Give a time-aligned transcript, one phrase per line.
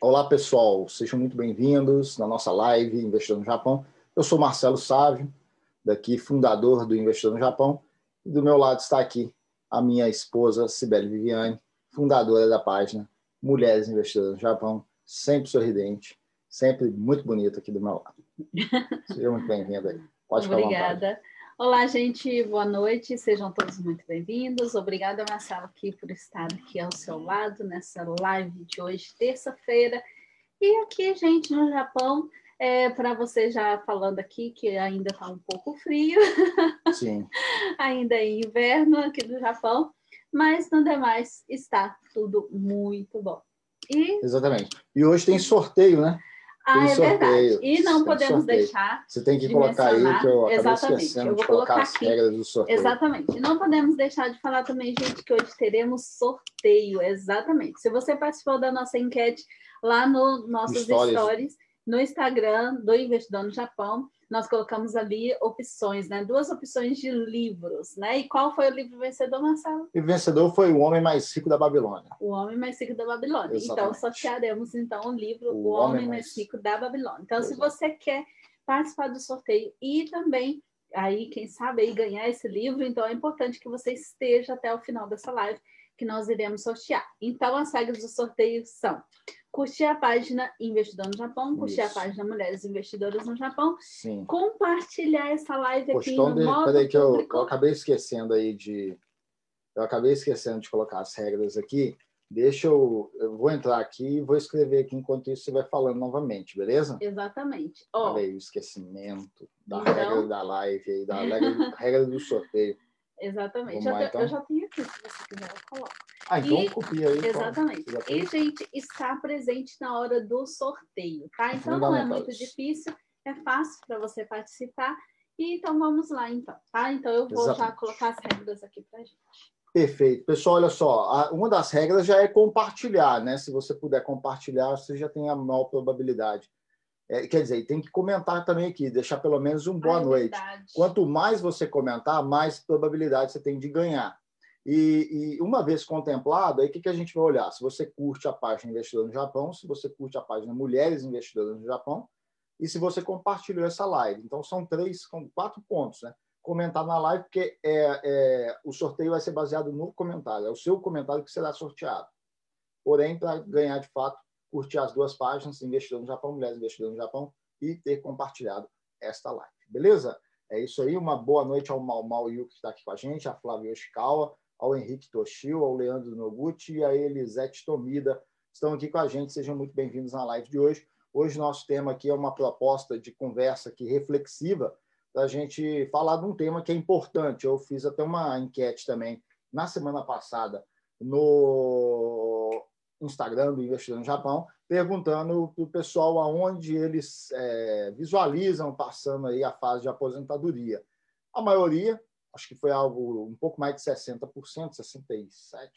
[0.00, 0.88] Olá, pessoal.
[0.88, 3.84] Sejam muito bem-vindos na nossa live Investidor no Japão.
[4.14, 5.28] Eu sou Marcelo Sávio,
[5.84, 7.80] daqui fundador do Investidor no Japão.
[8.24, 9.34] E do meu lado está aqui
[9.68, 13.10] a minha esposa, Sibeli Viviane, fundadora da página
[13.42, 16.16] Mulheres Investidoras no Japão, sempre sorridente,
[16.48, 18.24] sempre muito bonita aqui do meu lado.
[19.12, 20.00] Seja muito bem-vinda aí.
[20.28, 21.20] Pode Obrigada.
[21.60, 24.76] Olá, gente, boa noite, sejam todos muito bem-vindos.
[24.76, 30.00] Obrigada, Marcelo, aqui por estar aqui ao seu lado nessa live de hoje, terça-feira.
[30.60, 32.28] E aqui, gente, no Japão,
[32.60, 36.20] é, para você já falando aqui que ainda está um pouco frio,
[36.94, 37.26] Sim.
[37.76, 39.92] ainda é inverno aqui no Japão,
[40.32, 43.42] mas no demais está tudo muito bom.
[43.90, 44.24] E...
[44.24, 44.76] Exatamente.
[44.94, 46.20] E hoje tem sorteio, né?
[46.70, 47.18] Ah, é sorteio.
[47.18, 47.58] verdade.
[47.62, 48.58] E não podemos sorteio.
[48.58, 49.04] deixar.
[49.06, 51.02] Você tem que de colocar aí, que eu acabei Exatamente.
[51.02, 52.04] esquecendo eu vou de colocar as aqui.
[52.06, 52.78] regras do sorteio.
[52.78, 53.36] Exatamente.
[53.36, 57.00] E não podemos deixar de falar também, gente, que hoje teremos sorteio.
[57.00, 57.80] Exatamente.
[57.80, 59.42] Se você participou da nossa enquete
[59.82, 66.08] lá no nossos stories, stories no Instagram do Investidor no Japão, nós colocamos ali opções,
[66.08, 66.24] né?
[66.24, 68.18] Duas opções de livros, né?
[68.18, 69.88] E qual foi o livro vencedor, Marcelo?
[69.94, 72.10] O vencedor foi O Homem Mais Rico da Babilônia.
[72.20, 73.46] O Homem Mais Rico da Babilônia.
[73.46, 73.88] Então, Exatamente.
[73.88, 77.22] Então, sortearemos, então, o livro O, o Homem, Homem Mais Rico da Babilônia.
[77.22, 77.54] Então, Exato.
[77.54, 78.24] se você quer
[78.66, 80.62] participar do sorteio e também
[80.94, 84.80] aí, quem sabe, aí ganhar esse livro, então é importante que você esteja até o
[84.80, 85.60] final dessa live,
[85.96, 87.06] que nós iremos sortear.
[87.20, 89.02] Então, as regras do sorteio são
[89.58, 91.98] curtir a página Investidor no Japão, curtir Isso.
[91.98, 94.24] a página Mulheres Investidoras no Japão, Sim.
[94.24, 98.96] compartilhar essa live aqui no de, modo peraí que eu, eu, acabei esquecendo aí de
[99.74, 101.98] eu acabei esquecendo de colocar as regras aqui.
[102.30, 105.98] Deixa eu eu vou entrar aqui e vou escrever aqui enquanto isso você vai falando
[105.98, 106.96] novamente, beleza?
[107.00, 107.84] Exatamente.
[107.92, 108.14] Ó, oh.
[108.14, 109.92] o esquecimento da então...
[109.92, 112.76] regra da live aí, da regra, regra do sorteio.
[113.20, 113.88] Exatamente.
[113.88, 114.20] Lá, então?
[114.20, 115.94] Eu já tenho aqui, se você quiser, eu coloco.
[116.30, 117.26] Ah, então e, copia aí.
[117.26, 117.84] Exatamente.
[118.08, 121.54] E, gente, está presente na hora do sorteio, tá?
[121.54, 122.94] Então não é muito difícil,
[123.26, 124.96] é fácil para você participar.
[125.38, 126.92] E então vamos lá, então, tá?
[126.92, 127.70] Então eu vou exatamente.
[127.70, 129.16] já colocar as regras aqui para gente.
[129.72, 130.24] Perfeito.
[130.24, 133.38] Pessoal, olha só, uma das regras já é compartilhar, né?
[133.38, 136.50] Se você puder compartilhar, você já tem a maior probabilidade
[137.10, 140.04] é, quer dizer, tem que comentar também aqui, deixar pelo menos um boa ah, é
[140.04, 140.30] noite.
[140.30, 140.72] Verdade.
[140.74, 144.18] Quanto mais você comentar, mais probabilidade você tem de ganhar.
[144.66, 145.08] E,
[145.38, 147.50] e uma vez contemplado, aí o que, que a gente vai olhar?
[147.50, 151.58] Se você curte a página Investidor no Japão, se você curte a página Mulheres Investidoras
[151.58, 152.06] no Japão,
[152.60, 154.20] e se você compartilhou essa live.
[154.22, 156.12] Então, são três, quatro pontos, né?
[156.42, 160.56] Comentar na live, porque é, é, o sorteio vai ser baseado no comentário, é o
[160.56, 162.06] seu comentário que será sorteado.
[162.84, 164.18] Porém, para ganhar de fato,
[164.50, 168.68] curtir as duas páginas, Investidor no Japão, Mulheres Investidor no Japão, e ter compartilhado
[169.00, 169.52] esta live.
[169.68, 170.18] Beleza?
[170.50, 170.96] É isso aí.
[170.96, 173.70] Uma boa noite ao Mal Mal Yu, que está aqui com a gente, a Flávia
[173.70, 178.22] Yoshikawa, ao Henrique Toshio, ao Leandro Noguchi e a Elisete Tomida.
[178.52, 179.32] Estão aqui com a gente.
[179.32, 180.88] Sejam muito bem-vindos na live de hoje.
[181.12, 184.74] Hoje, nosso tema aqui é uma proposta de conversa aqui reflexiva
[185.12, 187.44] para a gente falar de um tema que é importante.
[187.44, 189.22] Eu fiz até uma enquete também
[189.52, 190.64] na semana passada
[191.00, 192.17] no
[193.06, 199.44] Instagram do Investidor no Japão, perguntando para o pessoal aonde eles é, visualizam passando aí
[199.44, 200.82] a fase de aposentadoria.
[201.32, 202.00] A maioria,
[202.34, 205.70] acho que foi algo um pouco mais de 60%, 67%,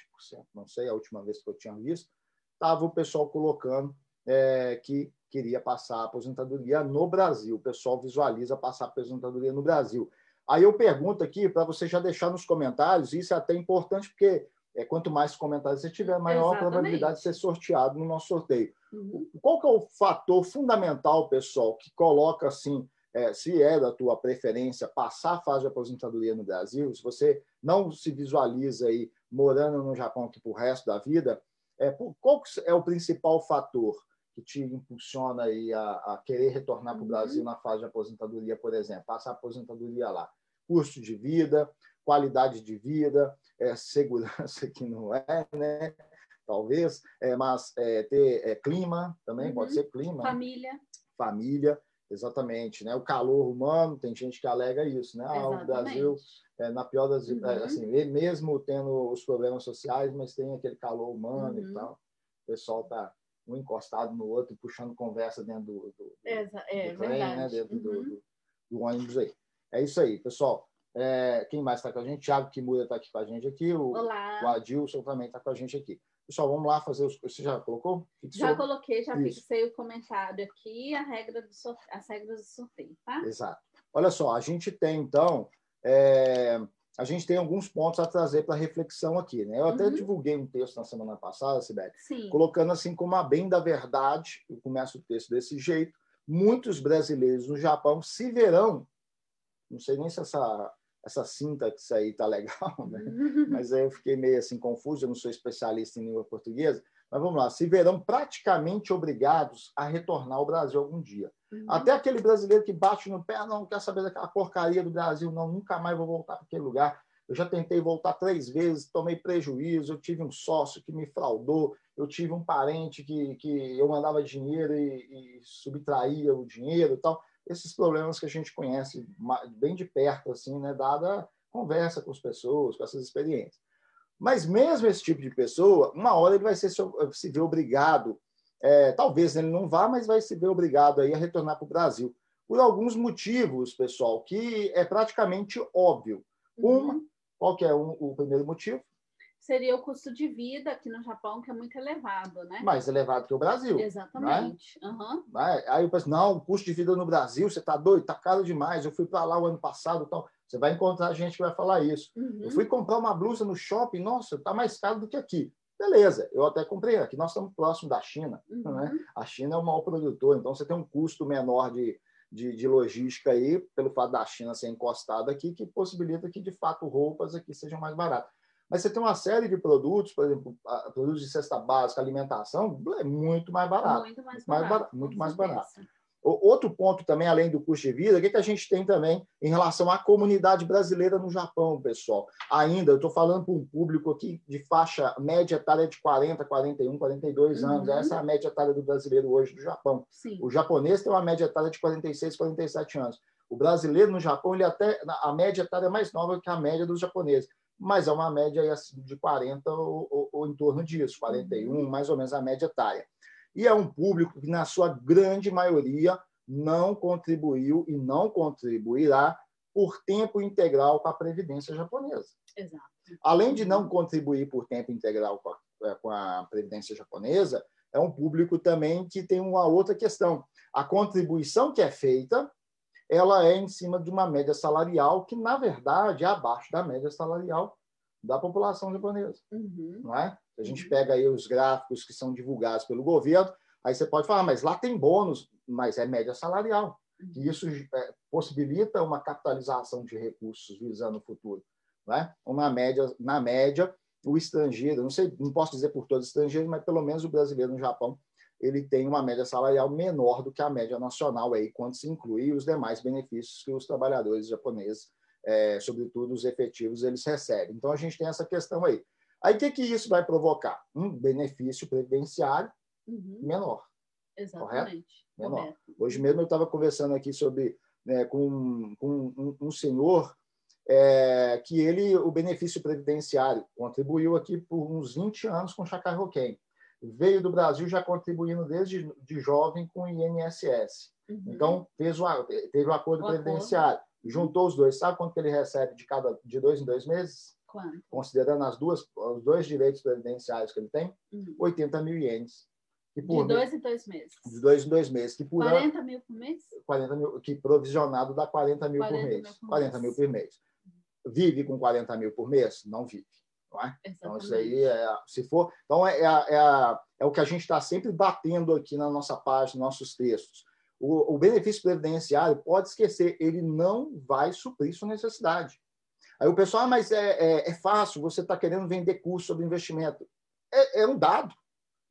[0.53, 2.09] não sei, a última vez que eu tinha visto,
[2.53, 3.95] estava o pessoal colocando
[4.25, 7.55] é, que queria passar a aposentadoria no Brasil.
[7.55, 10.11] O pessoal visualiza passar a aposentadoria no Brasil.
[10.47, 14.47] Aí eu pergunto aqui para você já deixar nos comentários, isso é até importante porque
[14.75, 16.57] é, quanto mais comentários você tiver, maior Exatamente.
[16.57, 18.73] a probabilidade de ser sorteado no nosso sorteio.
[18.93, 19.29] Uhum.
[19.41, 24.15] Qual que é o fator fundamental, pessoal, que coloca assim, é, se é da tua
[24.17, 29.83] preferência passar a fase de aposentadoria no Brasil, se você não se visualiza aí morando
[29.83, 31.41] no Japão aqui o resto da vida,
[31.79, 33.95] é, qual é o principal fator
[34.33, 37.09] que te impulsiona aí a, a querer retornar para o uhum.
[37.09, 40.29] Brasil na fase de aposentadoria, por exemplo, passar a aposentadoria lá?
[40.67, 41.69] Custo de vida,
[42.05, 45.95] qualidade de vida, é, segurança que não é, né?
[46.45, 49.55] Talvez, é, mas é, ter é, clima também, uhum.
[49.55, 50.23] pode ser clima.
[50.23, 50.79] Família.
[51.17, 51.79] Família,
[52.09, 52.83] exatamente.
[52.83, 52.95] Né?
[52.95, 55.25] O calor humano, tem gente que alega isso, né?
[55.27, 56.15] Ah, o Brasil,
[56.59, 57.63] é, na pior das é, uhum.
[57.63, 61.69] assim, mesmo tendo os problemas sociais, mas tem aquele calor humano uhum.
[61.69, 61.93] e tal.
[61.93, 63.13] O pessoal está
[63.47, 67.47] um encostado no outro, puxando conversa dentro do, do, do, do trem, né?
[67.49, 67.81] dentro uhum.
[67.81, 68.23] do,
[68.69, 69.33] do ônibus aí.
[69.71, 70.67] É isso aí, pessoal.
[70.95, 72.25] É, quem mais está com a gente?
[72.25, 73.73] Thiago Kimura está aqui com a gente aqui.
[73.73, 74.41] O, Olá.
[74.43, 75.99] o Adilson também está com a gente aqui.
[76.27, 77.19] Pessoal, vamos lá fazer os.
[77.21, 78.07] Você já colocou?
[78.21, 78.47] Fixou?
[78.47, 79.41] Já coloquei, já Isso.
[79.41, 83.19] fixei o comentário aqui, a regra do sorteio, as regras do sorteio, tá?
[83.25, 83.61] Exato.
[83.93, 85.49] Olha só, a gente tem, então,
[85.83, 86.61] é,
[86.97, 89.45] a gente tem alguns pontos a trazer para reflexão aqui.
[89.45, 89.59] Né?
[89.59, 89.93] Eu até uhum.
[89.93, 91.91] divulguei um texto na semana passada, Sibeli,
[92.29, 95.97] colocando assim como a bem da verdade, eu começo o texto desse jeito,
[96.27, 98.87] muitos brasileiros no Japão se verão,
[99.69, 100.73] não sei nem se essa,
[101.03, 102.99] essa cinta que isso aí está legal, né?
[103.49, 107.21] Mas aí eu fiquei meio assim confuso, eu não sou especialista em língua portuguesa, mas
[107.21, 111.29] vamos lá, se verão praticamente obrigados a retornar ao Brasil algum dia.
[111.51, 111.65] Uhum.
[111.67, 115.51] Até aquele brasileiro que bate no pé, não quer saber daquela porcaria do Brasil, não,
[115.51, 117.01] nunca mais vou voltar para aquele lugar.
[117.27, 121.75] Eu já tentei voltar três vezes, tomei prejuízo, eu tive um sócio que me fraudou,
[121.97, 126.97] eu tive um parente que, que eu mandava dinheiro e, e subtraía o dinheiro e
[126.97, 127.21] tal.
[127.47, 129.05] Esses problemas que a gente conhece
[129.57, 133.59] bem de perto, assim, né, dada conversa com as pessoas, com essas experiências.
[134.17, 138.19] Mas mesmo esse tipo de pessoa, uma hora ele vai ser, se ver obrigado,
[138.61, 141.69] é, talvez ele não vá, mas vai se ver obrigado aí a retornar para o
[141.69, 142.15] Brasil.
[142.47, 146.23] Por alguns motivos, pessoal, que é praticamente óbvio.
[146.57, 146.77] Uhum.
[146.77, 147.01] Uma,
[147.39, 148.83] qual que é um, o primeiro motivo?
[149.41, 152.59] Seria o custo de vida aqui no Japão, que é muito elevado, né?
[152.63, 153.79] Mais elevado que o Brasil.
[153.79, 154.79] Exatamente.
[154.79, 154.87] Né?
[154.87, 155.23] Uhum.
[155.33, 158.43] Aí eu penso, não, o custo de vida no Brasil, você está doido, está caro
[158.43, 158.85] demais.
[158.85, 161.83] Eu fui para lá o ano passado, então você vai encontrar gente que vai falar
[161.83, 162.11] isso.
[162.15, 162.41] Uhum.
[162.43, 165.51] Eu fui comprar uma blusa no shopping, nossa, está mais caro do que aqui.
[165.79, 166.97] Beleza, eu até comprei.
[166.97, 168.43] Aqui nós estamos próximo da China.
[168.47, 168.75] Uhum.
[168.75, 168.91] Né?
[169.15, 171.99] A China é o maior produtor, então você tem um custo menor de,
[172.31, 176.51] de, de, logística aí, pelo fato da China ser encostada aqui, que possibilita que, de
[176.51, 178.31] fato, roupas aqui sejam mais baratas.
[178.71, 180.55] Mas você tem uma série de produtos, por exemplo,
[180.93, 184.05] produtos de cesta básica, alimentação, é muito mais barato.
[184.05, 184.47] Muito mais barato.
[184.47, 185.67] Mais barato muito mais barato.
[186.23, 189.27] Outro ponto também, além do custo de vida, o que, que a gente tem também
[189.41, 192.27] em relação à comunidade brasileira no Japão, pessoal?
[192.51, 196.97] Ainda, eu estou falando para um público aqui de faixa média etária de 40, 41,
[196.97, 197.87] 42 anos.
[197.87, 197.93] Uhum.
[197.97, 200.05] Essa é a média etária do brasileiro hoje do Japão.
[200.11, 200.37] Sim.
[200.43, 203.19] O japonês tem uma média etária de 46, 47 anos.
[203.49, 206.85] O brasileiro no Japão, ele até a média etária é mais nova que a média
[206.85, 207.49] dos japoneses,
[207.81, 208.61] mas é uma média
[208.93, 211.89] de 40 ou, ou, ou em torno disso, 41, uhum.
[211.89, 213.05] mais ou menos a média etária
[213.55, 219.37] e é um público que, na sua grande maioria, não contribuiu e não contribuirá
[219.73, 222.27] por tempo integral com a Previdência japonesa.
[222.57, 222.83] Exato.
[223.23, 225.49] Além de não contribuir por tempo integral com
[225.85, 227.63] a, com a Previdência japonesa,
[227.93, 230.43] é um público também que tem uma outra questão.
[230.73, 232.49] A contribuição que é feita,
[233.11, 237.11] ela é em cima de uma média salarial que, na verdade, é abaixo da média
[237.11, 237.77] salarial
[238.23, 239.37] da população japonesa.
[239.51, 239.99] Uhum.
[240.01, 240.37] Não é?
[240.57, 240.89] A gente uhum.
[240.89, 243.51] pega aí os gráficos que são divulgados pelo governo,
[243.83, 246.97] aí você pode falar, mas lá tem bônus, mas é média salarial.
[247.21, 247.33] Uhum.
[247.35, 251.61] E isso é, possibilita uma capitalização de recursos visando o futuro.
[252.07, 252.33] Não é?
[252.45, 253.93] Uma média, na média,
[254.25, 257.29] o estrangeiro, não sei, não posso dizer por todos os estrangeiros, mas pelo menos o
[257.29, 258.17] brasileiro no Japão,
[258.61, 262.51] ele tem uma média salarial menor do que a média nacional aí, quando se inclui
[262.53, 265.09] os demais benefícios que os trabalhadores japoneses
[265.45, 267.75] é, sobretudo os efetivos, eles recebem.
[267.75, 269.03] Então, a gente tem essa questão aí.
[269.43, 270.79] Aí, o que, que isso vai provocar?
[270.93, 272.71] Um benefício previdenciário
[273.07, 273.39] uhum.
[273.41, 273.83] menor.
[274.37, 274.75] Exatamente.
[274.75, 275.05] Correto?
[275.37, 275.59] Menor.
[275.61, 275.79] Correto.
[275.99, 280.35] Hoje mesmo eu estava conversando aqui sobre né, com, com um, um, senhor
[280.87, 286.15] é, que ele, o benefício previdenciário, contribuiu aqui por uns 20 anos com o Chacai
[286.15, 286.59] Roquem.
[287.01, 291.11] Veio do Brasil já contribuindo desde de jovem com o INSS.
[291.29, 291.43] Uhum.
[291.47, 293.95] Então, fez o, teve o acordo o previdenciário.
[293.95, 297.55] Acordo juntou os dois, sabe quanto ele recebe de cada de dois em dois meses?
[297.65, 298.01] Quanto?
[298.09, 301.55] Considerando as duas, os dois direitos previdenciários que ele tem, uhum.
[301.59, 302.67] 80 mil ienes.
[303.15, 304.35] de dois em dois meses.
[304.45, 305.35] De dois em dois meses.
[305.35, 306.63] Que por 40 ano, mil por mês?
[306.85, 309.41] 40 mil, que provisionado dá 40 mil 40 por mês.
[309.43, 310.01] Mil por 40 mês.
[310.01, 310.61] mil por mês.
[311.25, 312.83] Vive com 40 mil por mês?
[312.85, 313.25] Não vive.
[313.79, 313.95] É?
[314.05, 315.07] Então, isso aí é.
[315.27, 315.71] Se for.
[315.85, 319.35] Então, é, é, é, é o que a gente está sempre batendo aqui na nossa
[319.37, 320.65] página, nossos textos
[321.01, 325.81] o, o benefício previdenciário, pode esquecer, ele não vai suprir sua necessidade.
[326.39, 329.65] Aí o pessoal, ah, mas é, é, é fácil, você está querendo vender curso sobre
[329.65, 330.27] investimento.
[330.71, 331.53] É, é um dado.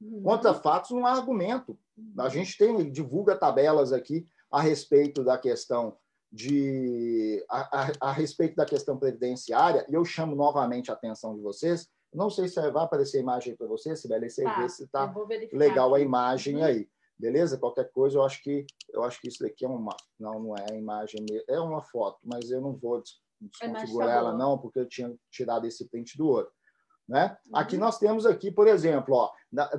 [0.01, 0.23] Uhum.
[0.23, 1.79] Contra fatos, não há argumento.
[2.19, 5.97] A gente tem, divulga tabelas aqui a respeito da questão
[6.33, 11.43] de a, a, a, respeito da questão previdenciária, e eu chamo novamente a atenção de
[11.43, 11.89] vocês.
[12.13, 15.15] Não sei se vai aparecer a imagem para vocês, Sibeli, você tá, vê se está
[15.53, 16.65] legal a imagem uhum.
[16.65, 16.89] aí.
[17.19, 17.59] Beleza?
[17.59, 19.95] Qualquer coisa, eu acho que eu acho que isso daqui é uma.
[20.19, 23.03] Não, não é a imagem, é uma foto, mas eu não vou
[23.41, 26.53] desconfigurar é ela, não, porque eu tinha tirado esse print do outro.
[27.09, 27.37] Né?
[27.47, 27.57] Uhum.
[27.57, 29.31] Aqui nós temos aqui, por exemplo, ó,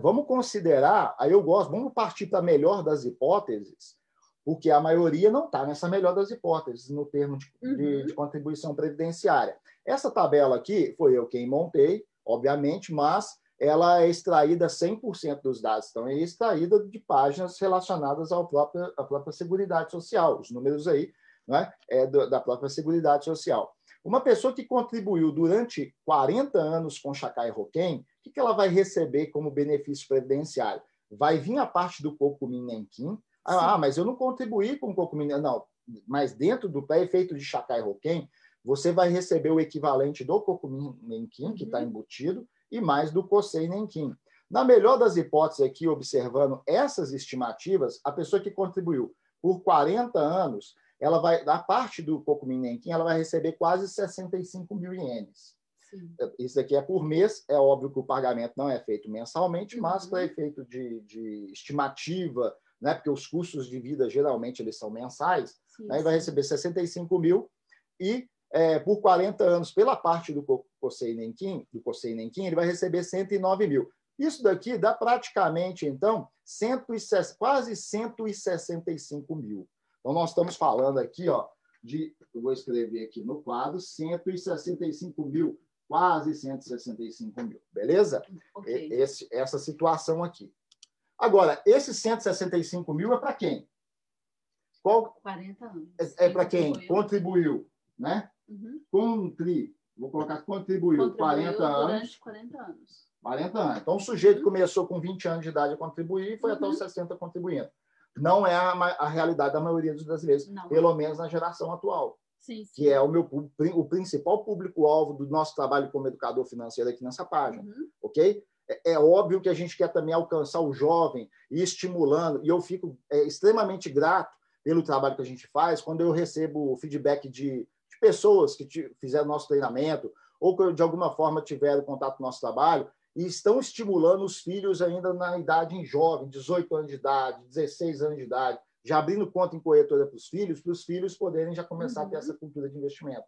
[0.02, 3.96] vamos considerar, aí eu gosto, vamos partir para a melhor das hipóteses,
[4.44, 7.76] porque a maioria não está nessa melhor das hipóteses, no termo de, uhum.
[7.76, 9.56] de, de, contribuição previdenciária.
[9.86, 15.90] Essa tabela aqui foi eu quem montei, obviamente, mas ela é extraída 100% dos dados,
[15.90, 21.12] então é extraída de páginas relacionadas ao próprio, à própria Seguridade Social, os números aí
[21.48, 23.72] né, é do, da própria Seguridade Social.
[24.04, 28.68] Uma pessoa que contribuiu durante 40 anos com Chacai Roquem, o que, que ela vai
[28.68, 30.82] receber como benefício previdenciário?
[31.12, 33.18] Vai vir a parte do Cocumim Nenquim.
[33.44, 35.28] Ah, mas eu não contribuí com o Cocumim.
[35.28, 35.66] Não,
[36.08, 38.30] mas dentro do pré-efeito de Chacai Roquem,
[38.64, 41.86] você vai receber o equivalente do Cocumim Nenquim, que está uhum.
[41.86, 44.16] embutido, e mais do COSEI Nenquim.
[44.50, 50.76] Na melhor das hipóteses aqui, observando essas estimativas, a pessoa que contribuiu por 40 anos,
[51.00, 55.56] ela vai, da parte do Cocumim Nenquim, ela vai receber quase 65 mil ienes.
[55.90, 56.16] Sim.
[56.38, 59.82] Isso aqui é por mês, é óbvio que o pagamento não é feito mensalmente, uhum.
[59.82, 64.90] mas para efeito de, de estimativa, né, porque os custos de vida geralmente eles são
[64.90, 67.50] mensais, sim, né, vai receber 65 mil
[68.00, 70.44] e é, por 40 anos, pela parte do
[70.80, 73.90] COSEI Nenquim, do COSEI Nenquim, ele vai receber 109 mil.
[74.20, 76.84] Isso daqui dá praticamente, então, 100,
[77.40, 79.68] quase 165 mil.
[80.00, 81.48] Então, nós estamos falando aqui, ó,
[81.84, 88.22] de, eu vou escrever aqui no quadro, 165 mil, quase 165 mil, beleza?
[88.56, 88.92] Okay.
[88.92, 90.54] Esse, essa situação aqui.
[91.22, 93.70] Agora, esses 165 mil é para quem?
[94.82, 95.90] Qual, 40 anos.
[96.00, 96.88] É, é para quem?
[96.88, 98.32] Contribuiu, né?
[98.50, 98.82] Uhum.
[98.92, 102.18] Contri, vou colocar contribuiu, contribuiu 40 anos.
[102.18, 103.12] 40 anos.
[103.22, 103.78] 40 anos.
[103.78, 104.46] Então, o sujeito uhum.
[104.46, 106.58] começou com 20 anos de idade a contribuir e foi uhum.
[106.58, 107.70] até os 60 contribuindo.
[108.18, 110.68] Não é a, a realidade da maioria dos brasileiros, Não.
[110.68, 112.18] pelo menos na geração atual.
[112.40, 112.72] Sim, sim.
[112.74, 117.24] que é o meu o principal público-alvo do nosso trabalho como educador financeiro aqui nessa
[117.24, 117.88] página, uhum.
[118.02, 118.44] ok?
[118.72, 122.62] É, é, óbvio que a gente quer também alcançar o jovem e estimulando, e eu
[122.62, 127.68] fico é, extremamente grato pelo trabalho que a gente faz quando eu recebo feedback de
[128.00, 128.68] pessoas que
[129.00, 133.26] fizeram nosso treinamento ou que de alguma forma tiveram contato com o nosso trabalho e
[133.26, 138.24] estão estimulando os filhos ainda na idade jovem, 18 anos de idade, 16 anos de
[138.24, 142.02] idade, já abrindo conta em corretora para os filhos, para os filhos poderem já começar
[142.02, 142.08] uhum.
[142.08, 142.22] a ter uhum.
[142.22, 143.26] essa cultura de investimento.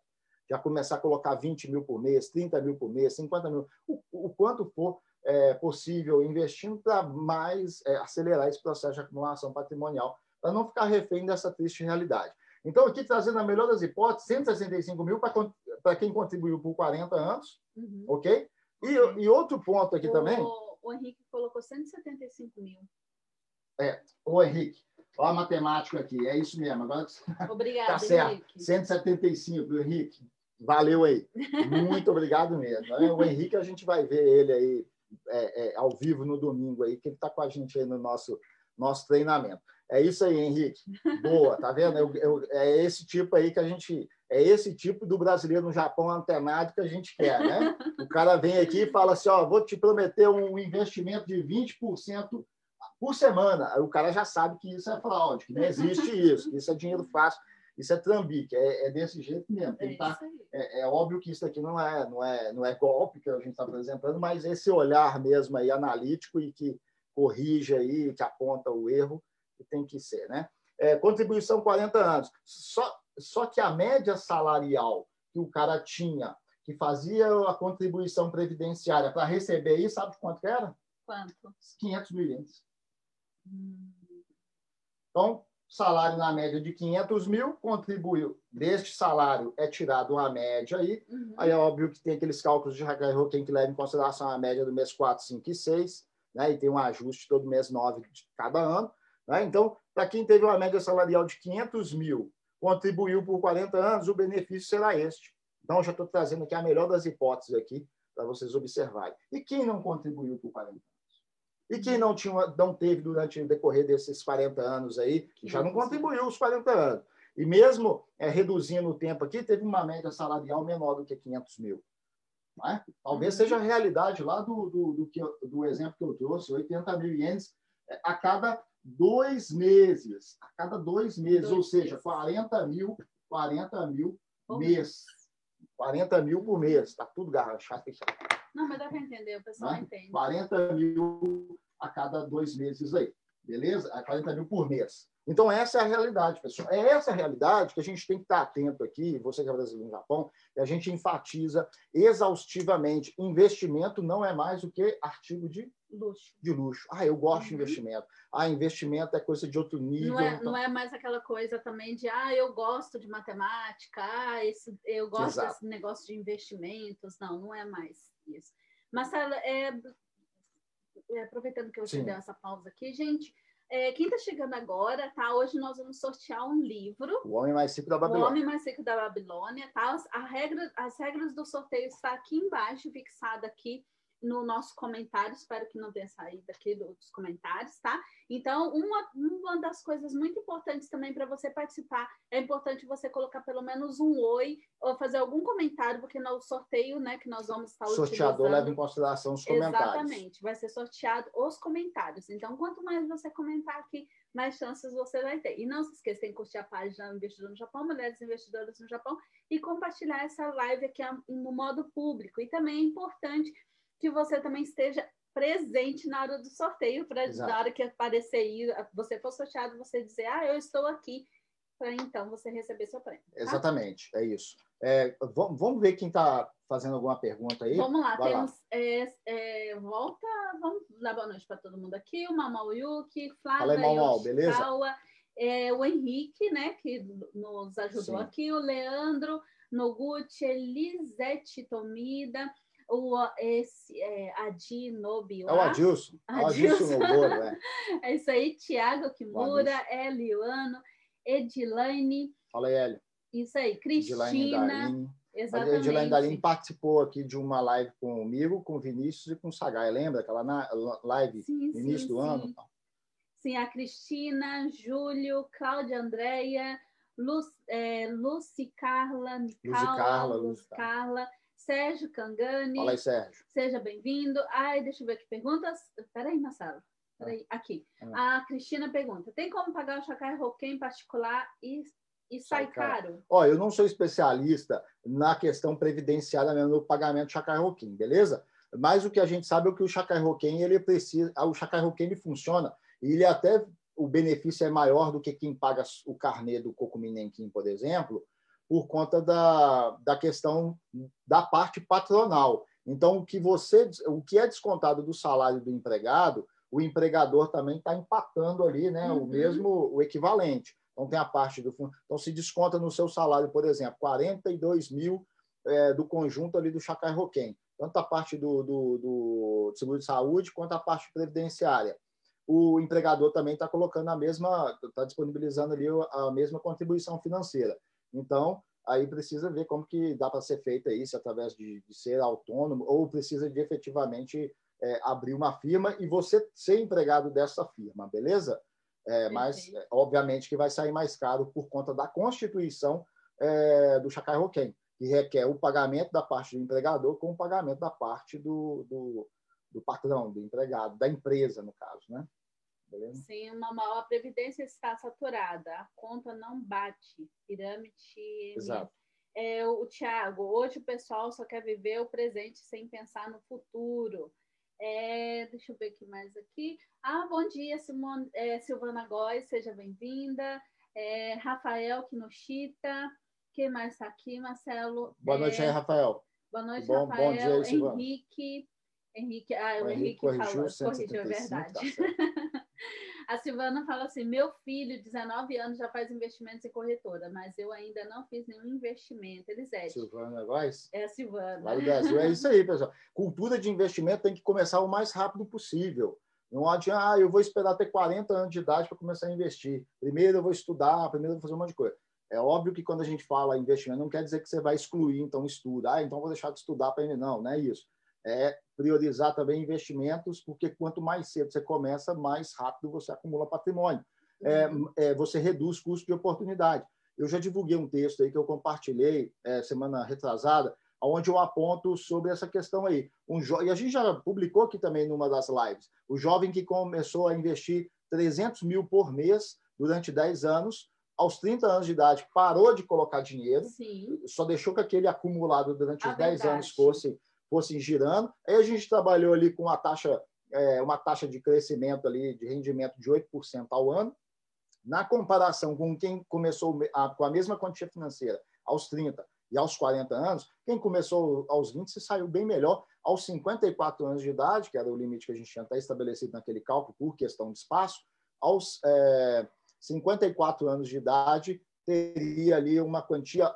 [0.50, 4.01] Já começar a colocar 20 mil por mês, 30 mil por mês, 50 mil, o,
[4.12, 10.20] o quanto for é, possível investindo para mais é, acelerar esse processo de acumulação patrimonial,
[10.42, 12.34] para não ficar refém dessa triste realidade.
[12.65, 17.62] Então, aqui trazendo a melhor das hipóteses, 165 mil para quem contribuiu por 40 anos,
[17.75, 18.06] uhum.
[18.08, 18.48] ok?
[18.84, 20.38] E, e, outro ponto aqui o, também.
[20.82, 22.80] O Henrique colocou 175 mil.
[23.80, 24.80] É, o Henrique,
[25.18, 26.84] olha a matemática aqui, é isso mesmo.
[26.84, 27.08] Agora
[27.50, 28.32] Obrigado, tá certo.
[28.32, 28.63] Henrique.
[28.63, 30.30] 175, Henrique.
[30.60, 31.27] Valeu aí.
[31.89, 32.94] Muito obrigado mesmo.
[32.96, 34.88] É, o Henrique, a gente vai ver ele aí
[35.27, 37.98] é, é, ao vivo no domingo aí, que ele está com a gente aí no
[37.98, 38.39] nosso,
[38.77, 39.62] nosso treinamento.
[39.91, 40.82] É isso aí, Henrique.
[41.22, 41.98] Boa, tá vendo?
[41.98, 44.08] Eu, eu, é esse tipo aí que a gente.
[44.29, 47.77] É esse tipo do brasileiro no Japão antenado que a gente quer, né?
[48.00, 52.43] O cara vem aqui e fala assim: ó, vou te prometer um investimento de 20%
[53.00, 53.72] por semana.
[53.74, 56.72] Aí o cara já sabe que isso é fraude, que não existe isso, que isso
[56.72, 57.39] é dinheiro fácil,
[57.77, 59.75] isso é trambique, é, é desse jeito mesmo.
[59.80, 60.20] É, tá,
[60.51, 63.38] é, é, óbvio que isso aqui não é, não é, não é golpe que a
[63.39, 66.80] gente está apresentando, mas esse olhar mesmo aí analítico e que
[67.15, 69.24] corrige aí, que aponta o erro,
[69.58, 70.48] que tem que ser, né?
[70.80, 72.32] É, contribuição 40 anos.
[72.44, 79.12] Só, só que a média salarial que o cara tinha, que fazia a contribuição previdenciária
[79.12, 80.75] para receber isso, sabe quanto era?
[81.06, 81.34] Quanto?
[81.80, 82.63] 500 mil ienes.
[83.48, 83.92] Hum.
[85.10, 88.39] Então, salário na média de 500 mil, contribuiu.
[88.51, 91.03] Deste salário é tirado uma média aí.
[91.10, 91.34] Uhum.
[91.36, 94.38] Aí é óbvio que tem aqueles cálculos de Hagai tem que levar em consideração a
[94.38, 96.51] média do mês 4, 5 e 6, né?
[96.51, 98.92] e tem um ajuste todo mês 9 de cada ano.
[99.27, 99.44] Né?
[99.44, 104.13] Então, para quem teve uma média salarial de 500 mil, contribuiu por 40 anos, o
[104.13, 105.34] benefício será este.
[105.63, 109.15] Então, já estou trazendo aqui a melhor das hipóteses aqui para vocês observarem.
[109.32, 110.92] E quem não contribuiu por 40 anos?
[111.70, 115.74] E quem não, tinha, não teve durante o decorrer desses 40 anos aí, já não
[115.74, 117.05] contribuiu os 40 anos.
[117.36, 121.60] E mesmo é, reduzindo o tempo aqui, teve uma média salarial menor do que 500
[121.60, 121.84] mil.
[122.65, 122.82] É?
[123.03, 123.38] Talvez uhum.
[123.39, 127.15] seja a realidade lá do, do, do, que, do exemplo que eu trouxe, 80 mil
[127.15, 127.55] ienes
[127.89, 130.38] é, a cada dois meses.
[130.41, 132.96] A cada dois meses, dois ou seja, 40 mil,
[133.29, 135.05] 40 mil por mês.
[135.75, 136.89] 40 mil por mês.
[136.89, 137.84] Está tudo garrachado.
[138.53, 139.79] Não, mas dá para entender, o pessoal né?
[139.81, 140.12] entende.
[140.12, 143.13] 40 mil a cada dois meses aí.
[143.43, 143.89] Beleza?
[144.05, 145.07] 40 mil por mês.
[145.25, 146.67] Então, essa é a realidade, pessoal.
[146.69, 149.53] É essa a realidade que a gente tem que estar atento aqui, você que é
[149.53, 153.13] brasileiro no Japão, e a gente enfatiza exaustivamente.
[153.17, 156.33] Investimento não é mais do que artigo de luxo.
[156.41, 156.86] De luxo.
[156.91, 157.50] Ah, eu gosto uhum.
[157.50, 158.07] de investimento.
[158.33, 160.13] Ah, investimento é coisa de outro nível.
[160.13, 160.51] Não é, então...
[160.51, 165.10] não é mais aquela coisa também de, ah, eu gosto de matemática, ah, esse, eu
[165.10, 165.48] gosto Exato.
[165.48, 167.17] desse negócio de investimentos.
[167.22, 168.12] Não, não é mais
[168.92, 169.74] Mas é,
[171.12, 173.34] é, aproveitando que eu te dei essa pausa aqui, gente,
[173.70, 175.34] é, quem está chegando agora, tá?
[175.34, 177.12] Hoje nós vamos sortear um livro.
[177.25, 178.25] O Homem Mais Rico da Babilônia.
[178.25, 179.98] O Homem Mais Rico da Babilônia, tá?
[180.12, 183.84] A regra, as regras do sorteio está aqui embaixo, fixada aqui
[184.24, 188.01] no nosso comentário, espero que não tenha saído aqui dos comentários, tá?
[188.30, 193.42] Então, uma, uma das coisas muito importantes também para você participar, é importante você colocar
[193.42, 197.72] pelo menos um oi, ou fazer algum comentário, porque no sorteio, né, que nós vamos
[197.72, 198.27] estar Sorteador utilizando...
[198.30, 199.96] Sorteador leva em consideração os comentários.
[199.96, 202.30] Exatamente, vai ser sorteado os comentários.
[202.30, 205.60] Então, quanto mais você comentar aqui, mais chances você vai ter.
[205.60, 209.18] E não se esqueça, que curtir a página Investidor no Japão, Mulheres Investidoras no Japão,
[209.50, 212.42] e compartilhar essa live aqui no modo público.
[212.42, 213.53] E também é importante
[214.03, 218.67] que você também esteja presente na hora do sorteio, para na hora que aparecer aí,
[218.93, 221.25] você for sorteado, você dizer, ah, eu estou aqui,
[221.79, 223.24] para então você receber seu prêmio.
[223.33, 223.41] Tá?
[223.41, 224.57] Exatamente, é isso.
[224.83, 227.77] É, vamos ver quem está fazendo alguma pergunta aí.
[227.77, 228.51] Vamos lá, Vai temos.
[228.51, 228.57] Lá.
[228.72, 230.27] É, é, volta,
[230.60, 232.27] vamos dar boa noite para todo mundo aqui.
[232.27, 234.65] O Mamal Yuki, Flávia, aí, beleza?
[235.38, 238.24] é, o Henrique, né, que nos ajudou Sim.
[238.24, 239.41] aqui, o Leandro
[239.72, 242.53] Noguchi, Elisete Tomida,
[242.89, 245.43] o, esse, é, Adi Nobi.
[245.43, 246.17] É o Adilson.
[246.27, 247.59] Adilson, Adilson é.
[248.03, 250.81] é isso aí, Tiago Kimura, Eliano,
[251.25, 252.33] Edilaine.
[252.51, 253.01] Fala aí, Hélio.
[253.33, 254.31] Isso aí, Cristina.
[255.33, 255.75] Exatamente.
[255.75, 259.53] A Edilaine Darim participou aqui de uma live comigo, com o Vinícius e com o
[259.53, 259.89] Sagai.
[259.89, 260.43] Lembra aquela
[261.03, 262.27] live sim, no início sim, do sim.
[262.27, 262.55] ano?
[263.39, 266.79] Sim, a Cristina, Júlio, Cláudia Andréia,
[267.17, 269.39] Lu, é, Lucy Carla,
[269.71, 271.27] Carla, Lucy Carla.
[271.65, 272.75] Sérgio Cangani.
[272.75, 273.46] Fala aí, Sérgio.
[273.48, 274.39] Seja bem-vindo.
[274.50, 275.79] Ai, deixa eu ver aqui perguntas.
[276.13, 276.82] Peraí, Marcelo.
[277.17, 277.55] Peraí, ah.
[277.55, 277.86] aqui.
[278.13, 278.38] Ah.
[278.38, 281.82] A Cristina pergunta: tem como pagar o Chacai Roquem em particular e,
[282.29, 283.01] e sai, sai caro?
[283.03, 283.24] caro?
[283.29, 288.46] Ó, eu não sou especialista na questão previdenciária mesmo, no pagamento do Chacai Roquem, beleza?
[288.77, 291.32] Mas o que a gente sabe é que o Chacai Roquem, ele precisa.
[291.38, 293.65] O Chacai Roquem, ele funciona e ele até.
[293.96, 298.25] O benefício é maior do que quem paga o carnê do Cocuminenquim, por exemplo,
[298.74, 300.75] por conta da, da questão
[301.27, 302.65] da parte patronal.
[302.84, 307.77] Então, o que você, o que é descontado do salário do empregado, o empregador também
[307.77, 309.25] está empatando ali, né, uhum.
[309.25, 310.75] o mesmo, o equivalente.
[310.92, 311.92] Então, tem a parte do fundo.
[312.05, 315.24] Então, se desconta no seu salário, por exemplo, 42 mil
[315.68, 320.05] é, do conjunto ali do Chacai Roquem, tanto a parte do, do, do seguro de
[320.05, 321.96] saúde quanto a parte previdenciária.
[322.48, 327.77] O empregador também está colocando a mesma, está disponibilizando ali a mesma contribuição financeira.
[328.13, 332.19] Então, aí precisa ver como que dá para ser feita isso através de, de, ser
[332.19, 338.09] autônomo ou precisa de efetivamente é, abrir uma firma e você ser empregado dessa firma,
[338.11, 338.59] beleza?
[339.07, 343.05] É, mas, é, obviamente, que vai sair mais caro por conta da constituição
[343.39, 347.79] é, do Chacai Roquem, que requer o pagamento da parte do empregador com o pagamento
[347.79, 349.27] da parte do, do,
[349.71, 352.25] do patrão, do empregado, da empresa, no caso, né?
[353.14, 357.29] Sim, uma maior a previdência está saturada, a conta não bate.
[357.48, 357.94] Pirâmide.
[358.56, 358.92] Exato.
[359.36, 364.32] É, o Tiago, hoje o pessoal só quer viver o presente sem pensar no futuro.
[364.79, 366.77] É, deixa eu ver aqui mais aqui.
[367.01, 370.62] Ah, bom dia, Simone, é, Silvana Góes, seja bem-vinda.
[370.96, 373.10] É, Rafael Kinoshita.
[373.53, 375.16] Quem mais está aqui, Marcelo?
[375.20, 376.24] Boa noite aí, Rafael.
[376.51, 377.32] Boa noite, bom, Rafael.
[377.32, 378.70] Bom dia aí, Henrique.
[379.16, 381.74] Henrique, ah, o, o Henrique, Henrique falou, corrigiu, é verdade.
[381.74, 381.82] Tá
[383.33, 387.72] A Silvana fala assim: meu filho, 19 anos, já faz investimentos em corretora, mas eu
[387.72, 389.50] ainda não fiz nenhum investimento.
[389.50, 389.93] Elisete.
[389.93, 390.87] Silvana Góes?
[390.93, 391.59] É a Silvana.
[391.63, 392.19] Lá do Brasil.
[392.19, 392.91] É isso aí, pessoal.
[393.11, 396.15] Cultura de investimento tem que começar o mais rápido possível.
[396.51, 399.83] Não adianta, ah, eu vou esperar até 40 anos de idade para começar a investir.
[400.00, 401.96] Primeiro eu vou estudar, primeiro eu vou fazer um monte de coisa.
[402.31, 405.22] É óbvio que quando a gente fala investimento, não quer dizer que você vai excluir,
[405.22, 405.87] então, estudo.
[405.87, 407.17] Ah, então vou deixar de estudar para ele.
[407.17, 407.87] Não, não é isso
[408.25, 414.03] é priorizar também investimentos, porque quanto mais cedo você começa, mais rápido você acumula patrimônio.
[414.42, 414.92] É, uhum.
[414.98, 416.86] É, você reduz custo de oportunidade.
[417.18, 421.96] Eu já divulguei um texto aí que eu compartilhei é, semana retrasada, onde eu aponto
[421.98, 423.09] sobre essa questão aí.
[423.27, 425.90] Um e a gente já publicou aqui também numa das lives.
[426.07, 431.68] O jovem que começou a investir 300 mil por mês durante 10 anos, aos 30
[431.68, 434.20] anos de idade, parou de colocar dinheiro, Sim.
[434.25, 437.20] só deixou que aquele acumulado durante os 10 anos fosse
[437.53, 438.33] fossem girando.
[438.48, 440.20] Aí a gente trabalhou ali com uma taxa,
[440.51, 444.16] é, uma taxa de crescimento ali, de rendimento de 8% ao ano.
[444.83, 449.77] Na comparação com quem começou a, com a mesma quantia financeira aos 30 e aos
[449.77, 452.83] 40 anos, quem começou aos 20 se saiu bem melhor.
[453.03, 456.33] Aos 54 anos de idade, que era o limite que a gente tinha até estabelecido
[456.33, 458.01] naquele cálculo por questão de espaço,
[458.42, 459.48] aos é,
[459.79, 463.53] 54 anos de idade, teria ali uma quantia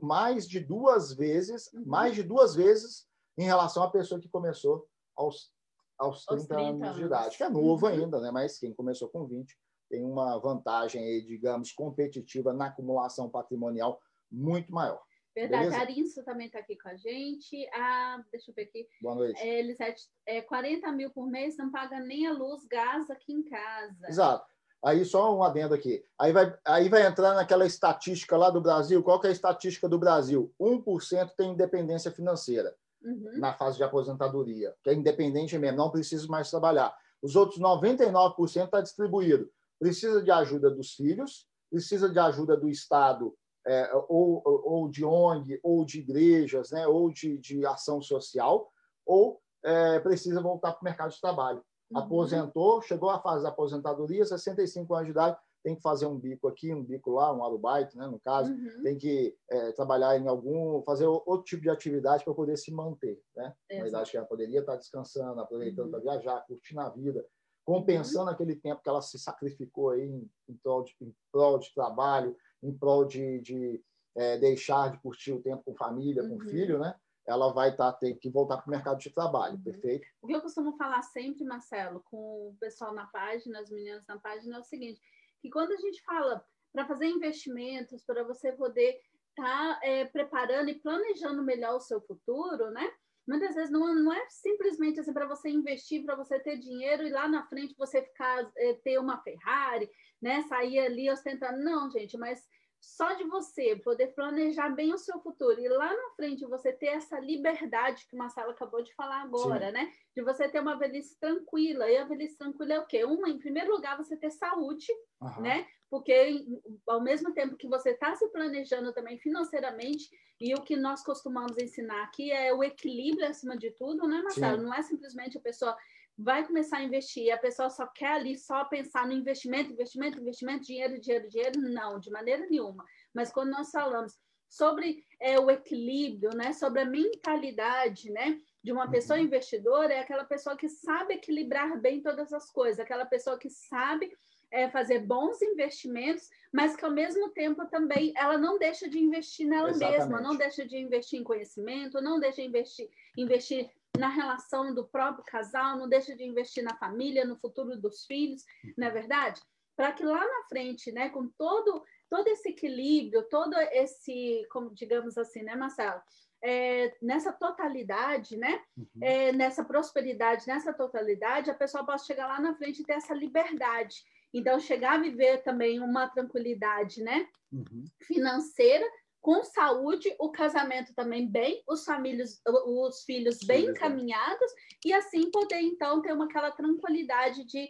[0.00, 1.84] mais de duas vezes, uhum.
[1.84, 3.09] mais de duas vezes
[3.40, 5.50] em relação à pessoa que começou aos,
[5.98, 7.92] aos 30, 30 anos, de idade, que é novo uhum.
[7.92, 8.30] ainda, né?
[8.30, 9.56] mas quem começou com 20
[9.88, 13.98] tem uma vantagem, aí, digamos, competitiva na acumulação patrimonial
[14.30, 15.02] muito maior.
[15.34, 15.78] Verdade, Beleza?
[15.78, 17.68] a Arinso também está aqui com a gente.
[17.72, 18.86] Ah, deixa eu ver aqui.
[19.00, 19.40] Boa noite.
[19.40, 23.42] É, Elisete, é, 40 mil por mês, não paga nem a luz, gás aqui em
[23.42, 24.08] casa.
[24.08, 24.44] Exato.
[24.84, 26.04] Aí só um adendo aqui.
[26.18, 29.02] Aí vai, aí vai entrar naquela estatística lá do Brasil.
[29.02, 30.52] Qual que é a estatística do Brasil?
[30.60, 33.38] 1% tem independência financeira uhum.
[33.38, 36.94] na fase de aposentadoria, que é independente mesmo, não precisa mais trabalhar.
[37.22, 39.50] Os outros 99% está distribuído.
[39.78, 43.34] Precisa de ajuda dos filhos, precisa de ajuda do Estado
[43.66, 48.70] é, ou, ou de ONG, ou de igrejas, né, ou de, de ação social,
[49.06, 51.62] ou é, precisa voltar para o mercado de trabalho.
[51.90, 51.98] Uhum.
[51.98, 56.48] Aposentou, chegou à fase da aposentadoria, 65 anos de idade, tem que fazer um bico
[56.48, 58.82] aqui, um bico lá, um alubaito, né, no caso, uhum.
[58.82, 63.20] tem que é, trabalhar em algum, fazer outro tipo de atividade para poder se manter,
[63.36, 63.54] né?
[63.70, 65.90] Na idade que ela poderia estar descansando, aproveitando uhum.
[65.90, 67.26] para viajar, curtindo a vida,
[67.64, 68.34] compensando uhum.
[68.34, 72.36] aquele tempo que ela se sacrificou aí em, em, prol, de, em prol de trabalho,
[72.62, 73.82] em prol de, de
[74.16, 76.48] é, deixar de curtir o tempo com família, com uhum.
[76.48, 76.94] filho, né?
[77.26, 79.62] Ela vai estar tá, ter que voltar para o mercado de trabalho, uhum.
[79.62, 80.06] perfeito?
[80.20, 84.18] O que eu costumo falar sempre, Marcelo, com o pessoal na página, as meninas na
[84.18, 85.00] página, é o seguinte:
[85.40, 89.00] que quando a gente fala para fazer investimentos, para você poder
[89.30, 92.92] estar tá, é, preparando e planejando melhor o seu futuro, né?
[93.26, 97.10] Muitas vezes não, não é simplesmente assim para você investir, para você ter dinheiro e
[97.10, 99.88] lá na frente você ficar é, ter uma Ferrari,
[100.20, 100.42] né?
[100.42, 101.62] Sair ali ostentando.
[101.62, 102.40] Não, gente, mas
[102.80, 106.86] só de você poder planejar bem o seu futuro e lá na frente você ter
[106.86, 109.72] essa liberdade que o Marcelo acabou de falar agora, Sim.
[109.72, 109.92] né?
[110.16, 111.90] De você ter uma velhice tranquila.
[111.90, 113.04] E a velhice tranquila é o quê?
[113.04, 114.86] Uma, em primeiro lugar, você ter saúde,
[115.20, 115.42] uhum.
[115.42, 115.66] né?
[115.90, 116.44] Porque
[116.86, 120.08] ao mesmo tempo que você está se planejando também financeiramente,
[120.40, 124.58] e o que nós costumamos ensinar aqui é o equilíbrio acima de tudo, né, Marcelo?
[124.58, 124.64] Sim.
[124.64, 125.76] Não é simplesmente a pessoa
[126.22, 130.20] vai começar a investir e a pessoa só quer ali só pensar no investimento, investimento,
[130.20, 132.84] investimento, dinheiro, dinheiro, dinheiro, não, de maneira nenhuma.
[133.14, 138.90] Mas quando nós falamos sobre é, o equilíbrio, né, sobre a mentalidade, né, de uma
[138.90, 139.24] pessoa uhum.
[139.24, 144.12] investidora, é aquela pessoa que sabe equilibrar bem todas as coisas, aquela pessoa que sabe
[144.50, 149.46] é, fazer bons investimentos, mas que ao mesmo tempo também ela não deixa de investir
[149.46, 149.98] nela Exatamente.
[149.98, 154.86] mesma, não deixa de investir em conhecimento, não deixa de investir, investir na relação do
[154.86, 158.44] próprio casal, não deixa de investir na família, no futuro dos filhos,
[158.76, 159.40] não é verdade?
[159.76, 165.16] Para que lá na frente, né, com todo todo esse equilíbrio, todo esse, como digamos
[165.16, 166.02] assim, né, Marcelo?
[166.42, 168.60] É, nessa totalidade, né?
[168.76, 168.86] Uhum.
[169.00, 173.14] É, nessa prosperidade, nessa totalidade, a pessoa pode chegar lá na frente e ter essa
[173.14, 174.02] liberdade.
[174.32, 177.28] Então, chegar a viver também uma tranquilidade, né?
[177.52, 177.84] Uhum.
[178.00, 178.84] Financeira,
[179.20, 184.50] com saúde, o casamento também bem, os, famílias, os filhos bem encaminhados,
[184.84, 187.68] e assim poder, então, ter uma, aquela tranquilidade de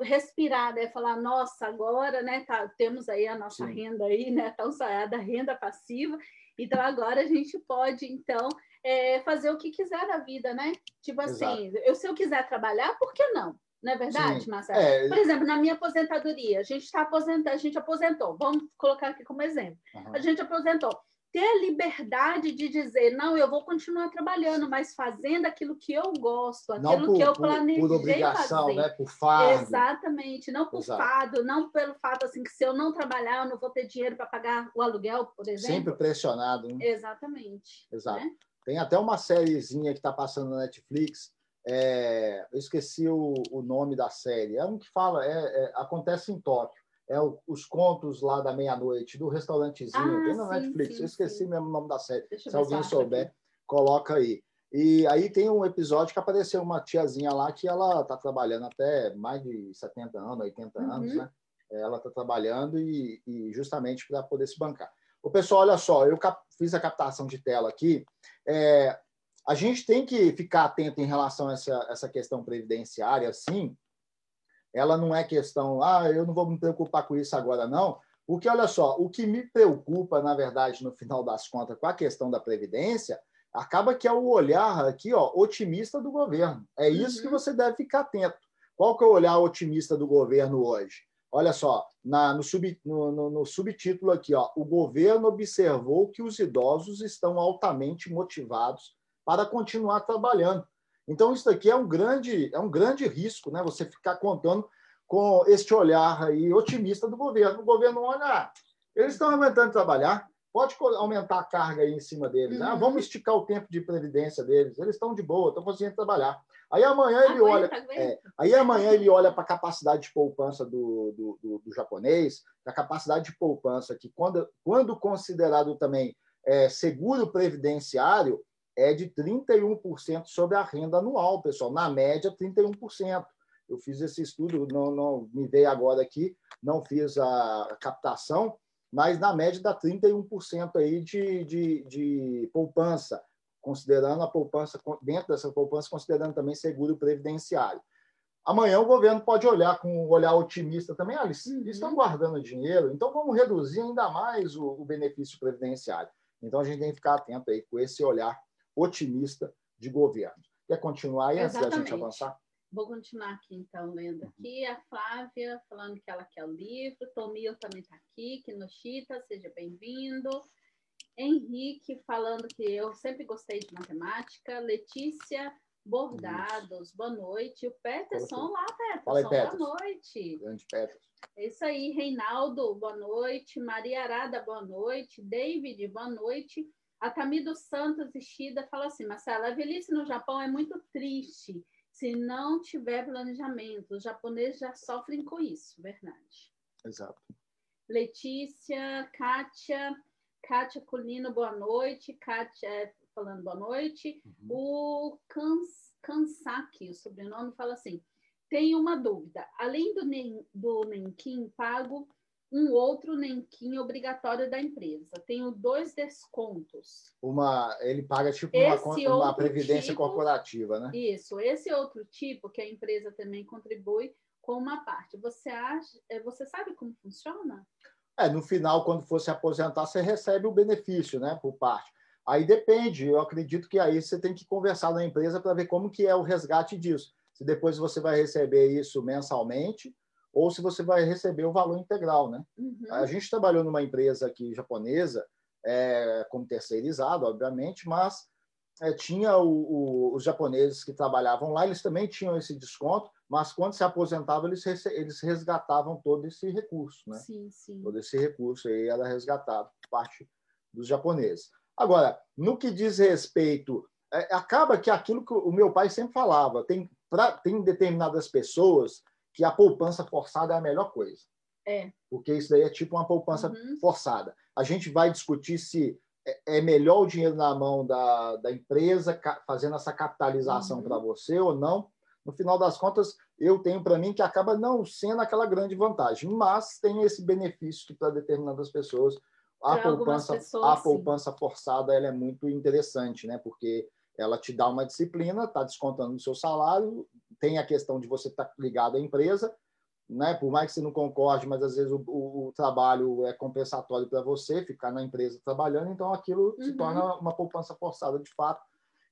[0.00, 0.88] respirar, né?
[0.88, 2.44] Falar, nossa, agora, né?
[2.44, 3.72] Tá, temos aí a nossa Sim.
[3.72, 4.50] renda aí, né?
[4.56, 6.16] Tão sonhada renda passiva.
[6.58, 8.48] Então, agora a gente pode, então,
[8.84, 10.72] é, fazer o que quiser da vida, né?
[11.00, 13.56] Tipo assim, eu, se eu quiser trabalhar, por que não?
[13.82, 14.50] Não é verdade, Sim.
[14.50, 14.78] Marcelo?
[14.78, 15.08] É...
[15.08, 19.24] Por exemplo, na minha aposentadoria, a gente está aposentando, a gente aposentou, vamos colocar aqui
[19.24, 19.78] como exemplo.
[19.94, 20.14] Uhum.
[20.14, 20.96] A gente aposentou.
[21.32, 26.12] Ter a liberdade de dizer, não, eu vou continuar trabalhando, mas fazendo aquilo que eu
[26.20, 28.74] gosto, aquilo por, que eu planejei por, por obrigação, fazer.
[28.74, 28.88] Né?
[28.90, 29.62] Por fado.
[29.62, 31.02] Exatamente, não por Exato.
[31.02, 34.14] fado, não pelo fato assim que se eu não trabalhar, eu não vou ter dinheiro
[34.14, 35.74] para pagar o aluguel, por exemplo.
[35.74, 36.68] Sempre pressionado.
[36.68, 36.84] Né?
[36.84, 37.88] Exatamente.
[37.90, 38.20] Exato.
[38.22, 38.30] Né?
[38.66, 41.32] Tem até uma sériezinha que está passando na Netflix,
[41.66, 44.56] é, eu esqueci o, o, nome da série.
[44.56, 46.80] É um que fala, é, é, acontece em Tóquio.
[47.08, 50.94] É o, os contos lá da meia-noite, do restaurantezinho, ah, tem na Netflix.
[50.94, 51.46] Sim, eu esqueci sim.
[51.46, 52.26] mesmo o nome da série.
[52.28, 53.34] Deixa Se alguém souber, aqui.
[53.66, 54.42] coloca aí.
[54.72, 59.14] E aí tem um episódio que apareceu uma tiazinha lá que ela está trabalhando até
[59.14, 60.92] mais de 70 anos, 80 uhum.
[60.92, 61.30] anos, né?
[61.70, 64.90] Ela está trabalhando e, e justamente para poder se bancar.
[65.22, 66.18] O pessoal, olha só, eu
[66.58, 68.04] fiz a captação de tela aqui.
[68.46, 68.98] É,
[69.46, 73.76] a gente tem que ficar atento em relação a essa, essa questão previdenciária, sim.
[74.74, 77.98] Ela não é questão, ah, eu não vou me preocupar com isso agora, não.
[78.26, 81.92] Porque, olha só, o que me preocupa, na verdade, no final das contas, com a
[81.92, 83.20] questão da Previdência,
[83.52, 86.64] acaba que é o olhar aqui, ó, otimista do governo.
[86.78, 87.22] É isso uhum.
[87.24, 88.38] que você deve ficar atento.
[88.76, 91.02] Qual que é o olhar otimista do governo hoje?
[91.30, 96.22] Olha só, na, no, sub, no, no, no, subtítulo aqui, ó, o governo observou que
[96.22, 100.66] os idosos estão altamente motivados para continuar trabalhando.
[101.06, 103.62] Então, isso daqui é um grande, é um grande risco, né?
[103.62, 104.68] Você ficar contando
[105.06, 107.60] com este olhar aí otimista do governo.
[107.60, 108.52] O governo olha, ah,
[108.94, 112.60] eles estão aguentando trabalhar, pode aumentar a carga aí em cima deles.
[112.60, 112.80] Ah, uhum.
[112.80, 114.78] Vamos esticar o tempo de previdência deles.
[114.78, 116.40] Eles estão de boa, estão conseguindo trabalhar.
[116.70, 121.12] Aí amanhã ele olha, é, aí amanhã ele olha para a capacidade de poupança do,
[121.14, 127.30] do, do, do japonês, a capacidade de poupança que quando, quando considerado também é, seguro
[127.30, 128.40] previdenciário
[128.76, 131.72] é de 31% sobre a renda anual, pessoal.
[131.72, 133.24] Na média, 31%.
[133.68, 138.58] Eu fiz esse estudo, não, não me veio agora aqui, não fiz a captação,
[138.92, 143.22] mas na média dá 31% aí de, de, de poupança
[143.62, 147.80] considerando a poupança, dentro dessa poupança, considerando também seguro previdenciário.
[148.44, 151.62] Amanhã o governo pode olhar com um olhar otimista também, ah, eles, uhum.
[151.66, 156.10] estão guardando dinheiro, então vamos reduzir ainda mais o, o, benefício previdenciário.
[156.42, 158.36] Então a gente tem que ficar atento aí com esse olhar
[158.74, 160.42] otimista de governo.
[160.66, 162.38] Quer continuar aí antes da gente avançar?
[162.72, 164.64] Vou continuar aqui, então, lendo aqui.
[164.64, 166.98] A Flávia falando que ela quer o livro.
[167.14, 168.40] Tomil também está aqui.
[168.44, 170.30] Kinoshita, seja bem-vindo.
[171.18, 174.58] Henrique falando que eu sempre gostei de matemática.
[174.60, 175.52] Letícia
[175.84, 176.96] Bordados, isso.
[176.96, 177.66] boa noite.
[177.66, 179.56] O Peterson, lá, Peterson, aí, Peterson.
[179.58, 180.36] boa noite.
[180.38, 181.10] Grande Peterson.
[181.36, 183.60] É isso aí, Reinaldo, boa noite.
[183.60, 185.20] Maria Arada, boa noite.
[185.22, 186.66] David, boa noite.
[187.02, 191.60] A Tamido Santos Ishida fala assim, Marcela, a velhice no Japão é muito triste
[191.90, 193.96] se não tiver planejamento.
[193.96, 196.54] Os japoneses já sofrem com isso, verdade.
[196.86, 197.20] Exato.
[197.88, 200.00] Letícia, Kátia,
[200.44, 202.12] Kátia Colino, boa noite.
[202.20, 204.22] Kátia é, falando boa noite.
[204.24, 204.48] Uhum.
[204.48, 208.00] O Kans, Kansaki, o sobrenome, fala assim:
[208.48, 209.44] tem uma dúvida.
[209.58, 210.02] Além do,
[210.54, 212.08] do Nenquim pago,
[212.52, 215.10] um outro Nenquim obrigatório da empresa.
[215.26, 217.16] Tenho dois descontos.
[217.22, 220.90] Uma, ele paga tipo uma, uma previdência tipo, corporativa, né?
[220.94, 221.40] Isso.
[221.40, 225.16] Esse outro tipo que a empresa também contribui com uma parte.
[225.16, 227.66] Você acha, é, você sabe como funciona?
[228.18, 231.90] É, no final, quando for se aposentar, você recebe o benefício, né, por parte.
[232.26, 235.90] Aí depende, eu acredito que aí você tem que conversar na empresa para ver como
[235.90, 237.14] que é o resgate disso.
[237.32, 239.92] Se depois você vai receber isso mensalmente
[240.32, 242.42] ou se você vai receber o valor integral, né?
[242.56, 242.86] Uhum.
[242.90, 245.26] A gente trabalhou numa empresa aqui japonesa,
[245.64, 248.26] é, como terceirizado, obviamente, mas
[248.80, 253.52] é, tinha o, o, os japoneses que trabalhavam lá, eles também tinham esse desconto, mas
[253.52, 257.18] quando se aposentavam, eles, eles resgatavam todo esse recurso, né?
[257.18, 257.82] Sim, sim.
[257.82, 260.28] Todo esse recurso aí era resgatado por parte
[260.72, 261.50] dos japoneses.
[261.76, 266.64] Agora, no que diz respeito, é, acaba que aquilo que o meu pai sempre falava,
[266.64, 271.22] tem, pra, tem determinadas pessoas que a poupança forçada é a melhor coisa.
[271.66, 271.92] É.
[272.10, 273.76] Porque isso daí é tipo uma poupança uhum.
[273.80, 274.34] forçada.
[274.56, 279.18] A gente vai discutir se é, é melhor o dinheiro na mão da, da empresa,
[279.46, 280.82] fazendo essa capitalização uhum.
[280.82, 281.88] para você ou não.
[282.24, 286.30] No final das contas, eu tenho para mim que acaba não sendo aquela grande vantagem,
[286.30, 289.16] mas tem esse benefício que para determinadas pessoas
[289.62, 293.38] a pra poupança pessoas, a poupança forçada ela é muito interessante, né?
[293.38, 297.06] Porque ela te dá uma disciplina, está descontando o seu salário,
[297.42, 299.52] tem a questão de você estar tá ligado à empresa,
[300.08, 300.34] né?
[300.34, 304.08] Por mais que você não concorde, mas às vezes o, o, o trabalho é compensatório
[304.08, 306.62] para você ficar na empresa trabalhando, então aquilo uhum.
[306.62, 308.62] se torna uma poupança forçada de fato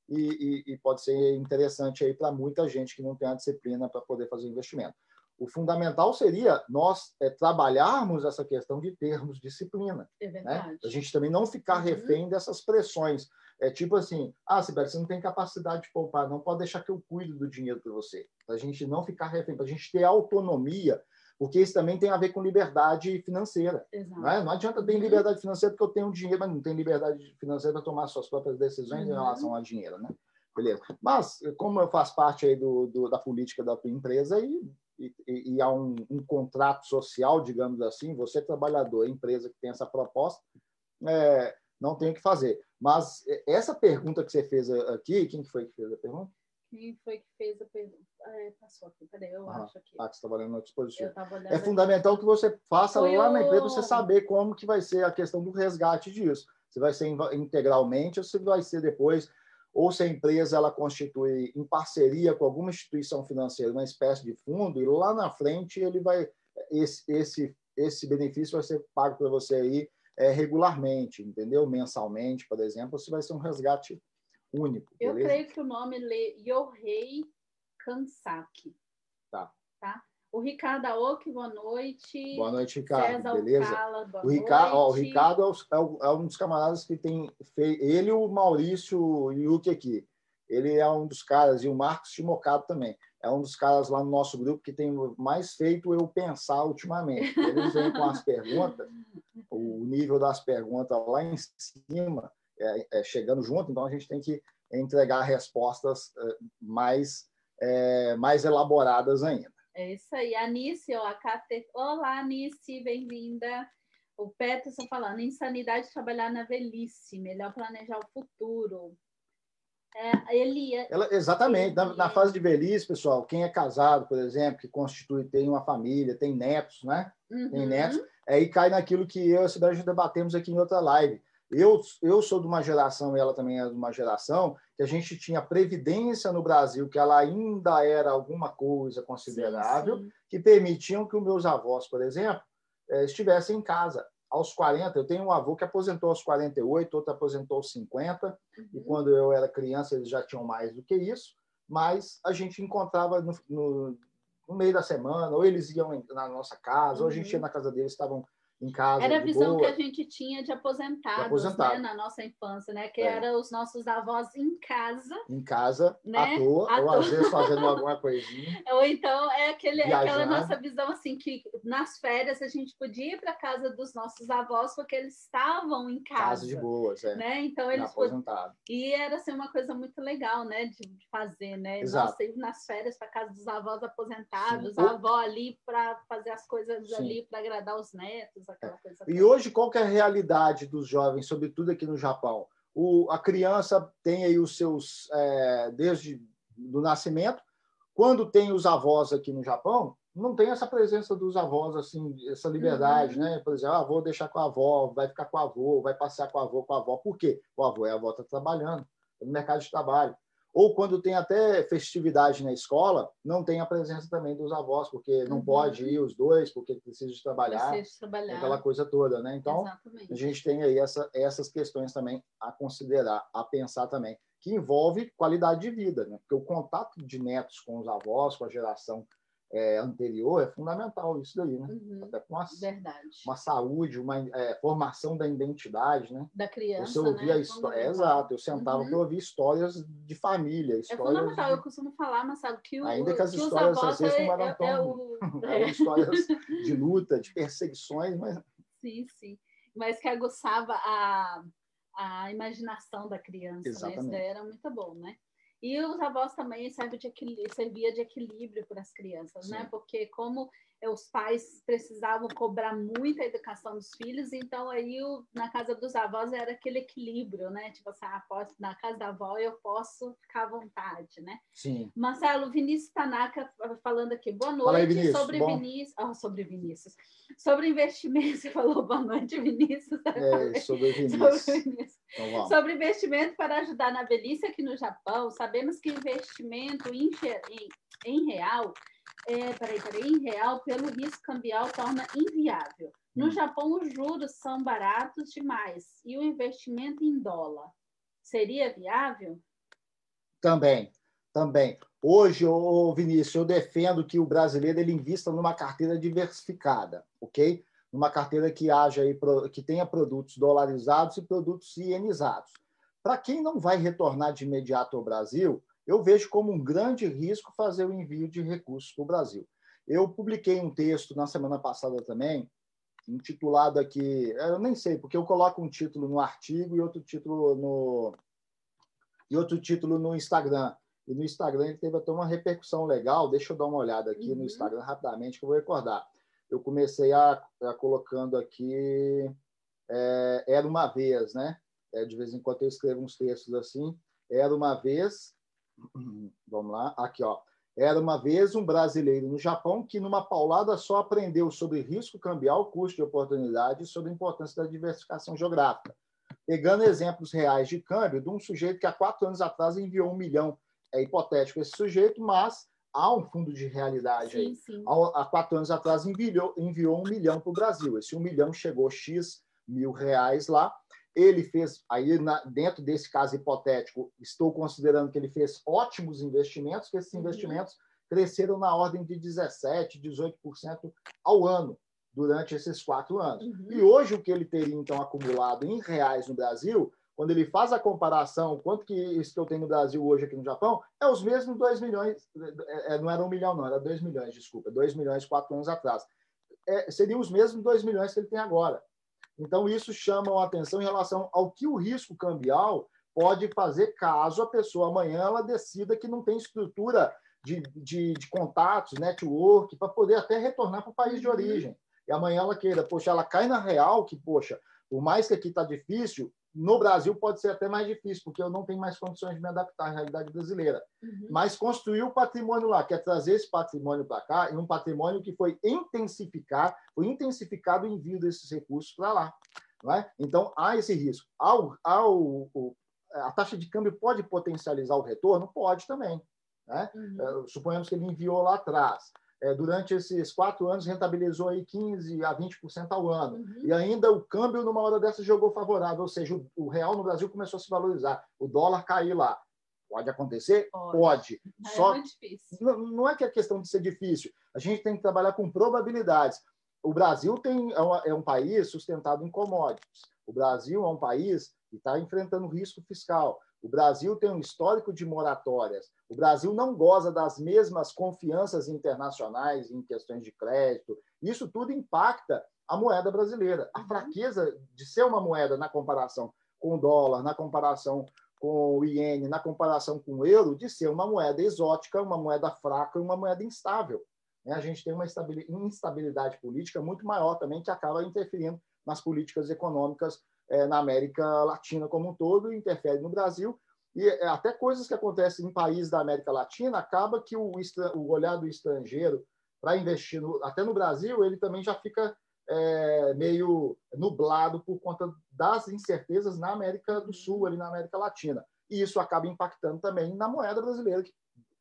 [0.08, 3.88] e, e, e pode ser interessante aí para muita gente que não tem a disciplina
[3.88, 4.94] para poder fazer investimento.
[5.36, 10.08] O fundamental seria nós é, trabalharmos essa questão de termos disciplina.
[10.20, 10.32] É né?
[10.32, 10.68] verdade.
[10.68, 10.78] Né?
[10.84, 11.84] A gente também não ficar uhum.
[11.84, 13.28] refém dessas pressões.
[13.60, 16.90] É tipo assim, ah, Sibeli, você não tem capacidade de poupar, não pode deixar que
[16.90, 18.26] eu cuide do dinheiro para você.
[18.46, 21.00] Para a gente não ficar refém, para a gente ter autonomia,
[21.38, 23.86] porque isso também tem a ver com liberdade financeira.
[23.92, 24.42] Né?
[24.42, 25.00] Não adianta ter uhum.
[25.00, 28.58] liberdade financeira porque eu tenho dinheiro, mas não tem liberdade financeira para tomar suas próprias
[28.58, 29.10] decisões uhum.
[29.10, 30.08] em relação ao dinheiro, né?
[30.54, 30.82] Beleza.
[31.00, 35.54] Mas, como eu faço parte aí do, do da política da tua empresa, e, e,
[35.54, 40.42] e há um, um, contrato social, digamos assim, você trabalhador, empresa que tem essa proposta,
[41.06, 42.60] é, não tem o que fazer.
[42.80, 46.30] Mas é, essa pergunta que você fez aqui, quem foi que fez a pergunta?
[46.70, 48.04] Quem foi que fez a pergunta?
[48.22, 49.96] É, passou aqui, peraí, eu ah, acho aqui.
[49.98, 51.12] Ah, que você está olhando na disposição.
[51.46, 52.20] É fundamental aqui.
[52.20, 55.50] que você faça lá na empresa você saber como que vai ser a questão do
[55.50, 56.46] resgate disso.
[56.68, 59.28] Se vai ser integralmente ou se vai ser depois,
[59.74, 64.34] ou se a empresa ela constitui em parceria com alguma instituição financeira, uma espécie de
[64.36, 66.30] fundo, e lá na frente ele vai
[66.70, 71.66] esse, esse, esse benefício vai ser pago para você aí é, regularmente, entendeu?
[71.68, 74.02] Mensalmente, por exemplo, se vai ser um resgate
[74.52, 74.92] único.
[74.98, 77.24] Eu creio que o nome é Yohei
[77.78, 78.76] Kansaki.
[79.30, 79.52] Tá.
[79.80, 80.02] Tá?
[80.32, 82.36] O Ricardo Aoki, boa noite.
[82.36, 83.16] Boa noite, Ricardo.
[83.16, 83.72] César beleza?
[83.72, 87.28] Ocala, boa o Ricardo, ó, o Ricardo é, o, é, um dos camaradas que tem
[87.54, 87.82] feito.
[87.82, 90.06] Ele e o Maurício Yuki aqui.
[90.48, 92.96] Ele é um dos caras, e o Marcos Timocado também.
[93.22, 97.38] É um dos caras lá no nosso grupo que tem mais feito eu pensar ultimamente.
[97.38, 98.88] Eles vêm com as perguntas,
[99.50, 104.20] o nível das perguntas lá em cima, é, é, chegando junto, então a gente tem
[104.20, 107.28] que entregar respostas é, mais,
[107.60, 109.52] é, mais elaboradas ainda.
[109.74, 110.34] É isso aí.
[110.34, 111.68] Anice, ó, a Cate...
[111.74, 113.68] Olá, Anice, bem-vinda.
[114.16, 118.96] O Peterson falando, insanidade de trabalhar na velhice, melhor planejar o futuro.
[119.96, 121.74] É, ele, Ela, exatamente.
[121.74, 125.64] Na, na, fase de velhice, pessoal, quem é casado, por exemplo, que constitui, tem uma
[125.64, 127.12] família, tem netos, né?
[127.30, 127.50] Uhum.
[127.50, 131.20] Tem netos, aí cai naquilo que eu e a Cidade debatemos aqui em outra live.
[131.50, 134.86] Eu, eu sou de uma geração, e ela também é de uma geração, que a
[134.86, 140.10] gente tinha previdência no Brasil, que ela ainda era alguma coisa considerável, sim, sim.
[140.28, 142.40] que permitiam que os meus avós, por exemplo,
[142.88, 144.98] eh, estivessem em casa aos 40.
[144.98, 148.68] Eu tenho um avô que aposentou aos 48, outro aposentou aos 50, uhum.
[148.72, 151.34] e quando eu era criança eles já tinham mais do que isso,
[151.68, 153.98] mas a gente encontrava no, no,
[154.48, 157.04] no meio da semana, ou eles iam na nossa casa, uhum.
[157.04, 157.42] ou a gente ia uhum.
[157.42, 158.24] na casa deles, estavam
[158.60, 159.04] em casa.
[159.04, 159.60] Era a visão boa.
[159.60, 161.74] que a gente tinha de aposentados, de aposentado.
[161.74, 162.88] né, na nossa infância, né?
[162.88, 163.06] Que é.
[163.06, 165.16] eram os nossos avós em casa.
[165.28, 166.18] Em casa, né?
[166.18, 166.98] à toa, à ou toa.
[166.98, 168.62] às vezes fazendo alguma coisinha.
[168.72, 173.20] Ou então é aquele, aquela nossa visão assim que nas férias a gente podia ir
[173.20, 176.20] para casa dos nossos avós porque eles estavam em casa.
[176.20, 177.16] Casa de boas, é.
[177.16, 177.40] Né?
[177.40, 178.56] Então eles aposentados.
[178.68, 181.80] E era assim uma coisa muito legal, né, de, de fazer, né?
[181.80, 182.14] Exato.
[182.20, 184.80] Nós nas férias para casa dos avós aposentados, Sim.
[184.80, 186.94] a avó ali para fazer as coisas Sim.
[186.96, 189.04] ali para agradar os netos aquela coisa.
[189.06, 192.46] E hoje, qual é a realidade dos jovens, sobretudo aqui no Japão?
[192.74, 196.22] O, a criança tem aí os seus, é, desde
[196.56, 197.42] do nascimento,
[197.94, 202.48] quando tem os avós aqui no Japão, não tem essa presença dos avós, assim, essa
[202.48, 203.24] liberdade, uhum.
[203.24, 203.38] né?
[203.44, 206.30] Por exemplo, ah, vou deixar com a avó, vai ficar com a avó, vai passear
[206.30, 206.96] com a avó, com a avó.
[206.96, 207.40] Por quê?
[207.56, 208.86] O avô é a avó está trabalhando,
[209.20, 210.16] no mercado de trabalho.
[210.52, 215.24] Ou quando tem até festividade na escola, não tem a presença também dos avós, porque
[215.24, 215.44] não uhum.
[215.44, 218.36] pode ir os dois, porque precisa de trabalhar, precisa de trabalhar.
[218.36, 219.36] aquela coisa toda, né?
[219.36, 220.12] Então, Exatamente.
[220.12, 225.12] a gente tem aí essa, essas questões também a considerar, a pensar também, que envolve
[225.16, 226.18] qualidade de vida, né?
[226.18, 229.06] Porque o contato de netos com os avós, com a geração
[229.52, 231.66] é, anterior, é fundamental isso daí, né?
[231.68, 232.04] Uhum.
[232.04, 232.46] Até com uma,
[233.26, 236.28] uma saúde, uma é, formação da identidade, né?
[236.34, 237.42] Da criança, Você ouvia né?
[237.74, 238.88] é, exato, eu sentava uhum.
[238.88, 240.76] para ouvir histórias de família.
[240.76, 241.52] É histórias é fundamental, de...
[241.52, 244.32] eu costumo falar, mas sabe que o Ainda que as que histórias às vezes não
[244.32, 245.10] eram é, tão...
[245.20, 245.44] É o...
[245.44, 246.26] eram histórias
[246.64, 248.38] de luta, de perseguições, mas...
[248.80, 249.38] Sim, sim.
[249.74, 251.44] Mas que aguçava a,
[251.96, 253.96] a imaginação da criança, Exatamente.
[253.96, 254.02] né?
[254.02, 255.16] Isso daí era muito bom, né?
[255.62, 257.06] E os avós também servem de
[257.54, 259.58] servia de equilíbrio para as crianças, né?
[259.58, 259.62] Sim.
[259.64, 259.68] né?
[259.70, 260.50] Porque como
[260.88, 266.32] os pais precisavam cobrar muita educação dos filhos, então aí o, na casa dos avós
[266.32, 267.70] era aquele equilíbrio, né?
[267.72, 271.38] Tipo assim, ah, posso, na casa da avó eu posso ficar à vontade, né?
[271.52, 271.92] Sim.
[271.94, 275.18] Marcelo, Vinícius Tanaka falando aqui, boa noite aí, Vinícius.
[275.18, 275.58] sobre Bom.
[275.58, 276.94] Vinícius, oh, sobre Vinícius,
[277.36, 280.00] sobre investimento, você falou boa noite, Vinícius.
[280.06, 281.42] É, sobre Vinícius.
[281.42, 282.00] Sobre, Vinícius.
[282.18, 287.10] Então, sobre investimento para ajudar na velhice aqui no Japão, sabemos que investimento em,
[287.50, 287.68] em,
[288.06, 288.72] em real
[289.30, 292.92] é, peraí, peraí, em real, pelo risco cambial, torna inviável.
[293.14, 293.30] No hum.
[293.30, 297.70] Japão, os juros são baratos demais e o investimento em dólar
[298.22, 299.40] seria viável?
[300.40, 300.90] Também,
[301.32, 301.78] também.
[302.02, 307.64] Hoje, ô Vinícius, eu defendo que o brasileiro ele invista numa carteira diversificada, ok?
[307.92, 309.18] Numa carteira que haja aí,
[309.52, 312.52] que tenha produtos dolarizados e produtos ienizados.
[313.02, 317.52] Para quem não vai retornar de imediato ao Brasil, eu vejo como um grande risco
[317.56, 319.46] fazer o envio de recursos para o Brasil.
[319.86, 322.50] Eu publiquei um texto na semana passada também,
[323.08, 327.54] intitulado aqui, eu nem sei, porque eu coloco um título no artigo e outro título
[327.54, 328.14] no
[329.30, 330.74] e outro título no Instagram.
[331.06, 333.30] E no Instagram ele teve até uma repercussão legal.
[333.30, 334.38] Deixa eu dar uma olhada aqui uhum.
[334.38, 336.06] no Instagram rapidamente que eu vou recordar.
[336.50, 338.74] Eu comecei a, a colocando aqui
[339.88, 341.58] é, era uma vez, né?
[341.92, 343.96] É, de vez em quando eu escrevo uns textos assim.
[344.30, 345.34] Era uma vez
[346.48, 347.38] Vamos lá, aqui, ó.
[347.78, 352.70] Era uma vez um brasileiro no Japão que, numa paulada só, aprendeu sobre risco cambial,
[352.70, 355.94] custo de oportunidade e sobre a importância da diversificação geográfica.
[356.46, 360.16] Pegando exemplos reais de câmbio de um sujeito que há quatro anos atrás enviou um
[360.16, 360.58] milhão.
[360.92, 364.56] É hipotético esse sujeito, mas há um fundo de realidade sim, aí.
[364.56, 364.84] Sim.
[365.14, 367.96] Há, quatro anos atrás enviou, enviou um milhão para o Brasil.
[367.96, 370.74] Esse um milhão chegou X mil reais lá
[371.14, 376.88] ele fez, aí na, dentro desse caso hipotético, estou considerando que ele fez ótimos investimentos,
[376.88, 377.20] que esses uhum.
[377.20, 377.76] investimentos
[378.08, 380.92] cresceram na ordem de 17%, 18%
[381.24, 381.78] ao ano
[382.12, 383.46] durante esses quatro anos.
[383.46, 383.66] Uhum.
[383.70, 387.72] E hoje o que ele teria, então, acumulado em reais no Brasil, quando ele faz
[387.72, 391.06] a comparação, quanto que isso que eu tenho no Brasil hoje aqui no Japão, é
[391.06, 392.26] os mesmos 2 milhões,
[392.86, 396.02] é, não era um milhão, não, era 2 milhões, desculpa, 2 milhões quatro anos atrás.
[396.66, 398.82] É, seriam os mesmos 2 milhões que ele tem agora.
[399.40, 404.42] Então, isso chama a atenção em relação ao que o risco cambial pode fazer caso
[404.42, 407.12] a pessoa amanhã ela decida que não tem estrutura
[407.44, 411.32] de, de, de contatos, network, para poder até retornar para o país de uhum.
[411.32, 411.76] origem.
[412.06, 415.48] E amanhã ela queira, poxa, ela cai na real, que, poxa, por mais que aqui
[415.48, 419.34] está difícil, no Brasil pode ser até mais difícil, porque eu não tenho mais condições
[419.34, 420.82] de me adaptar à realidade brasileira.
[421.02, 421.28] Uhum.
[421.30, 425.34] Mas construir o patrimônio lá, quer trazer esse patrimônio para cá, e um patrimônio que
[425.36, 429.34] foi intensificar, foi intensificado o envio desses recursos para lá.
[429.82, 430.10] Não é?
[430.18, 431.26] Então, há esse risco.
[431.38, 432.50] Ao, ao,
[433.12, 435.50] a taxa de câmbio pode potencializar o retorno?
[435.54, 436.20] Pode também.
[436.66, 436.90] Né?
[436.94, 437.44] Uhum.
[437.44, 439.12] É, suponhamos que ele enviou lá atrás
[439.42, 443.36] é, durante esses quatro anos, rentabilizou aí 15% a 20% ao ano.
[443.36, 443.60] Uhum.
[443.62, 447.02] E ainda o câmbio, numa hora dessa, jogou favorável, ou seja, o, o, real no
[447.02, 449.40] Brasil começou a se valorizar, o dólar cair lá.
[449.88, 450.68] Pode acontecer?
[450.70, 450.98] Pode.
[450.98, 451.42] Pode.
[451.66, 452.58] É Só, difícil.
[452.60, 455.50] Não, não é que é questão de ser difícil, a gente tem que trabalhar com
[455.50, 456.38] probabilidades.
[456.82, 460.02] O Brasil tem, é, uma, é um país sustentado em commodities.
[460.26, 463.40] O Brasil é um país que está enfrentando risco fiscal.
[463.62, 465.90] O Brasil tem um histórico de moratórias.
[466.08, 470.98] O Brasil não goza das mesmas confianças internacionais em questões de crédito.
[471.22, 473.70] Isso tudo impacta a moeda brasileira.
[473.74, 473.86] A uhum.
[473.86, 478.06] fraqueza de ser uma moeda na comparação com o dólar, na comparação
[478.40, 482.50] com o iene, na comparação com o euro, de ser uma moeda exótica, uma moeda
[482.50, 484.02] fraca e uma moeda instável.
[484.44, 484.54] Né?
[484.54, 490.22] A gente tem uma instabilidade política muito maior também, que acaba interferindo nas políticas econômicas
[490.50, 493.58] é, na América Latina como um todo, interfere no Brasil,
[493.94, 497.52] e é, até coisas que acontecem em países da América Latina, acaba que o,
[497.94, 499.24] o olhar do estrangeiro
[499.60, 502.16] para investir, no, até no Brasil, ele também já fica
[502.48, 508.44] é, meio nublado por conta das incertezas na América do Sul, ali na América Latina.
[508.68, 511.12] E isso acaba impactando também na moeda brasileira, que,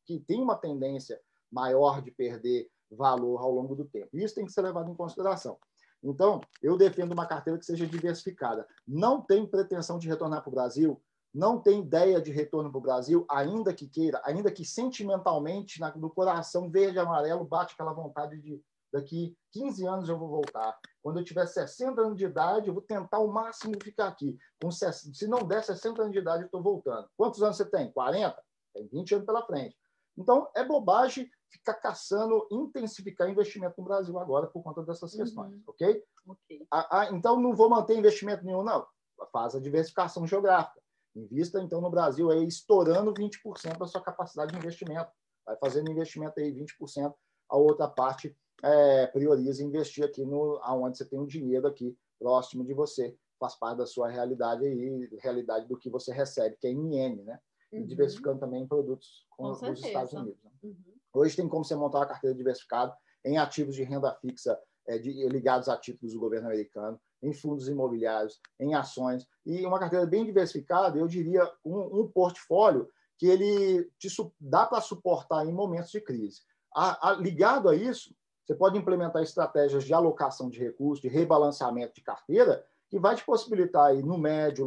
[0.06, 1.20] que tem uma tendência
[1.50, 4.08] maior de perder valor ao longo do tempo.
[4.12, 5.58] Isso tem que ser levado em consideração.
[6.02, 8.66] Então, eu defendo uma carteira que seja diversificada.
[8.86, 11.00] Não tem pretensão de retornar para o Brasil,
[11.32, 16.10] não tem ideia de retorno para o Brasil, ainda que queira, ainda que sentimentalmente, no
[16.10, 18.60] coração verde e amarelo, bate aquela vontade de
[18.92, 20.76] daqui 15 anos eu vou voltar.
[21.02, 24.36] Quando eu tiver 60 anos de idade, eu vou tentar o máximo ficar aqui.
[24.60, 27.08] Com, se não der 60 anos de idade, eu estou voltando.
[27.16, 27.92] Quantos anos você tem?
[27.92, 28.42] 40?
[28.74, 29.76] Tem 20 anos pela frente.
[30.20, 35.18] Então, é bobagem ficar caçando intensificar investimento no Brasil agora por conta dessas uhum.
[35.18, 35.62] questões, uhum.
[35.66, 36.04] ok?
[36.26, 36.66] okay.
[36.70, 38.86] A, a, então, não vou manter investimento nenhum, não.
[39.32, 40.80] Faz a diversificação geográfica.
[41.14, 45.10] Invista, então, no Brasil, aí, estourando 20% da sua capacidade de investimento.
[45.44, 47.12] Vai fazendo investimento aí 20%,
[47.48, 52.64] a outra parte é, prioriza investir aqui no aonde você tem um dinheiro aqui próximo
[52.64, 56.70] de você, faz parte da sua realidade aí, realidade do que você recebe, que é
[56.70, 57.40] em iene, né?
[57.72, 57.80] Uhum.
[57.80, 60.42] E diversificando também em produtos com, com dos Estados Unidos.
[60.42, 60.50] Né?
[60.62, 60.76] Uhum.
[61.14, 65.28] Hoje tem como você montar uma carteira diversificada em ativos de renda fixa é, de,
[65.28, 70.24] ligados a títulos do governo americano, em fundos imobiliários, em ações, e uma carteira bem
[70.24, 74.08] diversificada, eu diria um, um portfólio que ele te
[74.40, 76.40] dá para suportar em momentos de crise.
[76.74, 81.94] A, a, ligado a isso, você pode implementar estratégias de alocação de recursos, de rebalanceamento
[81.94, 84.66] de carteira, que vai te possibilitar aí, no médio,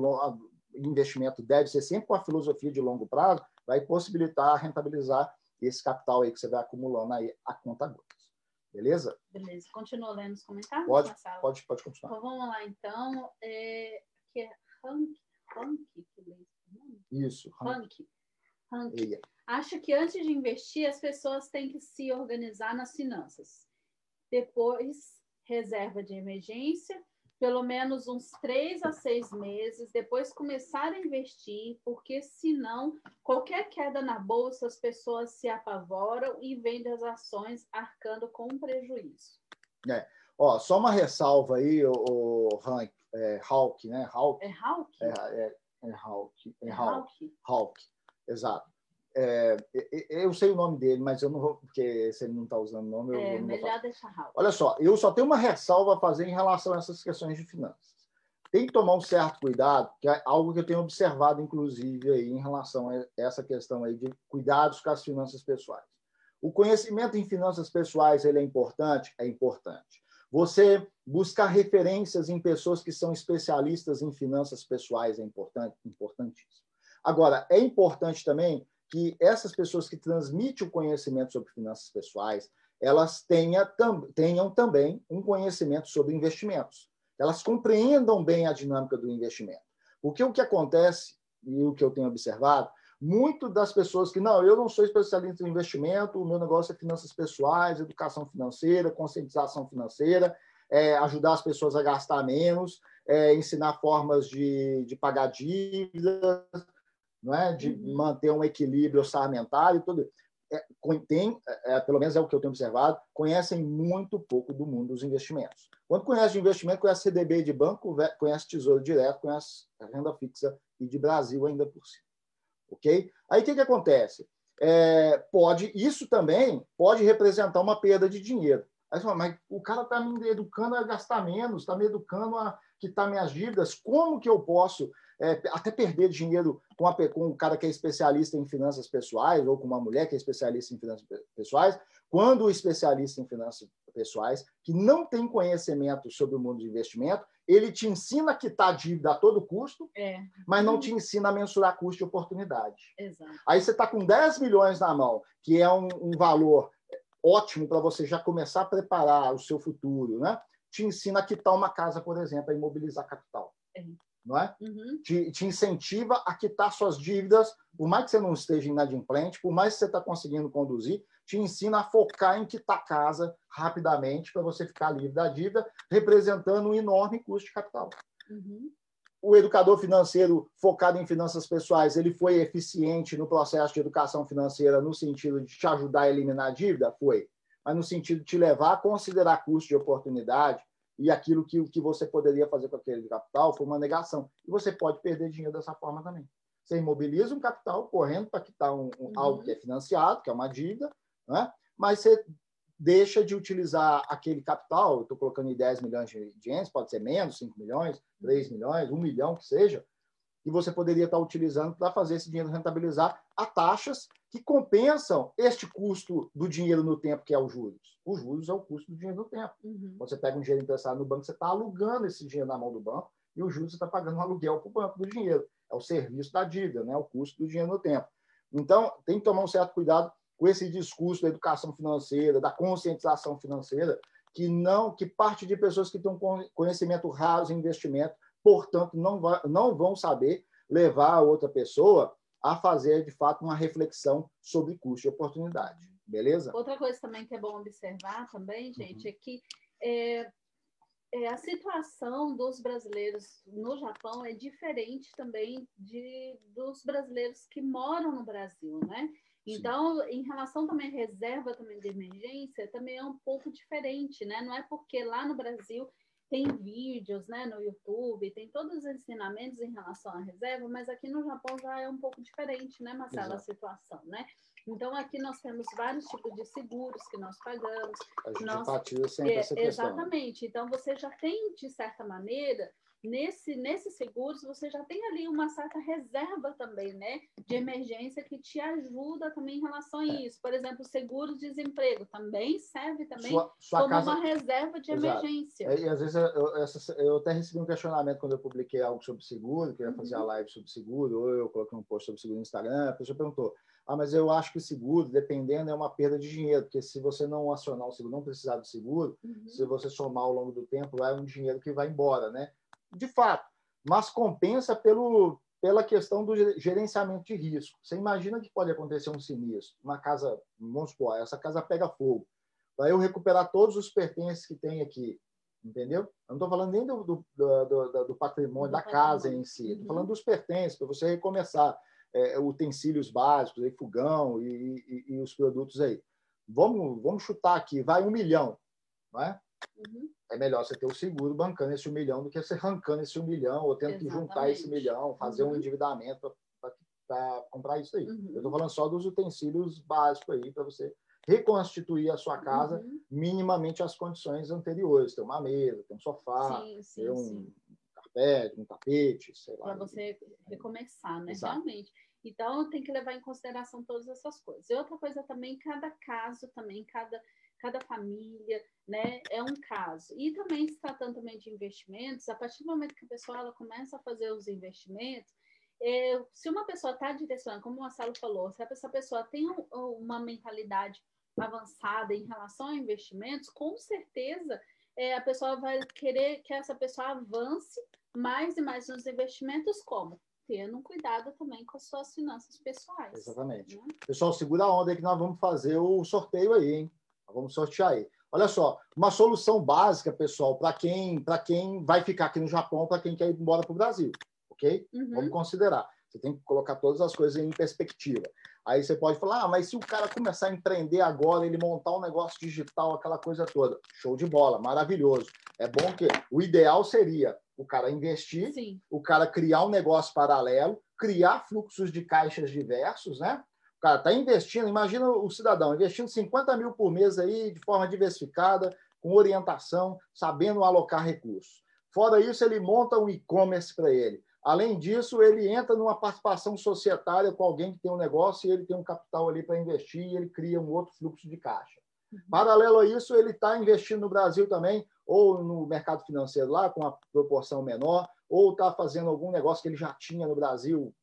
[0.75, 6.21] investimento deve ser sempre com a filosofia de longo prazo, vai possibilitar rentabilizar esse capital
[6.21, 8.13] aí que você vai acumulando aí a conta gotas.
[8.73, 9.17] Beleza?
[9.31, 9.67] Beleza.
[9.71, 10.87] Continua lendo os comentários?
[10.87, 12.11] Pode, pode, pode continuar.
[12.11, 13.31] Então, vamos lá, então.
[13.41, 14.03] É,
[14.33, 14.49] que é
[14.83, 15.13] Hank,
[17.11, 17.51] Isso.
[17.61, 18.07] Hank.
[19.45, 23.67] Acho que antes de investir, as pessoas têm que se organizar nas finanças.
[24.31, 26.99] Depois, reserva de emergência
[27.43, 34.01] pelo menos uns três a seis meses, depois começar a investir, porque senão qualquer queda
[34.01, 39.41] na bolsa as pessoas se apavoram e vendem as ações arcando com um prejuízo.
[39.89, 40.07] É.
[40.37, 44.09] Ó, só uma ressalva aí, o, o Hank, é, Hawk, né?
[44.13, 44.45] Hawk.
[44.45, 44.97] É Hawk?
[45.01, 46.55] É, é, é Hawk.
[46.61, 47.35] É, é Hawk.
[47.45, 47.81] Hawk.
[48.25, 48.71] Exato.
[49.15, 49.57] É,
[50.09, 52.87] eu sei o nome dele, mas eu não vou, porque se ele não está usando
[52.87, 54.31] o nome, eu é, não melhor deixar Raul.
[54.35, 57.43] Olha só, eu só tenho uma ressalva a fazer em relação a essas questões de
[57.43, 57.93] finanças.
[58.51, 62.29] Tem que tomar um certo cuidado, que é algo que eu tenho observado, inclusive, aí,
[62.29, 65.85] em relação a essa questão aí de cuidados com as finanças pessoais.
[66.41, 69.13] O conhecimento em finanças pessoais ele é importante?
[69.17, 70.03] É importante.
[70.31, 76.63] Você buscar referências em pessoas que são especialistas em finanças pessoais é importante, importantíssimo.
[77.03, 82.47] Agora, é importante também que essas pessoas que transmitem o conhecimento sobre finanças pessoais,
[82.79, 86.91] elas tenha, tam, tenham também um conhecimento sobre investimentos.
[87.17, 89.63] Elas compreendam bem a dinâmica do investimento.
[89.99, 92.69] Porque o que acontece, e o que eu tenho observado,
[93.01, 96.77] muito das pessoas que, não, eu não sou especialista em investimento, o meu negócio é
[96.77, 100.37] finanças pessoais, educação financeira, conscientização financeira,
[100.69, 106.43] é, ajudar as pessoas a gastar menos, é, ensinar formas de, de pagar dívidas,
[107.23, 107.55] não é?
[107.55, 107.95] de uhum.
[107.95, 110.09] manter um equilíbrio orçamentário, tudo.
[110.51, 110.63] É,
[111.07, 114.89] tem, é, pelo menos é o que eu tenho observado, conhecem muito pouco do mundo
[114.89, 115.69] dos investimentos.
[115.87, 120.87] Quando conhece de investimento, conhece CDB de banco, conhece Tesouro Direto, conhece renda fixa e
[120.87, 122.03] de Brasil ainda por cima.
[122.69, 123.11] Ok?
[123.29, 124.27] Aí o que, que acontece?
[124.61, 128.63] É, pode, isso também pode representar uma perda de dinheiro.
[128.91, 132.37] Aí você fala, mas o cara está me educando a gastar menos, está me educando
[132.37, 134.91] a quitar minhas dívidas, como que eu posso
[135.23, 139.47] é, até perder dinheiro com, a, com um cara que é especialista em finanças pessoais
[139.47, 143.69] ou com uma mulher que é especialista em finanças pessoais, quando o especialista em finanças
[143.93, 148.75] pessoais, que não tem conhecimento sobre o mundo de investimento, ele te ensina a quitar
[148.75, 150.19] dívida a todo custo, é.
[150.45, 152.93] mas não te ensina a mensurar custo e oportunidade.
[152.97, 153.31] Exato.
[153.47, 156.69] Aí você está com 10 milhões na mão, que é um, um valor
[157.23, 160.39] ótimo para você já começar a preparar o seu futuro, né?
[160.69, 163.53] Te ensina a quitar uma casa, por exemplo, a imobilizar capital.
[163.75, 163.83] É
[164.25, 164.55] não é?
[164.61, 165.01] Uhum.
[165.03, 169.51] Te, te, incentiva a quitar suas dívidas, por mais que você não esteja inadimplente, por
[169.51, 174.41] mais que você está conseguindo conduzir, te ensina a focar em quitar casa rapidamente para
[174.41, 177.89] você ficar livre da dívida, representando um enorme custo de capital.
[178.29, 178.71] Uhum.
[179.21, 184.81] O educador financeiro focado em finanças pessoais, ele foi eficiente no processo de educação financeira
[184.81, 186.91] no sentido de te ajudar a eliminar a dívida?
[186.99, 187.29] Foi.
[187.63, 190.61] Mas no sentido de te levar a considerar custo de oportunidade,
[190.97, 194.29] e aquilo que, que você poderia fazer com aquele capital foi uma negação.
[194.47, 196.27] E você pode perder dinheiro dessa forma também.
[196.63, 199.13] Você imobiliza um capital correndo para quitar um, um, uhum.
[199.15, 200.89] algo que é financiado, que é uma dívida,
[201.27, 201.51] né?
[201.77, 202.25] mas você
[202.79, 207.37] deixa de utilizar aquele capital, estou colocando em 10 milhões de ienes, pode ser menos,
[207.37, 209.85] 5 milhões, 3 milhões, 1 milhão que seja,
[210.43, 215.65] que você poderia estar utilizando para fazer esse dinheiro rentabilizar a taxas que compensam este
[215.65, 217.97] custo do dinheiro no tempo, que é os juros.
[218.05, 219.53] Os juros é o custo do dinheiro no tempo.
[219.63, 219.95] Uhum.
[219.97, 222.73] Quando você pega um dinheiro emprestado no banco, você está alugando esse dinheiro na mão
[222.73, 225.45] do banco e os juros você está pagando um aluguel para o banco do dinheiro.
[225.71, 226.95] É o serviço da dívida, né?
[226.97, 228.07] o custo do dinheiro no tempo.
[228.51, 233.39] Então, tem que tomar um certo cuidado com esse discurso da educação financeira, da conscientização
[233.39, 233.97] financeira,
[234.33, 236.19] que não que parte de pessoas que têm
[236.53, 242.57] conhecimento raso em investimento portanto, não, vai, não vão saber levar a outra pessoa a
[242.57, 245.79] fazer, de fato, uma reflexão sobre custo e oportunidade.
[246.05, 246.51] Beleza?
[246.53, 249.09] Outra coisa também que é bom observar também, gente, uhum.
[249.09, 249.41] é que
[249.81, 250.31] é,
[251.13, 258.11] é, a situação dos brasileiros no Japão é diferente também de, dos brasileiros que moram
[258.11, 259.09] no Brasil, né?
[259.45, 260.09] Então, Sim.
[260.09, 264.41] em relação também à reserva também de emergência, também é um pouco diferente, né?
[264.41, 265.87] Não é porque lá no Brasil
[266.33, 271.07] tem vídeos né, no YouTube, tem todos os ensinamentos em relação à reserva, mas aqui
[271.07, 274.25] no Japão já é um pouco diferente, né, Marcela, a situação, né?
[274.67, 277.99] Então, aqui nós temos vários tipos de seguros que nós pagamos.
[278.25, 279.13] A gente nós...
[279.13, 279.85] sempre é, essa questão.
[279.85, 280.47] Exatamente.
[280.47, 282.71] Então, você já tem, de certa maneira,
[283.03, 287.21] nesse, nesses seguros você já tem ali uma certa reserva também, né?
[287.45, 290.25] De emergência que te ajuda também em relação a é.
[290.25, 290.39] isso.
[290.41, 294.11] Por exemplo, seguro de desemprego também serve também sua, sua como casa...
[294.11, 295.25] uma reserva de Exato.
[295.25, 295.79] emergência.
[295.79, 299.23] E às vezes eu, essa, eu, até recebi um questionamento quando eu publiquei algo sobre
[299.23, 300.21] seguro, que ia fazer uhum.
[300.21, 303.17] a live sobre seguro, ou eu coloquei um post sobre seguro no Instagram, a pessoa
[303.17, 303.53] perguntou.
[303.85, 307.01] Ah, mas eu acho que o seguro, dependendo, é uma perda de dinheiro, porque se
[307.01, 309.45] você não acionar o seguro, não precisar do seguro, uhum.
[309.45, 312.49] se você somar ao longo do tempo, é um dinheiro que vai embora, né?
[312.95, 313.45] De fato,
[313.87, 317.77] mas compensa pelo, pela questão do gerenciamento de risco.
[317.81, 322.27] Você imagina que pode acontecer um sinistro, uma casa, vamos supor, essa casa pega fogo,
[322.77, 325.19] para eu recuperar todos os pertences que tem aqui,
[325.63, 326.01] entendeu?
[326.01, 329.07] Eu não estou falando nem do, do, do, do patrimônio da patrimônio.
[329.07, 329.87] casa em si, estou uhum.
[329.87, 331.77] falando dos pertences, para você recomeçar
[332.13, 336.01] é, utensílios básicos, aí, fogão e, e, e, os produtos aí.
[336.47, 338.57] Vamos, vamos chutar aqui, vai um milhão,
[339.11, 339.39] não é?
[339.77, 343.03] Uhum é melhor você ter o seguro bancando esse um milhão do que você arrancando
[343.03, 344.11] esse um milhão ou tendo Exatamente.
[344.11, 345.51] que juntar esse milhão, fazer uhum.
[345.51, 346.35] um endividamento
[347.07, 348.09] para comprar isso aí.
[348.09, 348.29] Uhum.
[348.31, 350.93] Eu estou falando só dos utensílios básicos aí para você
[351.27, 352.99] reconstituir a sua casa uhum.
[353.09, 355.13] minimamente as condições anteriores.
[355.13, 357.53] Ter uma mesa, ter um sofá, sim, sim, ter um sim.
[357.93, 359.65] carpete, um tapete, sei lá.
[359.65, 361.31] Para você recomeçar, né?
[361.31, 361.53] Exato.
[361.53, 361.91] Realmente.
[362.25, 364.69] Então, tem que levar em consideração todas essas coisas.
[364.69, 367.21] E outra coisa também, cada caso também, cada
[367.63, 369.21] cada família, né?
[369.31, 370.13] É um caso.
[370.17, 373.53] E também se tratando também de investimentos, a partir do momento que a pessoa ela
[373.53, 375.33] começa a fazer os investimentos,
[375.81, 379.65] é, se uma pessoa está direcionando, como o Marcelo falou, se essa pessoa tem um,
[379.71, 381.01] uma mentalidade
[381.39, 384.61] avançada em relação a investimentos, com certeza
[384.97, 387.79] é, a pessoa vai querer que essa pessoa avance
[388.15, 390.19] mais e mais nos investimentos, como?
[390.45, 393.13] Tendo cuidado também com as suas finanças pessoais.
[393.17, 393.77] Exatamente.
[393.77, 393.83] Né?
[394.05, 396.91] Pessoal, segura a onda aí que nós vamos fazer o sorteio aí, hein?
[397.33, 398.07] Vamos sortear aí.
[398.31, 403.01] Olha só, uma solução básica, pessoal, para quem, quem vai ficar aqui no Japão, para
[403.01, 404.11] quem quer ir embora para o Brasil,
[404.49, 404.87] ok?
[404.91, 405.11] Uhum.
[405.13, 405.87] Vamos considerar.
[406.09, 408.27] Você tem que colocar todas as coisas em perspectiva.
[408.65, 411.95] Aí você pode falar, ah, mas se o cara começar a empreender agora, ele montar
[411.95, 415.27] um negócio digital, aquela coisa toda, show de bola, maravilhoso.
[415.59, 418.81] É bom que o ideal seria o cara investir, Sim.
[418.89, 423.43] o cara criar um negócio paralelo, criar fluxos de caixas diversos, né?
[423.83, 428.73] Cara está investindo, imagina o cidadão investindo 50 mil por mês aí de forma diversificada,
[429.01, 431.61] com orientação, sabendo alocar recursos.
[431.93, 434.23] Fora isso, ele monta um e-commerce para ele.
[434.41, 438.65] Além disso, ele entra numa participação societária com alguém que tem um negócio e ele
[438.65, 441.81] tem um capital ali para investir e ele cria um outro fluxo de caixa.
[442.11, 442.19] Uhum.
[442.31, 446.81] Paralelo a isso, ele está investindo no Brasil também, ou no mercado financeiro lá, com
[446.81, 450.93] uma proporção menor, ou está fazendo algum negócio que ele já tinha no Brasil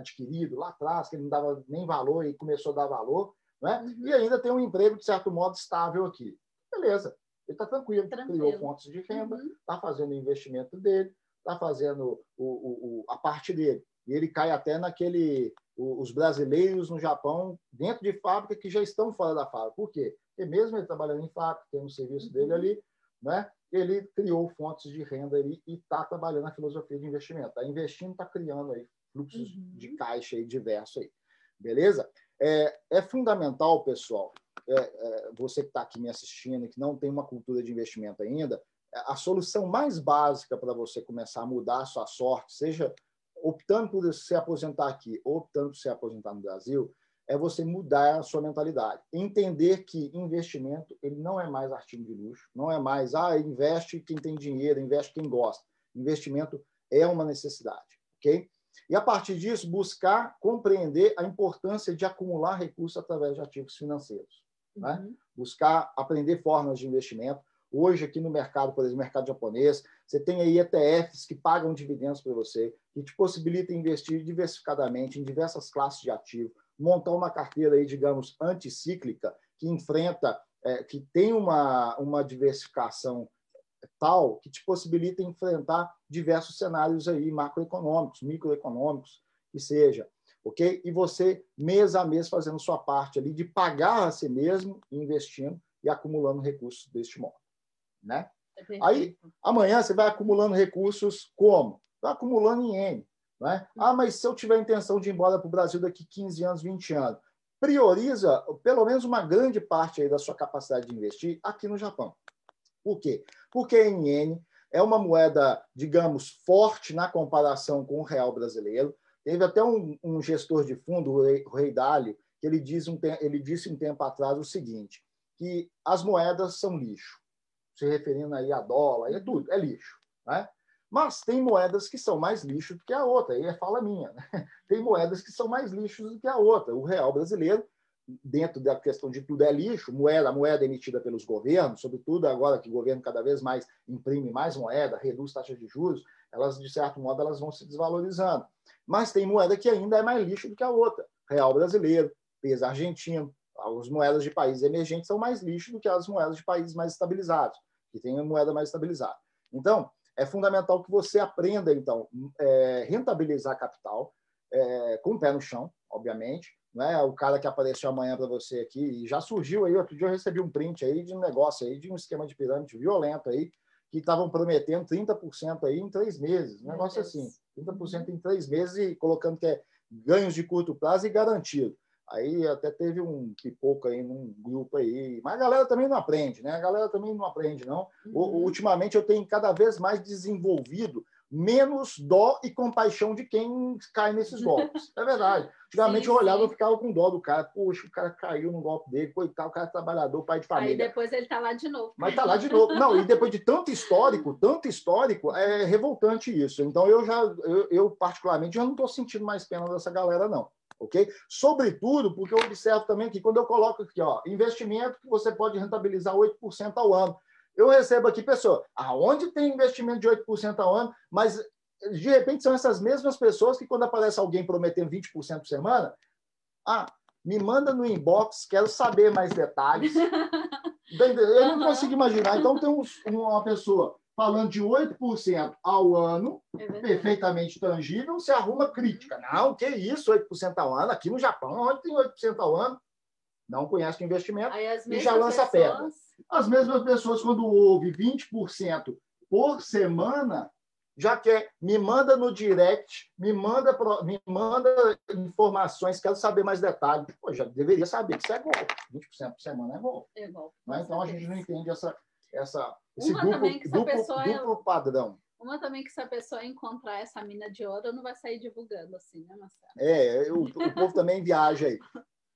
[0.00, 3.80] adquirido lá atrás, que ele não dava nem valor e começou a dar valor, né?
[3.80, 4.06] Uhum.
[4.06, 6.36] e ainda tem um emprego, de certo modo, estável aqui.
[6.72, 9.80] Beleza, ele está tranquilo, tranquilo, criou fontes de renda, está uhum.
[9.80, 13.84] fazendo o investimento dele, está fazendo o, o, o, a parte dele.
[14.06, 15.52] E ele cai até naquele.
[15.76, 19.76] os brasileiros no Japão, dentro de fábrica, que já estão fora da fábrica.
[19.76, 20.16] Por quê?
[20.34, 22.32] Porque mesmo ele trabalhando em fábrica, tendo o serviço uhum.
[22.32, 22.84] dele ali,
[23.22, 23.50] né?
[23.70, 27.48] ele criou fontes de renda ali e está trabalhando na filosofia de investimento.
[27.48, 29.72] Está investindo, está criando aí fluxos uhum.
[29.76, 31.10] de caixa aí diverso aí.
[31.58, 32.08] Beleza?
[32.40, 34.32] É, é fundamental, pessoal,
[34.68, 37.70] é, é, você que está aqui me assistindo e que não tem uma cultura de
[37.70, 42.92] investimento ainda, a solução mais básica para você começar a mudar a sua sorte, seja
[43.42, 46.92] optando por se aposentar aqui ou optando por se aposentar no Brasil,
[47.28, 49.00] é você mudar a sua mentalidade.
[49.12, 54.00] Entender que investimento ele não é mais artigo de luxo, não é mais, ah, investe
[54.00, 55.64] quem tem dinheiro, investe quem gosta.
[55.94, 58.50] Investimento é uma necessidade, ok?
[58.88, 64.42] E, a partir disso, buscar compreender a importância de acumular recursos através de ativos financeiros.
[64.76, 64.92] Né?
[64.92, 65.10] Uhum.
[65.10, 65.14] Né?
[65.36, 67.40] Buscar aprender formas de investimento.
[67.72, 72.20] Hoje, aqui no mercado, por exemplo, mercado japonês, você tem aí ETFs que pagam dividendos
[72.20, 77.76] para você, que te possibilitam investir diversificadamente em diversas classes de ativo, montar uma carteira
[77.76, 83.28] aí, digamos, anticíclica, que enfrenta, é, que tem uma, uma diversificação
[83.98, 90.08] tal que te possibilita enfrentar diversos cenários aí macroeconômicos, microeconômicos, que seja,
[90.44, 90.80] ok?
[90.84, 95.60] E você, mês a mês, fazendo sua parte ali de pagar a si mesmo, investindo
[95.82, 97.36] e acumulando recursos deste modo,
[98.02, 98.30] né?
[98.56, 101.80] É aí, amanhã você vai acumulando recursos como?
[102.00, 103.06] Vai acumulando em N,
[103.40, 103.66] né?
[103.78, 106.44] Ah, mas se eu tiver a intenção de ir embora para o Brasil daqui 15
[106.44, 107.18] anos, 20 anos,
[107.60, 112.14] prioriza pelo menos uma grande parte aí da sua capacidade de investir aqui no Japão.
[112.82, 113.24] Por quê?
[113.50, 114.40] Porque a NN
[114.72, 118.94] é uma moeda, digamos, forte na comparação com o real brasileiro.
[119.24, 123.38] Teve até um, um gestor de fundo, o Rei, Dálio, que ele, diz um, ele
[123.38, 125.04] disse um tempo atrás o seguinte,
[125.36, 127.20] que as moedas são lixo.
[127.76, 129.98] Se referindo aí a dólar, é tudo, é lixo.
[130.26, 130.48] Né?
[130.90, 134.10] Mas tem moedas que são mais lixo do que a outra, aí é fala minha.
[134.12, 134.22] Né?
[134.68, 136.74] Tem moedas que são mais lixo do que a outra.
[136.74, 137.64] O real brasileiro
[138.24, 142.68] dentro da questão de tudo é lixo, moeda, moeda emitida pelos governos, sobretudo agora que
[142.68, 146.02] o governo cada vez mais imprime mais moeda, reduz taxas de juros,
[146.32, 148.44] elas, de certo modo, elas vão se desvalorizando.
[148.86, 151.04] Mas tem moeda que ainda é mais lixo do que a outra.
[151.28, 156.08] Real brasileiro, peso argentino, as moedas de países emergentes são mais lixo do que as
[156.08, 157.58] moedas de países mais estabilizados,
[157.92, 159.16] que têm a moeda mais estabilizada.
[159.52, 162.08] Então, é fundamental que você aprenda, então,
[162.38, 164.14] é, rentabilizar capital,
[164.52, 166.98] é, com o pé no chão, obviamente, né?
[167.02, 169.76] O cara que apareceu amanhã para você aqui e já surgiu aí.
[169.76, 172.34] Outro dia eu recebi um print aí de um negócio aí, de um esquema de
[172.34, 173.50] pirâmide violento aí,
[173.90, 176.62] que estavam prometendo 30% aí em três meses.
[176.62, 181.06] Um negócio assim, 30% em três meses e colocando que é ganhos de curto prazo
[181.06, 181.76] e garantido.
[182.08, 186.42] Aí até teve um pipoco aí num grupo aí, mas a galera também não aprende,
[186.42, 186.50] né?
[186.50, 187.86] A galera também não aprende, não.
[188.06, 188.42] Uhum.
[188.42, 194.42] Ultimamente eu tenho cada vez mais desenvolvido menos dó e compaixão de quem cai nesses
[194.42, 194.90] golpes.
[195.00, 195.48] É verdade.
[195.68, 197.44] Antigamente sim, eu olhava e ficava com dó do cara.
[197.44, 200.72] Poxa, o cara caiu no golpe dele, coitado, o cara é trabalhador, pai de família.
[200.72, 201.94] Aí depois ele tá lá de novo.
[201.96, 202.74] Mas tá lá de novo.
[202.74, 206.62] Não, e depois de tanto histórico, tanto histórico, é revoltante isso.
[206.62, 210.48] Então eu já, eu, eu particularmente, já não estou sentindo mais pena dessa galera, não.
[210.80, 211.08] Ok?
[211.28, 215.58] Sobretudo porque eu observo também que quando eu coloco aqui, ó, investimento que você pode
[215.58, 217.16] rentabilizar 8% ao ano.
[217.56, 221.38] Eu recebo aqui pessoa, aonde tem investimento de 8% ao ano, mas
[221.92, 225.94] de repente são essas mesmas pessoas que quando aparece alguém prometendo 20% por semana,
[226.66, 226.86] ah,
[227.24, 229.94] me manda no inbox, quero saber mais detalhes.
[230.98, 232.38] Eu não consigo imaginar.
[232.38, 232.68] Então tem
[233.06, 239.18] uma pessoa falando de 8% ao ano, é perfeitamente tangível, você arruma crítica.
[239.32, 240.92] Não, que isso, 8% ao ano?
[240.92, 242.80] Aqui no Japão, onde tem 8% ao ano?
[243.50, 245.50] Não conhece o investimento e já lança pessoas...
[245.50, 245.90] pedra.
[246.30, 248.96] As mesmas pessoas, quando houve 20%
[249.28, 250.48] por semana,
[250.96, 257.06] já quer, me manda no direct, me manda, me manda informações, quero saber mais detalhes.
[257.20, 258.74] Pô, já deveria saber que isso é golpe.
[258.94, 260.08] 20% por semana é golpe.
[260.16, 260.54] É golpe.
[260.66, 260.82] Né?
[260.82, 261.96] Então a gente não entende essa,
[262.32, 264.64] essa, esse Uma duplo, que duplo, pessoa duplo é...
[264.64, 265.18] padrão.
[265.40, 268.94] Uma também que se a pessoa encontrar essa mina de ouro, não vai sair divulgando
[268.94, 269.72] assim, né, Marcelo?
[269.78, 271.78] É, o, o povo também viaja aí.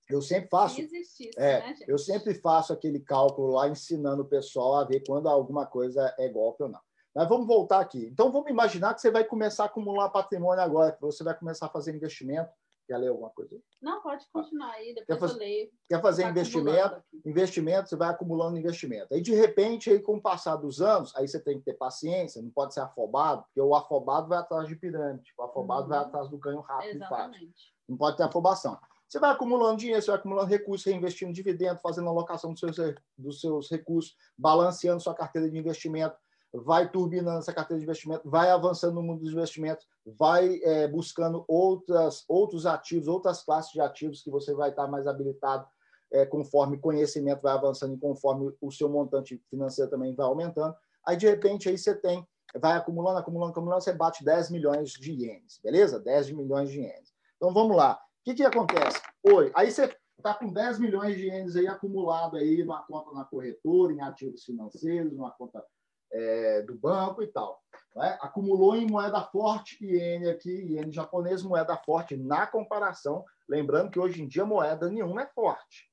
[0.09, 0.81] Eu sempre faço.
[0.81, 5.29] Existisse, é, né, eu sempre faço aquele cálculo lá, ensinando o pessoal a ver quando
[5.29, 6.81] alguma coisa é golpe ou não.
[7.15, 8.07] Mas vamos voltar aqui.
[8.07, 11.67] Então, vamos imaginar que você vai começar a acumular patrimônio agora, que você vai começar
[11.67, 12.51] a fazer investimento.
[12.87, 13.59] Quer ler alguma coisa?
[13.81, 15.71] Não, pode continuar aí, depois quer fazer, eu leio.
[15.89, 17.03] Quer fazer investimento?
[17.25, 19.15] Investimento, você vai acumulando investimento.
[19.15, 22.43] Aí, de repente, aí, com o passar dos anos, aí você tem que ter paciência,
[22.43, 25.89] não pode ser afobado, porque o afobado vai atrás de pirâmide, o afobado uhum.
[25.89, 27.45] vai atrás do ganho rápido Exatamente.
[27.45, 27.75] e fácil.
[27.89, 28.79] Não pode ter afobação.
[29.15, 32.77] Você vai acumulando dinheiro, você vai acumulando recursos, reinvestindo dividendo, fazendo alocação dos seus,
[33.17, 36.17] dos seus recursos, balanceando sua carteira de investimento,
[36.53, 41.45] vai turbinando essa carteira de investimento, vai avançando no mundo dos investimentos, vai é, buscando
[41.47, 45.65] outras, outros ativos, outras classes de ativos que você vai estar mais habilitado
[46.13, 50.75] é, conforme conhecimento vai avançando e conforme o seu montante financeiro também vai aumentando.
[51.07, 52.27] Aí, de repente, aí você tem,
[52.61, 56.01] vai acumulando, acumulando, acumulando, você bate 10 milhões de ienes, beleza?
[56.01, 57.15] 10 milhões de ienes.
[57.37, 58.04] Então, vamos lá.
[58.25, 59.03] Que, que acontece?
[59.23, 63.27] Oi, aí você está com 10 milhões de ienes aí acumulado aí numa conta na
[63.27, 65.63] corretora, em ativos financeiros, numa conta
[66.11, 67.61] é, do banco e tal.
[67.95, 68.17] Né?
[68.23, 73.23] Acumulou em moeda forte iene aqui, iene japonês, moeda forte na comparação.
[73.47, 75.93] Lembrando que hoje em dia moeda nenhuma é forte.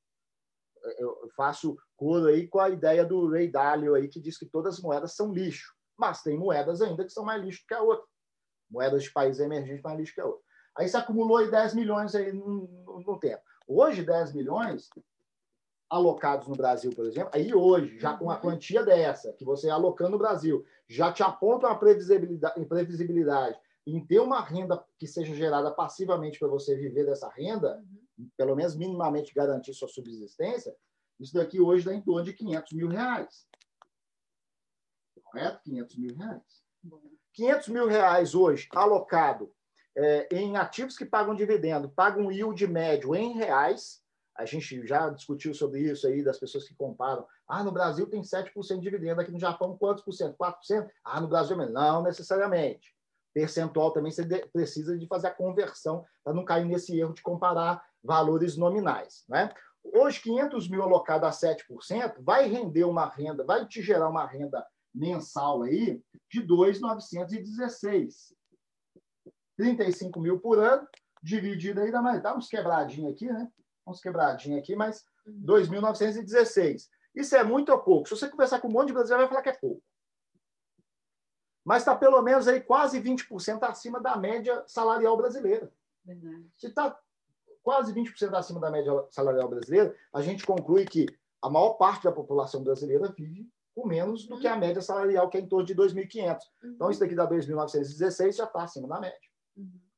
[1.00, 4.76] Eu faço coro aí com a ideia do Ray Dalio aí, que diz que todas
[4.76, 5.76] as moedas são lixo.
[5.98, 8.08] Mas tem moedas ainda que são mais lixo que a outra.
[8.70, 10.51] Moedas de países emergentes mais lixo que a outra.
[10.78, 13.42] Aí você acumulou aí 10 milhões aí no, tempo.
[13.68, 14.90] Hoje, 10 milhões
[15.90, 18.42] alocados no Brasil, por exemplo, aí hoje, já com uma uhum.
[18.42, 24.20] quantia dessa, que você alocando no Brasil, já te aponta uma previsibilidade, previsibilidade em ter
[24.20, 27.84] uma renda que seja gerada passivamente para você viver dessa renda,
[28.18, 28.30] uhum.
[28.38, 30.74] pelo menos minimamente garantir sua subsistência,
[31.20, 33.46] isso daqui hoje dá em torno de 500 mil reais.
[35.24, 35.62] Correto?
[35.64, 36.64] 500 mil reais.
[37.34, 39.54] 500 mil reais hoje alocado
[39.98, 44.02] é, em ativos que pagam dividendo, pagam yield médio em reais.
[44.36, 47.26] A gente já discutiu sobre isso aí, das pessoas que comparam.
[47.48, 50.38] Ah, no Brasil tem 7% de dividendo, aqui no Japão quantos por cento?
[50.38, 50.88] 4%?
[51.04, 52.96] Ah, no Brasil não necessariamente.
[53.34, 57.84] Percentual também você precisa de fazer a conversão para não cair nesse erro de comparar
[58.04, 59.24] valores nominais.
[59.28, 59.54] Né?
[59.84, 64.66] Hoje, 500 mil alocado a 7% vai render uma renda, vai te gerar uma renda
[64.94, 68.34] mensal aí de 2,916.
[69.62, 70.88] 35 mil por ano,
[71.22, 73.48] dividido aí, dá, mais, dá uns quebradinhos aqui, né?
[73.86, 76.72] Uns quebradinhos aqui, mas 2.916.
[76.72, 76.78] Uhum.
[77.14, 78.10] Isso é muito ou pouco?
[78.10, 79.84] Se você conversar com um monte de brasileiro, vai falar que é pouco.
[81.64, 85.72] Mas está pelo menos aí quase 20% acima da média salarial brasileira.
[86.04, 86.50] Verdade.
[86.58, 87.00] Se está
[87.62, 91.06] quase 20% acima da média salarial brasileira, a gente conclui que
[91.40, 94.60] a maior parte da população brasileira vive com menos do que a uhum.
[94.60, 96.40] média salarial, que é em torno de 2.500.
[96.64, 96.72] Uhum.
[96.72, 99.31] Então, isso daqui dá 2.916, já está acima da média.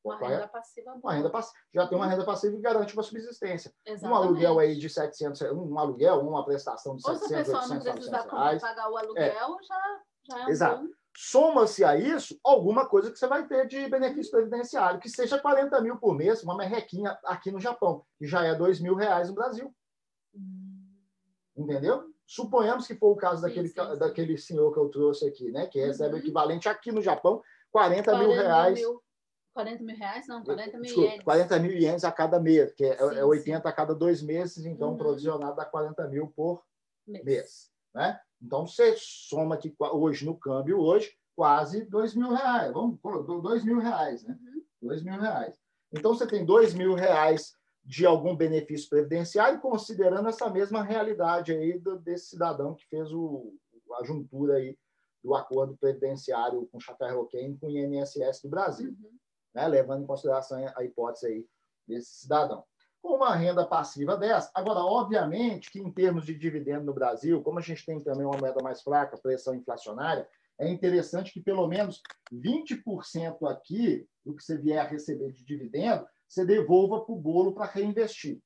[0.03, 0.93] Uma renda passiva.
[0.93, 1.57] Uma renda passiva.
[1.73, 3.73] Já tem uma renda passiva que garante uma subsistência.
[3.85, 4.11] Exatamente.
[4.11, 7.67] Um aluguel aí de 700, um aluguel, uma prestação de Ou 700, se a pessoa
[7.67, 8.61] não precisar reais.
[8.61, 9.63] pagar o aluguel, é.
[9.63, 10.83] já, já é um Exato.
[10.83, 10.89] Bom...
[11.15, 15.79] Soma-se a isso alguma coisa que você vai ter de benefício previdenciário, que seja 40
[15.79, 19.35] mil por mês, uma merrequinha aqui no Japão, que já é 2 mil reais no
[19.35, 19.73] Brasil.
[20.35, 20.89] Hum.
[21.55, 22.11] Entendeu?
[22.25, 23.97] Suponhamos que for o caso daquele, sim, sim.
[23.99, 25.67] daquele senhor que eu trouxe aqui, né?
[25.67, 26.19] Que recebe uhum.
[26.19, 28.79] o equivalente aqui no Japão, 40, 40 mil reais.
[28.79, 29.03] Mil
[29.53, 30.27] 40 mil reais?
[30.27, 31.23] Não, 40 mil Desculpa, ienes.
[31.23, 33.67] 40 mil ienes a cada mês, que é, sim, é 80 sim.
[33.67, 34.97] a cada dois meses, então uhum.
[34.97, 36.63] provisionado dá 40 mil por
[37.07, 37.23] mês.
[37.23, 38.19] mês né?
[38.41, 42.73] Então, você soma aqui hoje no câmbio, hoje, quase 2 mil reais.
[42.73, 44.37] Vamos pôr 2 mil reais, né?
[44.81, 44.89] Uhum.
[44.89, 45.55] 2 mil reais.
[45.91, 51.77] Então, você tem 2 mil reais de algum benefício previdenciário, considerando essa mesma realidade aí
[51.77, 53.53] do, desse cidadão que fez o,
[53.99, 54.77] a juntura aí
[55.23, 58.89] do acordo previdenciário com o Chapéu Roquem com o INSS do Brasil.
[58.89, 59.22] Uhum
[59.53, 61.47] né, levando em consideração a hipótese aí
[61.87, 62.63] desse cidadão.
[63.01, 67.59] Com uma renda passiva dessa, agora, obviamente que em termos de dividendo no Brasil, como
[67.59, 70.27] a gente tem também uma moeda mais fraca, pressão inflacionária,
[70.57, 72.01] é interessante que pelo menos
[72.31, 77.53] 20% aqui do que você vier a receber de dividendo, você devolva para o bolo
[77.53, 78.41] para reinvestir.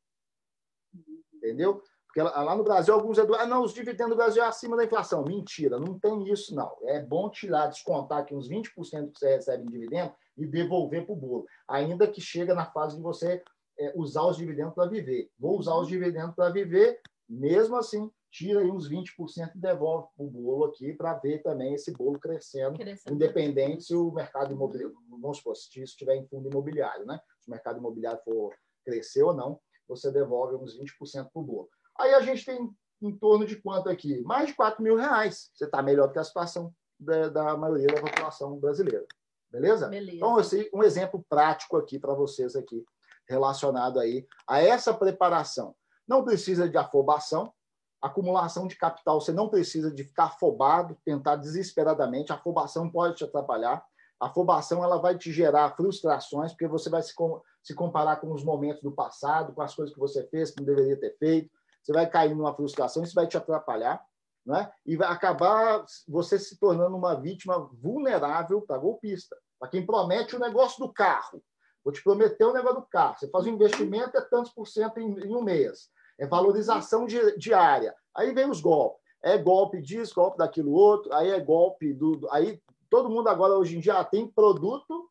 [1.34, 1.84] Entendeu?
[2.08, 5.24] Porque lá no Brasil, alguns ah, não, os dividendos do Brasil é acima da inflação.
[5.24, 6.76] Mentira, não tem isso, não.
[6.84, 11.14] É bom tirar, descontar aqui uns 20% que você recebe em dividendo e devolver para
[11.14, 11.45] o bolo.
[11.68, 13.43] Ainda que chega na fase de você
[13.80, 15.30] é, usar os dividendos para viver.
[15.38, 16.99] Vou usar os dividendos para viver,
[17.30, 21.91] mesmo assim, tira aí uns 20% e devolve o bolo aqui para ver também esse
[21.91, 26.49] bolo crescendo, crescendo, independente se o mercado imobiliário, vamos supor, se isso estiver em fundo
[26.49, 27.20] imobiliário, né?
[27.39, 28.53] Se o mercado imobiliário for
[28.84, 31.70] crescer ou não, você devolve uns 20% para o bolo.
[32.00, 32.70] Aí a gente tem
[33.02, 34.22] em torno de quanto aqui?
[34.22, 35.50] Mais de 4 mil reais.
[35.54, 39.06] Você está melhor do que a situação da, da, maioria da população brasileira.
[39.52, 39.88] Beleza?
[39.88, 40.18] Beleza.
[40.18, 42.84] Então, esse, um exemplo prático aqui para vocês aqui,
[43.28, 45.76] relacionado aí a essa preparação.
[46.08, 47.54] Não precisa de afobação,
[48.02, 53.24] acumulação de capital, você não precisa de ficar afobado, tentar desesperadamente, a afobação pode te
[53.24, 53.84] atrapalhar.
[54.20, 58.32] A afobação ela vai te gerar frustrações, porque você vai se, com, se comparar com
[58.32, 61.52] os momentos do passado, com as coisas que você fez que não deveria ter feito.
[61.88, 64.04] Você vai cair numa frustração, isso vai te atrapalhar,
[64.46, 64.70] né?
[64.86, 70.40] e vai acabar você se tornando uma vítima vulnerável para golpista, para quem promete o
[70.40, 71.42] negócio do carro.
[71.84, 73.18] Vou te prometer o negócio do carro.
[73.18, 77.06] Você faz um investimento, é tantos por cento em, em um mês é valorização
[77.38, 77.96] diária.
[78.16, 79.02] Aí vem os golpes.
[79.22, 82.28] É golpe disso, golpe daquilo outro, aí é golpe do.
[82.32, 85.10] Aí todo mundo agora, hoje em dia, ah, tem produto,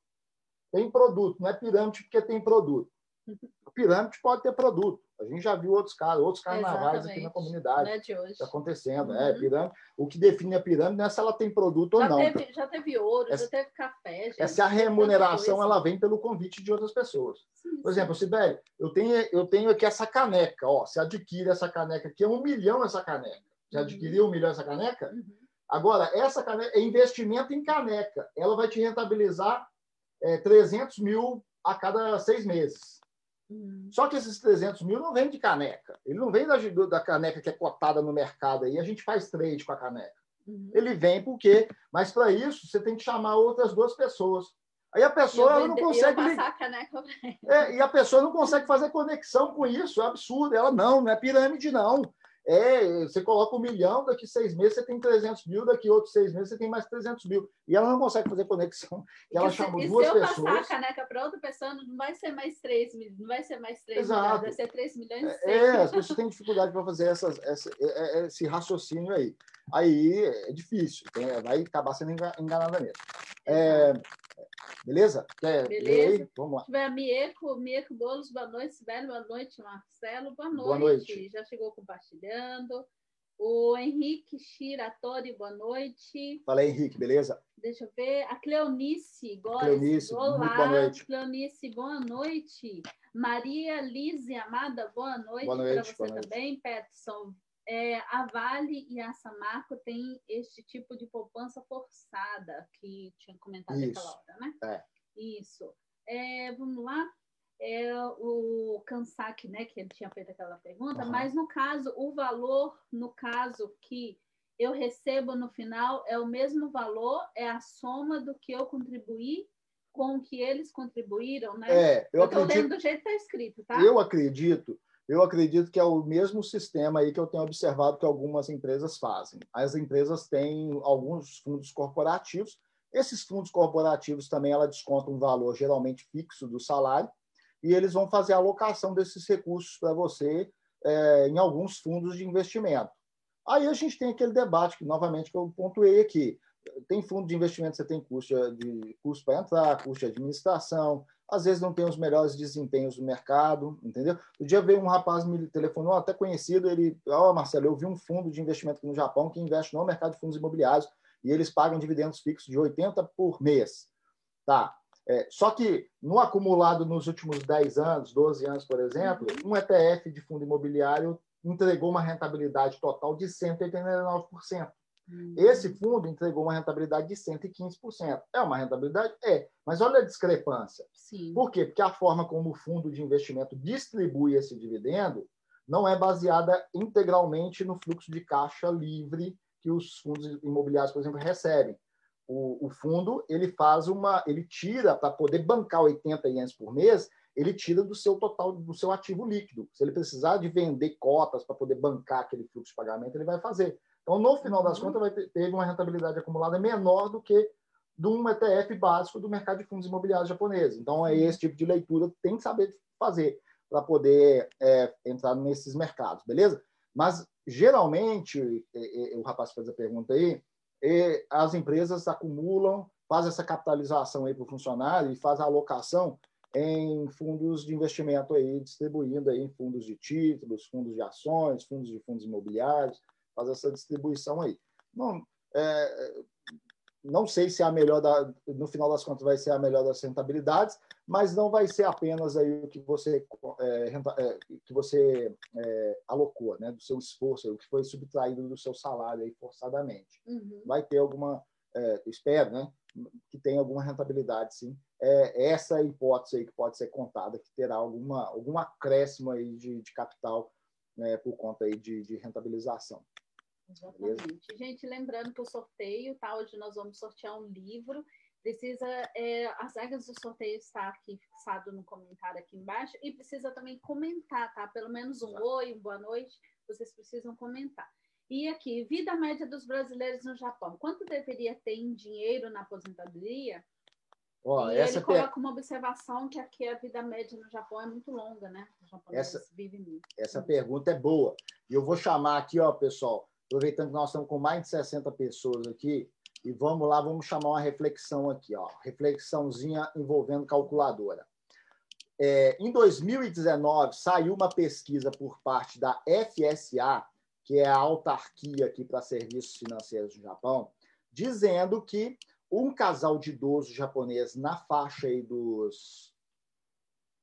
[0.73, 2.91] tem produto, não é pirâmide porque tem produto.
[3.67, 5.03] A pirâmide pode ter produto.
[5.21, 7.11] A gente já viu outros casos, outros carnavais Exatamente.
[7.11, 7.85] aqui na comunidade.
[7.85, 8.35] Não é de hoje.
[8.43, 9.15] Acontecendo.
[9.15, 9.23] É, uhum.
[9.23, 9.75] É, pirâmide.
[9.97, 12.17] O que define a pirâmide não é se ela tem produto já ou não.
[12.19, 14.25] Teve, já teve ouro, essa, já teve café.
[14.25, 17.39] Gente, essa a remuneração ela vem pelo convite de outras pessoas.
[17.55, 20.69] Sim, Por exemplo, Sibeli, eu tenho, eu tenho aqui essa caneca.
[20.69, 23.43] Ó, você adquire essa caneca aqui, é um milhão essa caneca.
[23.71, 23.85] Você uhum.
[23.85, 25.11] adquiriu um milhão essa caneca?
[25.13, 25.25] Uhum.
[25.69, 28.29] Agora, essa caneca é investimento em caneca.
[28.37, 29.67] Ela vai te rentabilizar
[30.23, 33.01] é, 300 mil a cada seis meses.
[33.49, 33.89] Uhum.
[33.93, 35.99] Só que esses 300 mil não vem de caneca.
[36.05, 38.79] Ele não vem da, da caneca que é cotada no mercado aí.
[38.79, 40.15] A gente faz trade com a caneca.
[40.47, 40.71] Uhum.
[40.75, 41.69] Ele vem por quê?
[41.93, 44.47] Mas para isso você tem que chamar outras duas pessoas.
[44.95, 46.21] Aí a pessoa ela não consegue.
[46.21, 46.25] A
[47.47, 50.01] é, e a pessoa não consegue fazer conexão com isso.
[50.01, 50.55] É absurdo.
[50.55, 52.03] Ela não, não é pirâmide, não.
[52.49, 56.33] É, você coloca um milhão, daqui seis meses você tem 300 mil, daqui outros seis
[56.33, 57.51] meses você tem mais 300 mil.
[57.67, 59.05] E ela não consegue fazer conexão.
[59.33, 60.31] E ela chamou duas pessoas.
[60.31, 63.27] se eu passar a caneca para outra pessoa, não vai ser mais 3 milhões, não
[63.27, 64.23] vai ser mais 3 Exato.
[64.23, 65.43] milhões, vai ser 3 milhões e 6.
[65.43, 69.35] É, é, as pessoas têm dificuldade para fazer essas, essa, é, é, esse raciocínio aí.
[69.73, 71.05] Aí é difícil,
[71.43, 72.95] vai acabar sendo enganada mesmo.
[73.45, 73.93] É,
[74.87, 75.27] Beleza?
[75.37, 76.31] Quer Beleza.
[76.37, 76.65] Vamos lá.
[76.65, 80.65] Tiver Mieco, Mieco Bolos, boa noite, Sibeli, boa noite, Marcelo, boa noite.
[80.65, 81.29] Boa noite.
[81.29, 82.87] Já chegou compartilhando.
[83.37, 86.41] O Henrique Shiratori, boa noite.
[86.47, 87.43] Fala aí, Henrique, beleza?
[87.59, 88.23] Deixa eu ver.
[88.31, 89.61] A Cleonice Góes.
[89.61, 91.05] Cleonice, Olá, boa noite.
[91.05, 92.83] Cleonice, boa noite.
[93.13, 96.61] Maria Lise Amada, boa noite, boa noite para você também.
[96.61, 97.35] Peterson
[97.69, 103.79] é, a Vale e a Samarco têm este tipo de poupança forçada que tinha comentado
[103.79, 103.89] Isso.
[103.89, 104.55] naquela hora, né?
[104.65, 104.85] É.
[105.17, 105.75] Isso.
[106.09, 107.09] É, vamos lá.
[107.59, 111.11] É, o Kansak, né, que ele tinha feito aquela pergunta, uhum.
[111.11, 114.21] mas no caso, o valor, no caso que
[114.59, 119.49] eu recebo no final é o mesmo valor, é a soma do que eu contribuí
[119.91, 121.69] com o que eles contribuíram, né?
[121.71, 123.81] É, eu, eu acredito, lendo do jeito que está escrito, tá?
[123.81, 124.79] Eu acredito
[125.09, 128.99] eu acredito que é o mesmo sistema aí que eu tenho observado que algumas empresas
[128.99, 129.39] fazem.
[129.53, 132.59] As empresas têm alguns fundos corporativos.
[132.93, 137.09] Esses fundos corporativos também ela desconta um valor geralmente fixo do salário
[137.63, 140.51] e eles vão fazer a alocação desses recursos para você
[140.85, 142.91] é, em alguns fundos de investimento.
[143.47, 146.39] Aí a gente tem aquele debate que novamente que eu pontuei aqui.
[146.89, 151.45] Tem fundo de investimento, você tem custo de custo para entrar, custo de administração, às
[151.45, 154.19] vezes não tem os melhores desempenhos do mercado, entendeu?
[154.39, 157.87] O dia veio um rapaz me telefonou, até conhecido, ele, ó, oh, Marcelo, eu vi
[157.87, 160.89] um fundo de investimento aqui no Japão que investe no mercado de fundos imobiliários
[161.25, 163.89] e eles pagam dividendos fixos de 80 por mês.
[164.45, 164.75] Tá.
[165.09, 170.11] É, só que no acumulado nos últimos 10 anos, 12 anos, por exemplo, um ETF
[170.11, 174.71] de fundo imobiliário entregou uma rentabilidade total de 189%.
[175.09, 175.35] Hum.
[175.37, 178.21] Esse fundo entregou uma rentabilidade de 115%.
[178.35, 179.15] É uma rentabilidade?
[179.25, 179.49] É.
[179.65, 180.85] Mas olha a discrepância.
[180.93, 181.33] Sim.
[181.33, 181.65] Por quê?
[181.65, 185.27] Porque a forma como o fundo de investimento distribui esse dividendo
[185.67, 191.19] não é baseada integralmente no fluxo de caixa livre que os fundos imobiliários, por exemplo,
[191.19, 191.77] recebem.
[192.29, 197.09] O, o fundo ele faz uma, ele tira para poder bancar 80 ienes por mês,
[197.37, 199.69] ele tira do seu total, do seu ativo líquido.
[199.73, 203.41] Se ele precisar de vender cotas para poder bancar aquele fluxo de pagamento, ele vai
[203.41, 203.79] fazer.
[204.07, 204.85] Então, no final das uhum.
[204.85, 207.51] contas, vai ter, teve uma rentabilidade acumulada menor do que
[207.99, 210.77] de um ETF básico do mercado de fundos imobiliários japonês.
[210.77, 215.35] Então, é esse tipo de leitura que tem que saber fazer para poder é, entrar
[215.35, 216.63] nesses mercados, beleza?
[216.95, 218.65] Mas, geralmente,
[219.15, 220.41] o rapaz fez a pergunta aí,
[221.29, 226.17] as empresas acumulam, faz essa capitalização aí para o funcionário e faz a alocação
[226.55, 231.89] em fundos de investimento aí, distribuindo aí em fundos de títulos, fundos de ações, fundos
[231.89, 233.01] de fundos imobiliários,
[233.37, 234.59] faz essa distribuição aí.
[234.93, 235.23] Não,
[235.55, 236.25] é,
[237.05, 239.85] não sei se é a melhor da, no final das contas vai ser a melhor
[239.85, 243.25] das rentabilidades, mas não vai ser apenas aí o que você
[243.61, 248.59] é, é, que você é, alocou, né, do seu esforço, o que foi subtraído do
[248.59, 250.21] seu salário aí forçadamente.
[250.27, 250.63] Uhum.
[250.67, 251.43] Vai ter alguma,
[251.77, 252.73] é, espero, né,
[253.31, 254.77] que tenha alguma rentabilidade, sim.
[255.01, 259.83] É essa hipótese aí que pode ser contada, que terá alguma algum acréscimo aí de,
[259.83, 260.51] de capital
[260.97, 263.05] né, por conta aí de, de rentabilização.
[263.69, 264.57] Exatamente.
[264.57, 266.37] Gente, lembrando que o sorteio, tá?
[266.37, 268.05] Hoje nós vamos sortear um livro.
[268.43, 268.87] Precisa,
[269.17, 273.79] é, as regras do sorteio está aqui fixado no comentário aqui embaixo e precisa também
[273.81, 274.69] comentar, tá?
[274.69, 276.39] Pelo menos um oi, um boa noite,
[276.69, 277.89] vocês precisam comentar.
[278.31, 280.77] E aqui, vida média dos brasileiros no Japão.
[280.79, 283.65] Quanto deveria ter em dinheiro na aposentadoria?
[284.45, 285.39] Oh, e ele coloca per...
[285.39, 288.69] uma observação que aqui a vida média no Japão é muito longa, né?
[289.11, 290.01] essa, muito.
[290.17, 291.35] Essa pergunta é boa.
[291.69, 295.11] E eu vou chamar aqui, ó, pessoal, aproveitando que nós estamos com mais de 60
[295.13, 296.11] pessoas aqui,
[296.45, 301.27] e vamos lá, vamos chamar uma reflexão aqui, ó, reflexãozinha envolvendo calculadora.
[302.19, 307.05] É, em 2019, saiu uma pesquisa por parte da FSA,
[307.45, 310.71] que é a autarquia aqui para serviços financeiros do Japão,
[311.13, 312.19] dizendo que
[312.51, 316.15] um casal de idosos japonês na faixa aí dos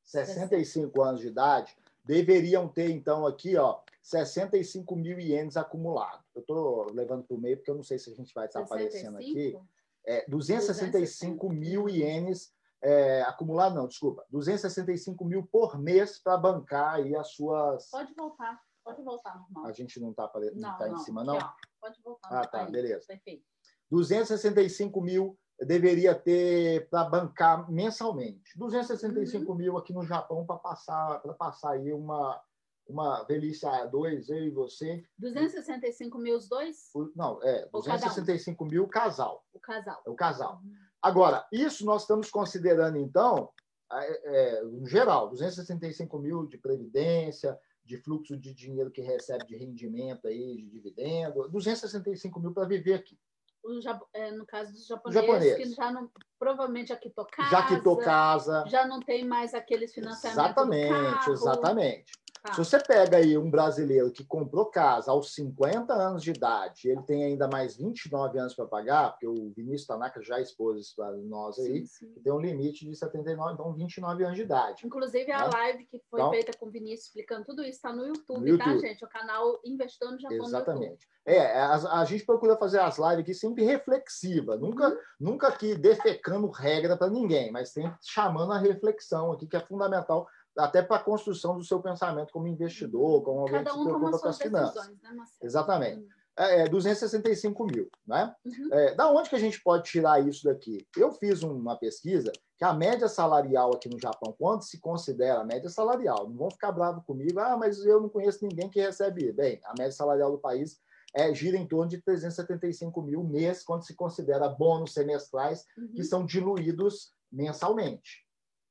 [0.03, 6.25] 65 anos de idade deveriam ter, então, aqui, ó, 65 mil ienes acumulados.
[6.35, 8.67] Eu estou levando para o meio porque eu não sei se a gente vai estar
[8.67, 8.75] 65?
[8.75, 9.57] aparecendo aqui.
[10.05, 14.25] É, 265 mil ienes é, acumulado, não, desculpa.
[14.29, 17.89] 265 mil por mês para bancar aí as suas.
[17.89, 19.67] Pode voltar, pode voltar normal.
[19.67, 21.39] A gente não está tá em cima, não?
[21.79, 22.29] Pode voltar.
[22.29, 22.71] Ah, tá, aí.
[22.71, 23.07] beleza.
[23.07, 23.45] Perfeito.
[23.89, 28.57] 265 mil deveria ter para bancar mensalmente.
[28.57, 29.57] 265 uhum.
[29.57, 32.41] mil aqui no Japão para passar, para passar aí uma
[32.87, 35.03] uma velhice a dois, eu e você.
[35.17, 36.91] 265 mil os dois?
[37.15, 38.67] Não, é, 265 um?
[38.67, 39.45] mil casal.
[39.53, 40.01] O casal.
[40.05, 40.61] É o casal.
[40.63, 40.73] Uhum.
[41.01, 43.49] Agora, isso nós estamos considerando, então,
[43.91, 49.57] é, é, no geral, 265 mil de previdência, de fluxo de dinheiro que recebe de
[49.57, 53.17] rendimento aí, de dividendo, 265 mil para viver aqui.
[53.63, 53.79] O,
[54.13, 55.55] é, no caso dos japoneses, japonês.
[55.55, 57.49] que já não, provavelmente já quitou casa.
[57.49, 58.65] Já quitou casa.
[58.67, 60.43] Já não tem mais aqueles financiamentos.
[60.43, 62.11] Exatamente, exatamente.
[62.43, 62.51] Tá.
[62.51, 67.01] Se você pega aí um brasileiro que comprou casa aos 50 anos de idade, ele
[67.03, 71.13] tem ainda mais 29 anos para pagar, porque o Vinícius Tanaka já expôs isso para
[71.13, 72.13] nós aí, sim, sim.
[72.13, 74.85] que tem um limite de 79, então 29 anos de idade.
[74.85, 75.49] Inclusive, a né?
[75.53, 78.57] live que foi então, feita com o Vinícius explicando tudo isso está no YouTube, no
[78.57, 79.05] tá, YouTube, tá, gente?
[79.05, 81.07] O canal Investindo no Japão Exatamente.
[81.25, 84.97] É, a, a, gente procura fazer as lives aqui sempre reflexiva, nunca, uhum.
[85.17, 90.27] nunca aqui defecando regra para ninguém, mas sempre chamando a reflexão aqui, que é fundamental
[90.57, 94.19] até para a construção do seu pensamento como investidor, como alguém Cada que se preocupa
[94.19, 94.87] com as finanças.
[94.87, 96.01] Né, Exatamente.
[96.01, 96.23] Hum.
[96.35, 97.89] É, é, 265 mil.
[98.07, 98.33] Né?
[98.43, 98.73] Uhum.
[98.73, 100.85] É, da onde que a gente pode tirar isso daqui?
[100.97, 105.45] Eu fiz uma pesquisa que a média salarial aqui no Japão, quando se considera a
[105.45, 109.31] média salarial, não vão ficar bravos comigo, ah, mas eu não conheço ninguém que recebe.
[109.31, 110.79] Bem, a média salarial do país
[111.15, 115.93] é, gira em torno de 375 mil mês, quando se considera bônus semestrais, uhum.
[115.93, 118.22] que são diluídos mensalmente.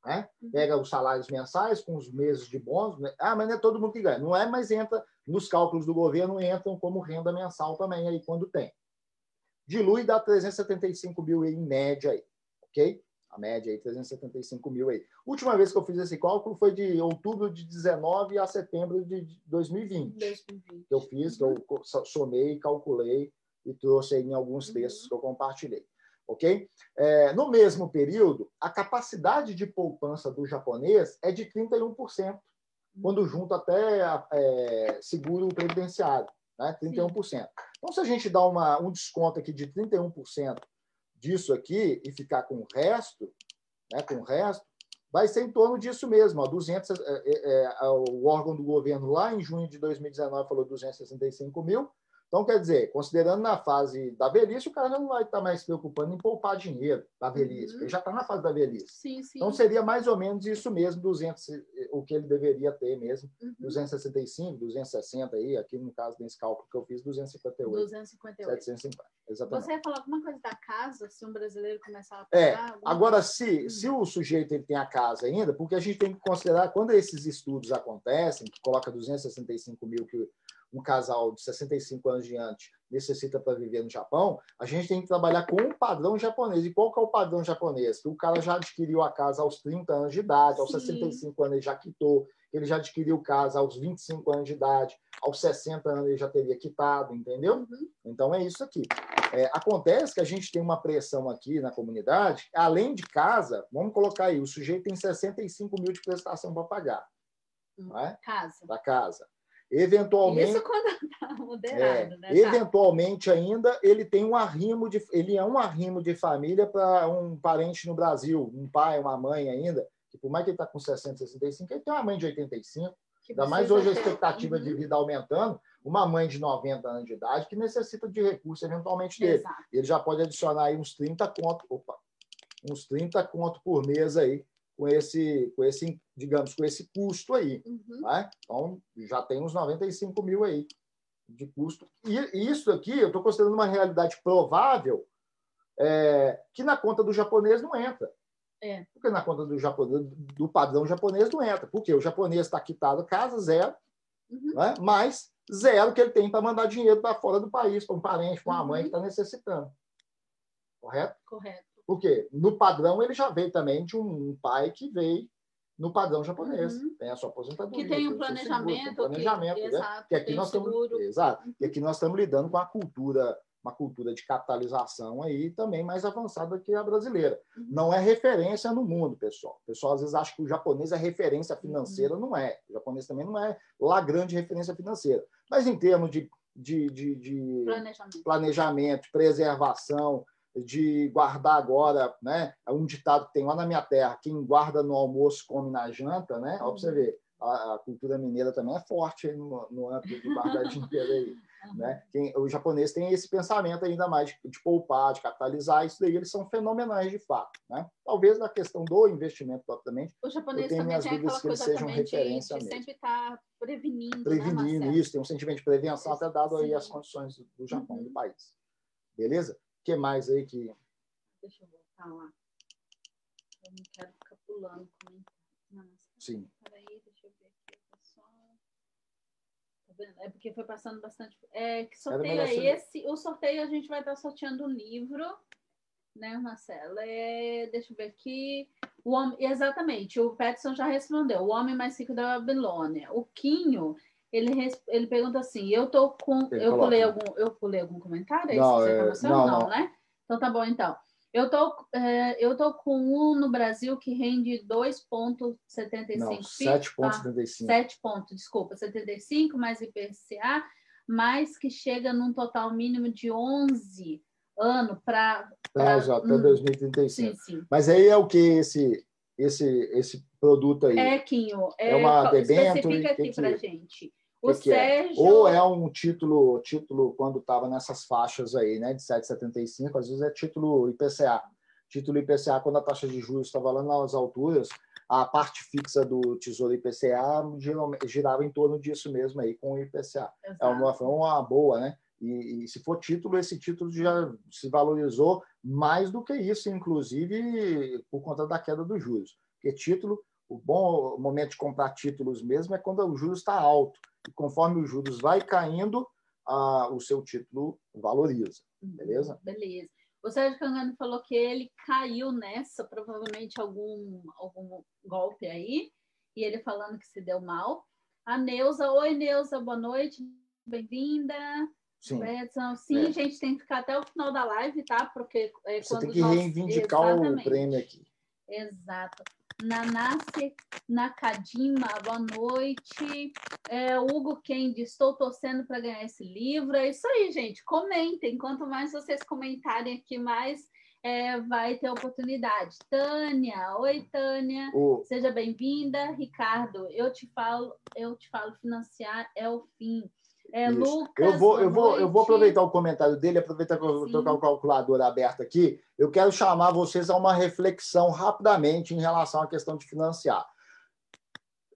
[0.04, 0.28] Né?
[0.40, 0.50] Uhum.
[0.50, 2.98] Pega os salários mensais com os meses de bônus.
[2.98, 3.14] Né?
[3.18, 4.18] Ah, mas não é todo mundo que ganha.
[4.18, 8.46] Não é, mas entra nos cálculos do governo, entram como renda mensal também aí quando
[8.46, 8.72] tem.
[9.66, 12.24] Dilui dá 375 mil em média aí,
[12.62, 13.02] ok?
[13.30, 15.06] A média aí, 375 mil aí.
[15.24, 19.26] Última vez que eu fiz esse cálculo foi de outubro de 19 a setembro de
[19.46, 20.18] 2020.
[20.18, 20.86] 2020.
[20.86, 21.64] Que eu fiz, eu
[22.04, 23.32] somei, calculei
[23.64, 24.74] e trouxe aí em alguns uhum.
[24.74, 25.08] textos uhum.
[25.08, 25.86] que eu compartilhei
[26.26, 26.68] ok?
[26.96, 32.38] É, no mesmo período, a capacidade de poupança do japonês é de 31%,
[33.00, 34.00] quando junto até
[34.32, 36.76] é, seguro previdenciário, né?
[36.82, 37.24] 31%.
[37.24, 37.44] Sim.
[37.78, 40.60] Então, se a gente dá uma, um desconto aqui de 31%
[41.16, 43.32] disso aqui e ficar com o resto,
[43.92, 44.64] né, com o resto,
[45.12, 46.40] vai ser em torno disso mesmo.
[46.40, 50.64] Ó, 200, é, é, é, o órgão do governo lá em junho de 2019 falou
[50.64, 51.90] 265 mil,
[52.32, 55.66] então, quer dizer, considerando na fase da velhice, o cara não vai estar mais se
[55.66, 57.82] preocupando em poupar dinheiro da velhice, uhum.
[57.82, 58.86] ele já está na fase da velhice.
[58.88, 59.36] Sim, sim.
[59.36, 61.46] Então, seria mais ou menos isso mesmo, 200,
[61.90, 63.54] o que ele deveria ter mesmo, uhum.
[63.60, 67.70] 265, 260 aí, aqui no caso desse cálculo que eu fiz, 258.
[67.70, 68.64] 258.
[68.64, 69.66] 750, exatamente.
[69.66, 72.70] Você ia falar alguma coisa da casa, se um brasileiro começar a é, pagar?
[72.70, 73.68] É, agora, se, uhum.
[73.68, 76.92] se o sujeito ele tem a casa ainda, porque a gente tem que considerar, quando
[76.92, 80.26] esses estudos acontecem, que coloca 265 mil que
[80.72, 85.08] um casal de 65 anos diante necessita para viver no Japão, a gente tem que
[85.08, 86.64] trabalhar com um padrão japonês.
[86.64, 88.02] E qual que é o padrão japonês?
[88.02, 90.80] Que o cara já adquiriu a casa aos 30 anos de idade, aos Sim.
[90.80, 95.40] 65 anos ele já quitou, ele já adquiriu casa aos 25 anos de idade, aos
[95.40, 97.60] 60 anos ele já teria quitado, entendeu?
[97.60, 97.88] Uhum.
[98.04, 98.82] Então é isso aqui.
[99.32, 103.94] É, acontece que a gente tem uma pressão aqui na comunidade, além de casa, vamos
[103.94, 107.06] colocar aí, o sujeito tem 65 mil de prestação para pagar.
[107.78, 108.18] Hum, é?
[108.22, 108.66] Casa.
[108.66, 109.26] Da casa.
[109.72, 110.50] Eventualmente.
[110.50, 112.28] Isso quando está moderado, é, né?
[112.28, 112.34] Tá.
[112.34, 115.02] Eventualmente ainda ele tem um arrimo de.
[115.10, 119.48] Ele é um arrimo de família para um parente no Brasil, um pai, uma mãe
[119.48, 122.26] ainda, que por mais que ele está com 60, 65, ele tem uma mãe de
[122.26, 122.94] 85.
[123.24, 124.64] Que Ainda mais hoje a expectativa ter...
[124.64, 129.20] de vida aumentando, uma mãe de 90 anos de idade que necessita de recurso eventualmente
[129.20, 129.34] dele.
[129.34, 129.62] Exato.
[129.72, 131.96] Ele já pode adicionar aí uns 30 conto, opa,
[132.68, 134.44] uns 30 conto por mês aí
[134.76, 137.62] com esse, com esse, digamos, com esse custo aí.
[137.66, 138.00] Uhum.
[138.00, 138.30] Né?
[138.44, 140.66] Então, já tem uns 95 mil aí
[141.28, 141.90] de custo.
[142.04, 145.04] E isso aqui, eu estou considerando uma realidade provável
[145.78, 148.10] é, que na conta do japonês não entra.
[148.62, 148.86] É.
[148.94, 150.06] Porque na conta do, japonês,
[150.36, 151.66] do padrão japonês não entra.
[151.66, 153.74] Porque o japonês está quitado casa zero,
[154.30, 154.54] uhum.
[154.54, 154.74] né?
[154.80, 158.44] mais zero que ele tem para mandar dinheiro para fora do país, para um parente,
[158.44, 158.68] para uma uhum.
[158.68, 159.70] mãe que está necessitando.
[160.80, 161.16] Correto?
[161.26, 161.72] Correto.
[161.84, 165.28] Porque no padrão ele já veio também de um pai que veio
[165.78, 166.74] no padrão japonês.
[166.74, 166.96] Uhum.
[166.98, 167.84] Tem a sua aposentadoria.
[167.84, 168.78] Que tem um planejamento.
[168.78, 169.54] Seguro, tem um planejamento.
[169.54, 169.66] Que, né?
[169.66, 171.46] exato, que aqui nós estamos, exato.
[171.46, 171.54] Uhum.
[171.60, 176.04] E aqui nós estamos lidando com a cultura uma cultura de capitalização aí também mais
[176.04, 177.40] avançada que a brasileira.
[177.56, 177.68] Uhum.
[177.70, 179.60] Não é referência no mundo, pessoal.
[179.62, 182.20] O pessoal às vezes acha que o japonês é referência financeira, uhum.
[182.20, 182.58] não é.
[182.68, 185.24] O japonês também não é lá grande referência financeira.
[185.48, 188.22] Mas em termos de, de, de, de planejamento.
[188.24, 190.24] planejamento, preservação,
[190.56, 192.54] de guardar agora, né?
[192.66, 195.90] É um ditado que tem lá na minha terra, quem guarda no almoço come na
[195.90, 196.58] janta, né?
[196.58, 196.94] Para você uhum.
[196.94, 201.36] ver, a, a, cultura mineira também é forte no, no âmbito de guardar dinheiro aí.
[201.76, 202.02] Né?
[202.10, 206.16] Quem, o japonês tem esse pensamento ainda mais de, de, poupar, de capitalizar, isso daí
[206.16, 207.52] eles são fenomenais de fato.
[207.70, 207.88] Né?
[208.04, 211.88] Talvez na questão do investimento propriamente, o japonês eu tenho minhas dúvidas que eles sejam
[211.88, 216.56] referência de, sempre está prevenindo, prevenindo né, isso, tem um sentimento de prevenção até dado
[216.56, 218.04] aí as condições do Japão, uhum.
[218.04, 218.54] do país.
[219.16, 219.56] Beleza?
[219.82, 220.72] O que mais aí que...
[221.40, 222.32] Deixa eu voltar lá.
[223.64, 225.98] Eu não quero ficar pulando comentários.
[226.16, 226.48] Sim.
[226.62, 228.30] Peraí, deixa eu ver aqui, pessoal.
[229.88, 230.14] Tá vendo?
[230.20, 231.36] É porque foi passando bastante.
[231.50, 233.04] É, que sorteio é esse?
[233.08, 235.36] O sorteio a gente vai estar sorteando um livro,
[236.14, 237.00] né, Marcelo?
[237.00, 238.70] É, deixa eu ver aqui.
[239.04, 241.40] O homem, exatamente, o Peterson já respondeu.
[241.40, 243.12] O homem mais rico da Babilônia.
[243.12, 243.96] O Quinho,
[244.32, 246.48] ele, ele pergunta assim: eu tô com.
[246.52, 248.50] eu pulei, algum, eu pulei algum comentário?
[248.50, 249.92] É não, isso que você tá é, não, não, não, né?
[250.24, 250.96] Então tá bom, então.
[251.32, 255.56] Eu tô, é, eu tô com um no Brasil que rende 2,75.
[256.46, 257.66] 7,75.
[257.66, 260.62] 7 pontos, desculpa, 75 mais IPCA,
[261.08, 264.22] mas que chega num total mínimo de 11
[264.58, 265.50] anos para.
[265.74, 267.08] É, já até 2035.
[267.08, 267.62] Sim, sim.
[267.70, 269.02] Mas aí é o que esse,
[269.38, 270.98] esse, esse produto aí?
[270.98, 271.70] É, Quinho.
[271.78, 272.78] É, é uma debênture?
[272.78, 274.12] Especifica aqui para gente.
[274.42, 275.24] O que Sérgio...
[275.24, 275.30] É?
[275.30, 280.20] Ou é um título, título quando estava nessas faixas aí, né, de 7,75, às vezes
[280.20, 281.40] é título IPCA.
[281.88, 284.68] Título IPCA, quando a taxa de juros estava lá nas alturas,
[285.08, 287.44] a parte fixa do Tesouro IPCA
[288.06, 290.32] girava em torno disso mesmo aí, com o IPCA.
[290.60, 291.96] É uma, foi uma boa, né?
[292.20, 298.02] E, e, se for título, esse título já se valorizou mais do que isso, inclusive
[298.10, 299.36] por conta da queda dos juros.
[299.54, 303.98] Porque título, o bom momento de comprar títulos mesmo é quando o juros está alto
[304.28, 306.06] e conforme os juros vai caindo,
[306.46, 308.62] a, o seu título valoriza.
[308.82, 308.96] Uhum.
[308.96, 309.40] Beleza?
[309.42, 309.88] Beleza.
[310.22, 315.90] O Sérgio Cangano falou que ele caiu nessa, provavelmente algum, algum golpe aí,
[316.36, 317.84] e ele falando que se deu mal.
[318.24, 320.22] A Neuza, oi Neuza, boa noite,
[320.64, 321.34] bem-vinda.
[322.00, 322.20] Sim,
[322.76, 323.12] Sim é.
[323.12, 325.06] gente, tem que ficar até o final da live, tá?
[325.06, 326.36] Porque é, Você tem que nós...
[326.36, 327.40] reivindicar Exatamente.
[327.40, 328.02] o prêmio aqui.
[328.48, 329.24] Exato.
[329.62, 330.54] Nanase
[330.88, 333.32] Nakadima, boa noite.
[333.70, 336.76] É, Hugo Kendi, estou torcendo para ganhar esse livro.
[336.76, 337.64] É isso aí, gente.
[337.64, 338.36] Comentem.
[338.36, 340.60] Quanto mais vocês comentarem aqui, mais
[341.02, 342.76] é, vai ter oportunidade.
[342.90, 345.02] Tânia, oi Tânia, oh.
[345.04, 346.10] seja bem-vinda.
[346.10, 350.02] Ricardo, eu te falo, eu te falo, financiar é o fim.
[350.52, 354.04] É, Lucas, eu vou, eu vou, eu vou aproveitar o comentário dele, aproveitar que eu
[354.04, 355.80] estou com o calculador aberto aqui.
[355.98, 360.46] Eu quero chamar vocês a uma reflexão rapidamente em relação à questão de financiar.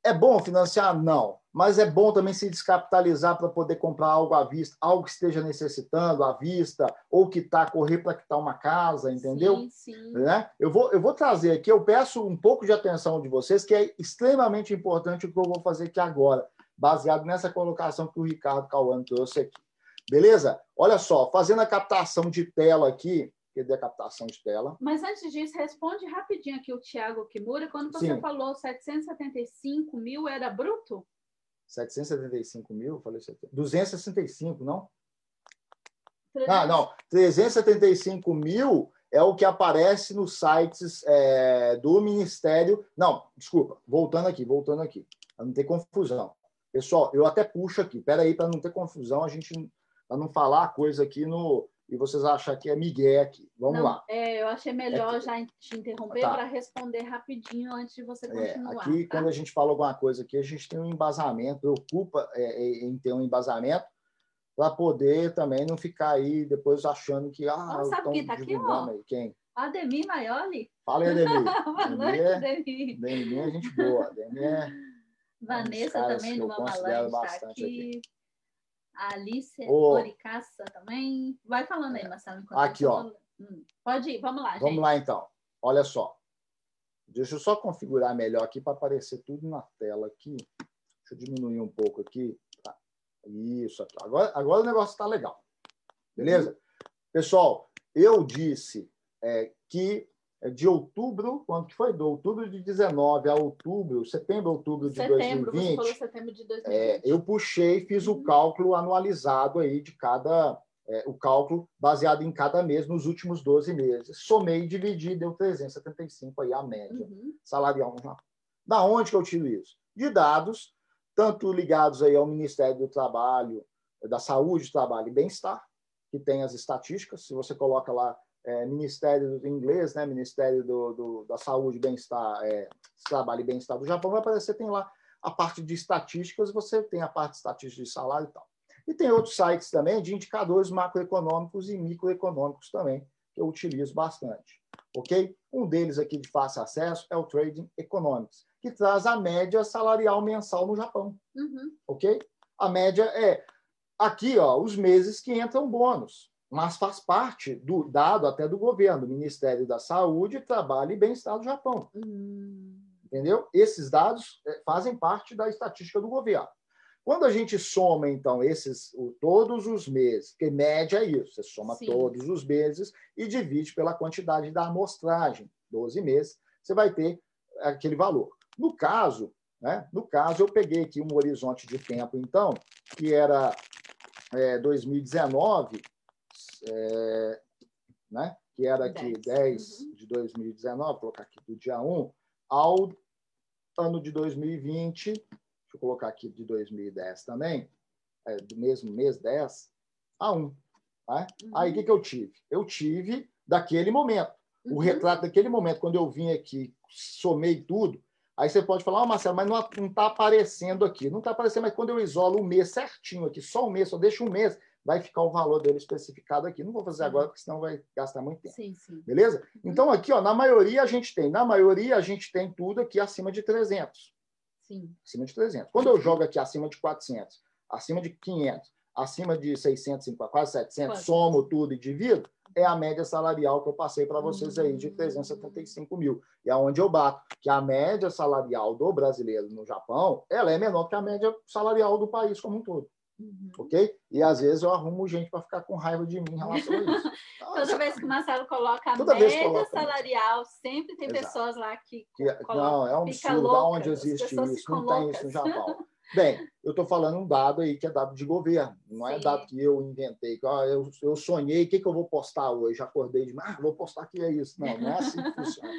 [0.04, 0.96] É bom financiar?
[1.02, 1.38] Não.
[1.50, 5.40] Mas é bom também se descapitalizar para poder comprar algo à vista, algo que esteja
[5.40, 9.56] necessitando à vista, ou que está correr para quitar uma casa, entendeu?
[9.56, 10.12] Sim, sim.
[10.12, 10.50] Né?
[10.60, 13.74] Eu, vou, eu vou trazer aqui, eu peço um pouco de atenção de vocês, que
[13.74, 16.46] é extremamente importante o que eu vou fazer aqui agora
[16.76, 19.60] baseado nessa colocação que o Ricardo Cauã trouxe aqui.
[20.10, 20.60] Beleza?
[20.76, 24.76] Olha só, fazendo a captação de tela aqui, cadê a captação de tela?
[24.80, 28.20] Mas antes disso, responde rapidinho aqui o Tiago Kimura, quando você Sim.
[28.20, 31.04] falou 775 mil era bruto?
[31.66, 33.00] 775 mil?
[33.00, 33.20] Falei
[33.52, 34.88] 265, não?
[36.32, 36.54] 300.
[36.54, 36.90] Ah, não.
[37.10, 42.86] 375 mil é o que aparece nos sites é, do Ministério.
[42.96, 46.35] Não, desculpa, voltando aqui, voltando aqui, para não ter confusão.
[46.76, 49.50] Pessoal, eu até puxo aqui, peraí, para não ter confusão, a gente
[50.06, 53.50] para não falar a coisa aqui no e vocês acham que é Miguel aqui.
[53.58, 54.04] Vamos não, lá.
[54.10, 56.34] É, eu achei melhor é, já te interromper tá.
[56.34, 58.74] para responder rapidinho antes de você é, continuar.
[58.74, 59.16] É, aqui, tá?
[59.16, 62.84] quando a gente fala alguma coisa aqui, a gente tem um embasamento, preocupa é, é,
[62.84, 63.86] em ter um embasamento
[64.54, 67.48] para poder também não ficar aí depois achando que.
[67.48, 68.90] Ah, oh, sabe quem está aqui, ó?
[68.90, 69.02] Aí.
[69.06, 69.36] Quem?
[69.54, 70.70] Ademir Maioli.
[70.84, 71.42] Fala aí, Ademir.
[71.64, 72.98] Boa noite, Ademir.
[72.98, 74.06] Ademir é gente boa.
[74.08, 74.85] Ademir é.
[75.40, 77.64] Vanessa também do Mamalange está aqui.
[77.64, 78.02] aqui.
[78.94, 79.92] Alice oh.
[79.92, 81.38] Oricaça também.
[81.44, 82.08] Vai falando aí, é.
[82.08, 82.44] Marcelo.
[82.50, 83.12] Aqui, ó.
[83.38, 83.64] Hum.
[83.84, 84.80] Pode ir, vamos lá, Vamos gente.
[84.80, 85.28] lá, então.
[85.60, 86.18] Olha só.
[87.06, 90.36] Deixa eu só configurar melhor aqui para aparecer tudo na tela aqui.
[90.36, 92.38] Deixa eu diminuir um pouco aqui.
[92.62, 92.76] Tá.
[93.26, 93.86] Isso.
[94.00, 95.44] Agora, agora o negócio está legal.
[96.16, 96.50] Beleza?
[96.50, 96.56] Uhum.
[97.12, 98.90] Pessoal, eu disse
[99.22, 100.08] é, que
[100.50, 101.92] de outubro, quando que foi?
[101.92, 105.68] De outubro de 19 a outubro, setembro, outubro de setembro, 2020.
[105.68, 106.74] Você falou setembro de 2020.
[106.74, 108.14] É, eu puxei, fiz uhum.
[108.14, 113.42] o cálculo anualizado aí de cada, é, o cálculo baseado em cada mês nos últimos
[113.42, 114.18] 12 meses.
[114.18, 117.34] Somei e dividi, deu 375 aí a média uhum.
[117.42, 118.24] salarial no Japão.
[118.66, 119.76] Da onde que eu tiro isso?
[119.94, 120.74] De dados,
[121.14, 123.64] tanto ligados aí ao Ministério do Trabalho,
[124.02, 125.64] da Saúde, Trabalho e Bem-Estar,
[126.10, 127.26] que tem as estatísticas.
[127.26, 132.44] Se você coloca lá é, Ministério do Inglês, né, Ministério do, do da Saúde, Bem-Estar,
[132.44, 132.68] é,
[133.08, 134.90] Trabalho e Bem-Estar do Japão, vai aparecer, tem lá
[135.20, 138.48] a parte de estatísticas, você tem a parte de estatística de salário e tal.
[138.86, 143.04] E tem outros sites também de indicadores macroeconômicos e microeconômicos também,
[143.34, 144.62] que eu utilizo bastante.
[144.96, 145.36] Ok?
[145.52, 150.22] Um deles aqui de fácil acesso é o Trading Economics, que traz a média salarial
[150.22, 151.16] mensal no Japão.
[151.34, 151.76] Uhum.
[151.88, 152.20] Ok?
[152.56, 153.44] A média é
[153.98, 159.06] aqui, ó, os meses que entram bônus mas faz parte do dado até do governo,
[159.06, 161.88] Ministério da Saúde, Trabalho e Bem-Estar do Japão.
[161.94, 162.78] Hum.
[163.04, 163.48] Entendeu?
[163.52, 166.48] Esses dados é, fazem parte da estatística do governo.
[167.04, 168.90] Quando a gente soma, então, esses
[169.20, 171.86] todos os meses, que média é isso, você soma Sim.
[171.86, 177.20] todos os meses e divide pela quantidade da amostragem, 12 meses, você vai ter
[177.60, 178.30] aquele valor.
[178.58, 182.54] No caso, né, no caso, eu peguei aqui um horizonte de tempo, então,
[182.96, 183.54] que era
[184.34, 185.80] é, 2019
[186.62, 187.42] é,
[188.10, 188.36] né?
[188.54, 189.94] que era aqui 10, 10 uhum.
[189.94, 192.10] de 2019, vou colocar aqui do dia 1,
[192.48, 192.90] ao
[193.78, 195.26] ano de 2020, deixa
[195.74, 197.70] eu colocar aqui de 2010 também,
[198.26, 199.70] é, do mesmo mês 10,
[200.18, 200.48] a 1.
[201.08, 201.26] Né?
[201.44, 201.50] Uhum.
[201.54, 202.32] Aí o que, que eu tive?
[202.50, 204.32] Eu tive daquele momento.
[204.64, 204.78] O uhum.
[204.78, 208.02] retrato daquele momento, quando eu vim aqui, somei tudo,
[208.38, 211.08] Aí você pode falar, oh, Marcelo, mas não está aparecendo aqui.
[211.08, 213.96] Não está aparecendo, mas quando eu isolo um mês certinho aqui, só um mês, só
[213.96, 216.62] deixo um mês, vai ficar o valor dele especificado aqui.
[216.62, 218.54] Não vou fazer agora, porque senão vai gastar muito tempo.
[218.54, 219.02] Sim, sim.
[219.04, 219.42] Beleza?
[219.56, 219.72] Uhum.
[219.72, 223.00] Então, aqui, ó, na maioria a gente tem, na maioria a gente tem tudo aqui
[223.00, 224.14] acima de 300.
[224.62, 224.94] Sim.
[225.04, 225.72] Acima de 300.
[225.72, 230.98] Quando eu jogo aqui acima de 400, acima de 500, acima de 600, quase 700,
[230.98, 231.04] Quanto?
[231.04, 234.90] somo tudo e divido, é a média salarial que eu passei para vocês aí de
[234.90, 235.98] 375 hum.
[235.98, 236.22] mil.
[236.44, 240.58] E é onde eu bato que a média salarial do brasileiro no Japão ela é
[240.58, 242.88] menor que a média salarial do país como um todo.
[243.18, 243.50] Uhum.
[243.58, 243.94] Ok?
[244.10, 246.82] E às vezes eu arrumo gente para ficar com raiva de mim em relação a
[246.82, 247.12] isso.
[247.40, 251.24] Toda vez que o Marcelo coloca a média coloca, salarial, sempre tem Exato.
[251.24, 252.06] pessoas lá que.
[252.14, 253.50] que não, é um absurdo.
[253.50, 254.70] Da onde existe isso?
[254.70, 255.86] Não tem isso no Japão.
[256.14, 259.20] Bem, eu estou falando um dado aí que é dado de governo, não é Sim.
[259.20, 260.38] é dado que eu inventei.
[260.38, 262.80] Que, ó, eu, eu sonhei, o que, que eu vou postar hoje?
[262.80, 264.60] Acordei de ah, vou postar que é isso.
[264.60, 265.72] Não, não é assim que funciona.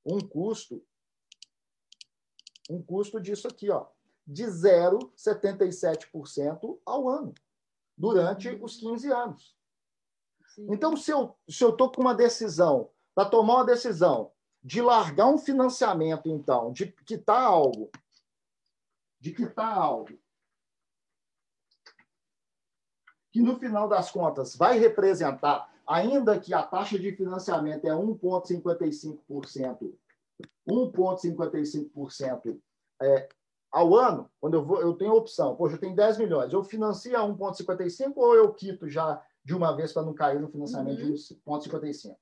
[0.05, 0.81] um custo
[2.69, 3.87] um custo disso aqui, ó,
[4.25, 7.33] de 0,77% ao ano,
[7.97, 9.53] durante os 15 anos.
[10.47, 10.67] Sim.
[10.69, 14.31] Então, se eu estou com uma decisão, para tomar uma decisão
[14.63, 17.91] de largar um financiamento, então, de quitar algo,
[19.19, 20.17] de quitar algo,
[23.31, 29.93] que no final das contas vai representar, ainda que a taxa de financiamento é 1,55%,
[30.67, 32.59] 1,55%
[33.01, 33.27] é,
[33.71, 36.63] ao ano, quando eu, vou, eu tenho a opção, poxa, eu tenho 10 milhões, eu
[36.63, 41.01] financio a 1,55 ou eu quito já de uma vez para não cair no financiamento
[41.01, 41.13] uhum.
[41.13, 42.15] de 1,55?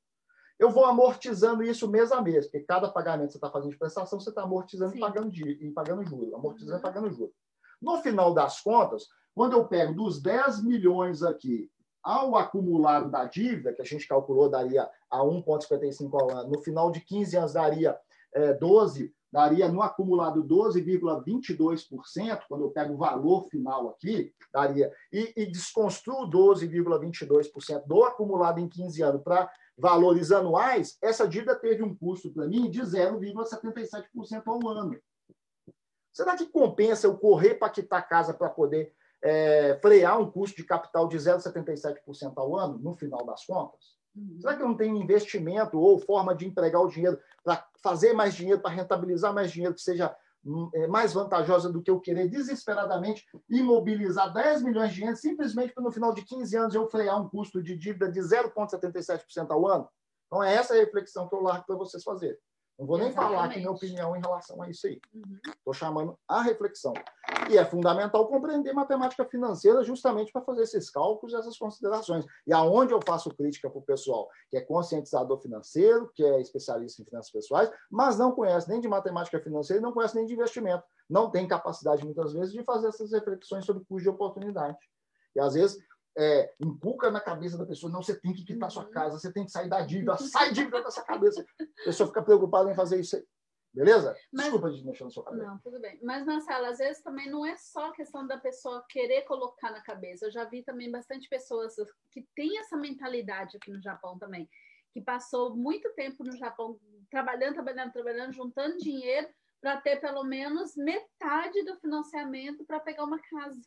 [0.59, 3.77] eu vou amortizando isso mês a mês, porque cada pagamento que você está fazendo de
[3.77, 6.81] prestação, você está amortizando e pagando, e pagando juros, amortizando e uhum.
[6.81, 7.35] pagando juros.
[7.81, 11.69] No final das contas, quando eu pego dos 10 milhões aqui
[12.03, 16.91] ao acumulado da dívida, que a gente calculou daria a 1,55 ao ano, no final
[16.91, 17.97] de 15 anos daria
[18.33, 25.33] é, 12, daria no acumulado 12,22%, quando eu pego o valor final aqui, daria, e,
[25.35, 31.95] e desconstruo 12,22% do acumulado em 15 anos para valores anuais, essa dívida teve um
[31.95, 34.99] custo para mim de 0,77% ao ano.
[36.11, 38.93] Será que compensa eu correr para quitar a casa para poder
[39.23, 43.93] é, frear um custo de capital de 0,77% ao ano, no final das contas?
[44.15, 44.37] Uhum.
[44.39, 48.35] Será que eu não tenho investimento ou forma de empregar o dinheiro para fazer mais
[48.35, 50.15] dinheiro, para rentabilizar mais dinheiro que seja
[50.75, 55.83] é, mais vantajosa do que eu querer desesperadamente imobilizar 10 milhões de ienes simplesmente para
[55.83, 59.87] no final de 15 anos eu frear um custo de dívida de 0,77% ao ano?
[60.27, 62.37] Então, é essa a reflexão que eu largo para vocês fazerem.
[62.77, 63.33] Não vou nem Exatamente.
[63.33, 64.99] falar aqui minha opinião em relação a isso aí.
[65.13, 65.73] Estou uhum.
[65.73, 66.93] chamando a reflexão.
[67.49, 72.25] E é fundamental compreender matemática financeira justamente para fazer esses cálculos e essas considerações.
[72.47, 77.01] E aonde eu faço crítica para o pessoal que é conscientizador financeiro, que é especialista
[77.01, 80.33] em finanças pessoais, mas não conhece nem de matemática financeira e não conhece nem de
[80.33, 80.83] investimento.
[81.09, 84.77] Não tem capacidade, muitas vezes, de fazer essas reflexões sobre custo de oportunidade.
[85.35, 85.77] E, às vezes,
[86.17, 88.91] é, inculca na cabeça da pessoa, não, você tem que quitar sua uhum.
[88.91, 91.45] casa, você tem que sair da dívida, sai dívida dessa cabeça.
[91.59, 93.25] A pessoa fica preocupada em fazer isso aí.
[93.73, 94.15] Beleza?
[94.31, 95.47] Mas, Desculpa de mexer na sua cabeça.
[95.47, 95.99] Não, tudo bem.
[96.03, 100.27] Mas, Marcelo, às vezes também não é só questão da pessoa querer colocar na cabeça.
[100.27, 101.73] Eu já vi também bastante pessoas
[102.11, 104.47] que têm essa mentalidade aqui no Japão também,
[104.93, 106.79] que passou muito tempo no Japão
[107.09, 109.27] trabalhando, trabalhando, trabalhando, juntando dinheiro
[109.59, 113.59] para ter pelo menos metade do financiamento para pegar uma casa.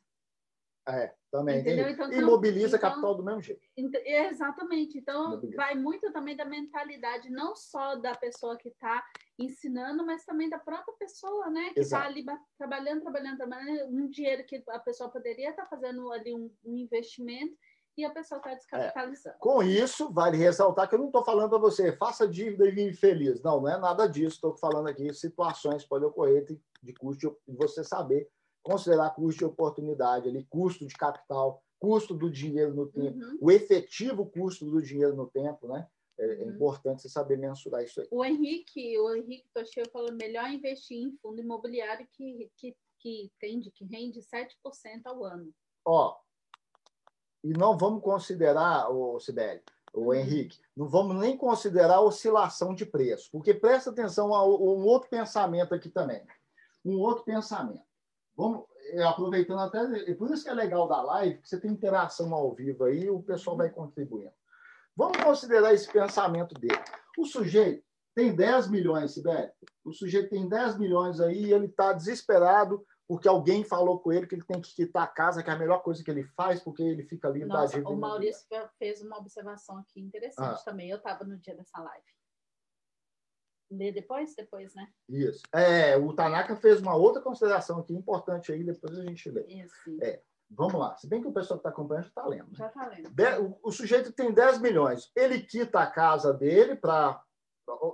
[0.88, 1.60] É, também.
[1.60, 1.88] Entendeu?
[1.88, 3.60] Então, Imobiliza então, capital do mesmo jeito.
[3.76, 4.98] Exatamente.
[4.98, 5.56] Então, Imobiliza.
[5.56, 9.04] vai muito também da mentalidade, não só da pessoa que está
[9.36, 11.70] ensinando, mas também da própria pessoa, né?
[11.74, 12.24] Que está ali
[12.56, 16.76] trabalhando, trabalhando, trabalhando, um dinheiro que a pessoa poderia estar tá fazendo ali um, um,
[16.76, 17.56] investimento
[17.98, 19.36] e a pessoa está descapitalizando.
[19.36, 19.38] É.
[19.40, 22.96] Com isso, vale ressaltar que eu não estou falando para você, faça dívida e vive
[22.96, 23.42] feliz.
[23.42, 24.36] Não, não é nada disso.
[24.36, 28.30] Estou falando aqui situações podem ocorrer de, de custo de você saber
[28.66, 33.38] considerar custo de oportunidade, ali, custo de capital, custo do dinheiro no tempo, uhum.
[33.40, 35.86] o efetivo custo do dinheiro no tempo, né?
[36.18, 36.51] É, é uhum.
[36.51, 38.09] importante você saber mensurar isso aí.
[38.10, 43.70] O Henrique, o Henrique Toshio falou melhor investir em fundo imobiliário que, que, que tende,
[43.70, 44.51] que rende 7%
[45.05, 45.52] ao ano.
[45.84, 46.16] Ó,
[47.44, 49.62] e não vamos considerar, o Sibeli,
[49.94, 50.14] o uhum.
[50.14, 55.74] Henrique, não vamos nem considerar oscilação de preço, porque presta atenção a um outro pensamento
[55.74, 56.26] aqui também.
[56.84, 57.84] Um outro pensamento.
[58.36, 62.32] Vamos, é, aproveitando até, por isso que é legal da live, que você tem interação
[62.34, 64.32] ao vivo aí, o pessoal vai contribuindo.
[64.96, 66.78] Vamos considerar esse pensamento dele.
[67.18, 67.84] O sujeito
[68.14, 69.50] tem 10 milhões, Sibeli.
[69.84, 74.26] O sujeito tem 10 milhões aí e ele está desesperado porque alguém falou com ele
[74.26, 76.60] que ele tem que quitar a casa, que é a melhor coisa que ele faz,
[76.60, 77.90] porque ele fica livre Nossa, da dívida.
[77.90, 78.46] O Maurício
[78.78, 80.64] fez uma observação aqui interessante ah.
[80.64, 80.90] também.
[80.90, 82.04] Eu estava no dia dessa live.
[83.70, 84.34] Lê depois?
[84.34, 84.88] Depois, né?
[85.09, 85.43] Isso.
[85.52, 89.44] É, o Tanaka fez uma outra consideração aqui importante aí, depois a gente lê.
[89.47, 89.98] Isso.
[90.02, 90.97] É, vamos lá.
[90.97, 92.48] Se bem que o pessoal que está acompanhando já está lendo.
[92.48, 92.55] Né?
[92.55, 93.10] Já está lendo.
[93.10, 95.10] De, o, o, sujeito tem 10 milhões.
[95.16, 97.22] Ele quita a casa dele para.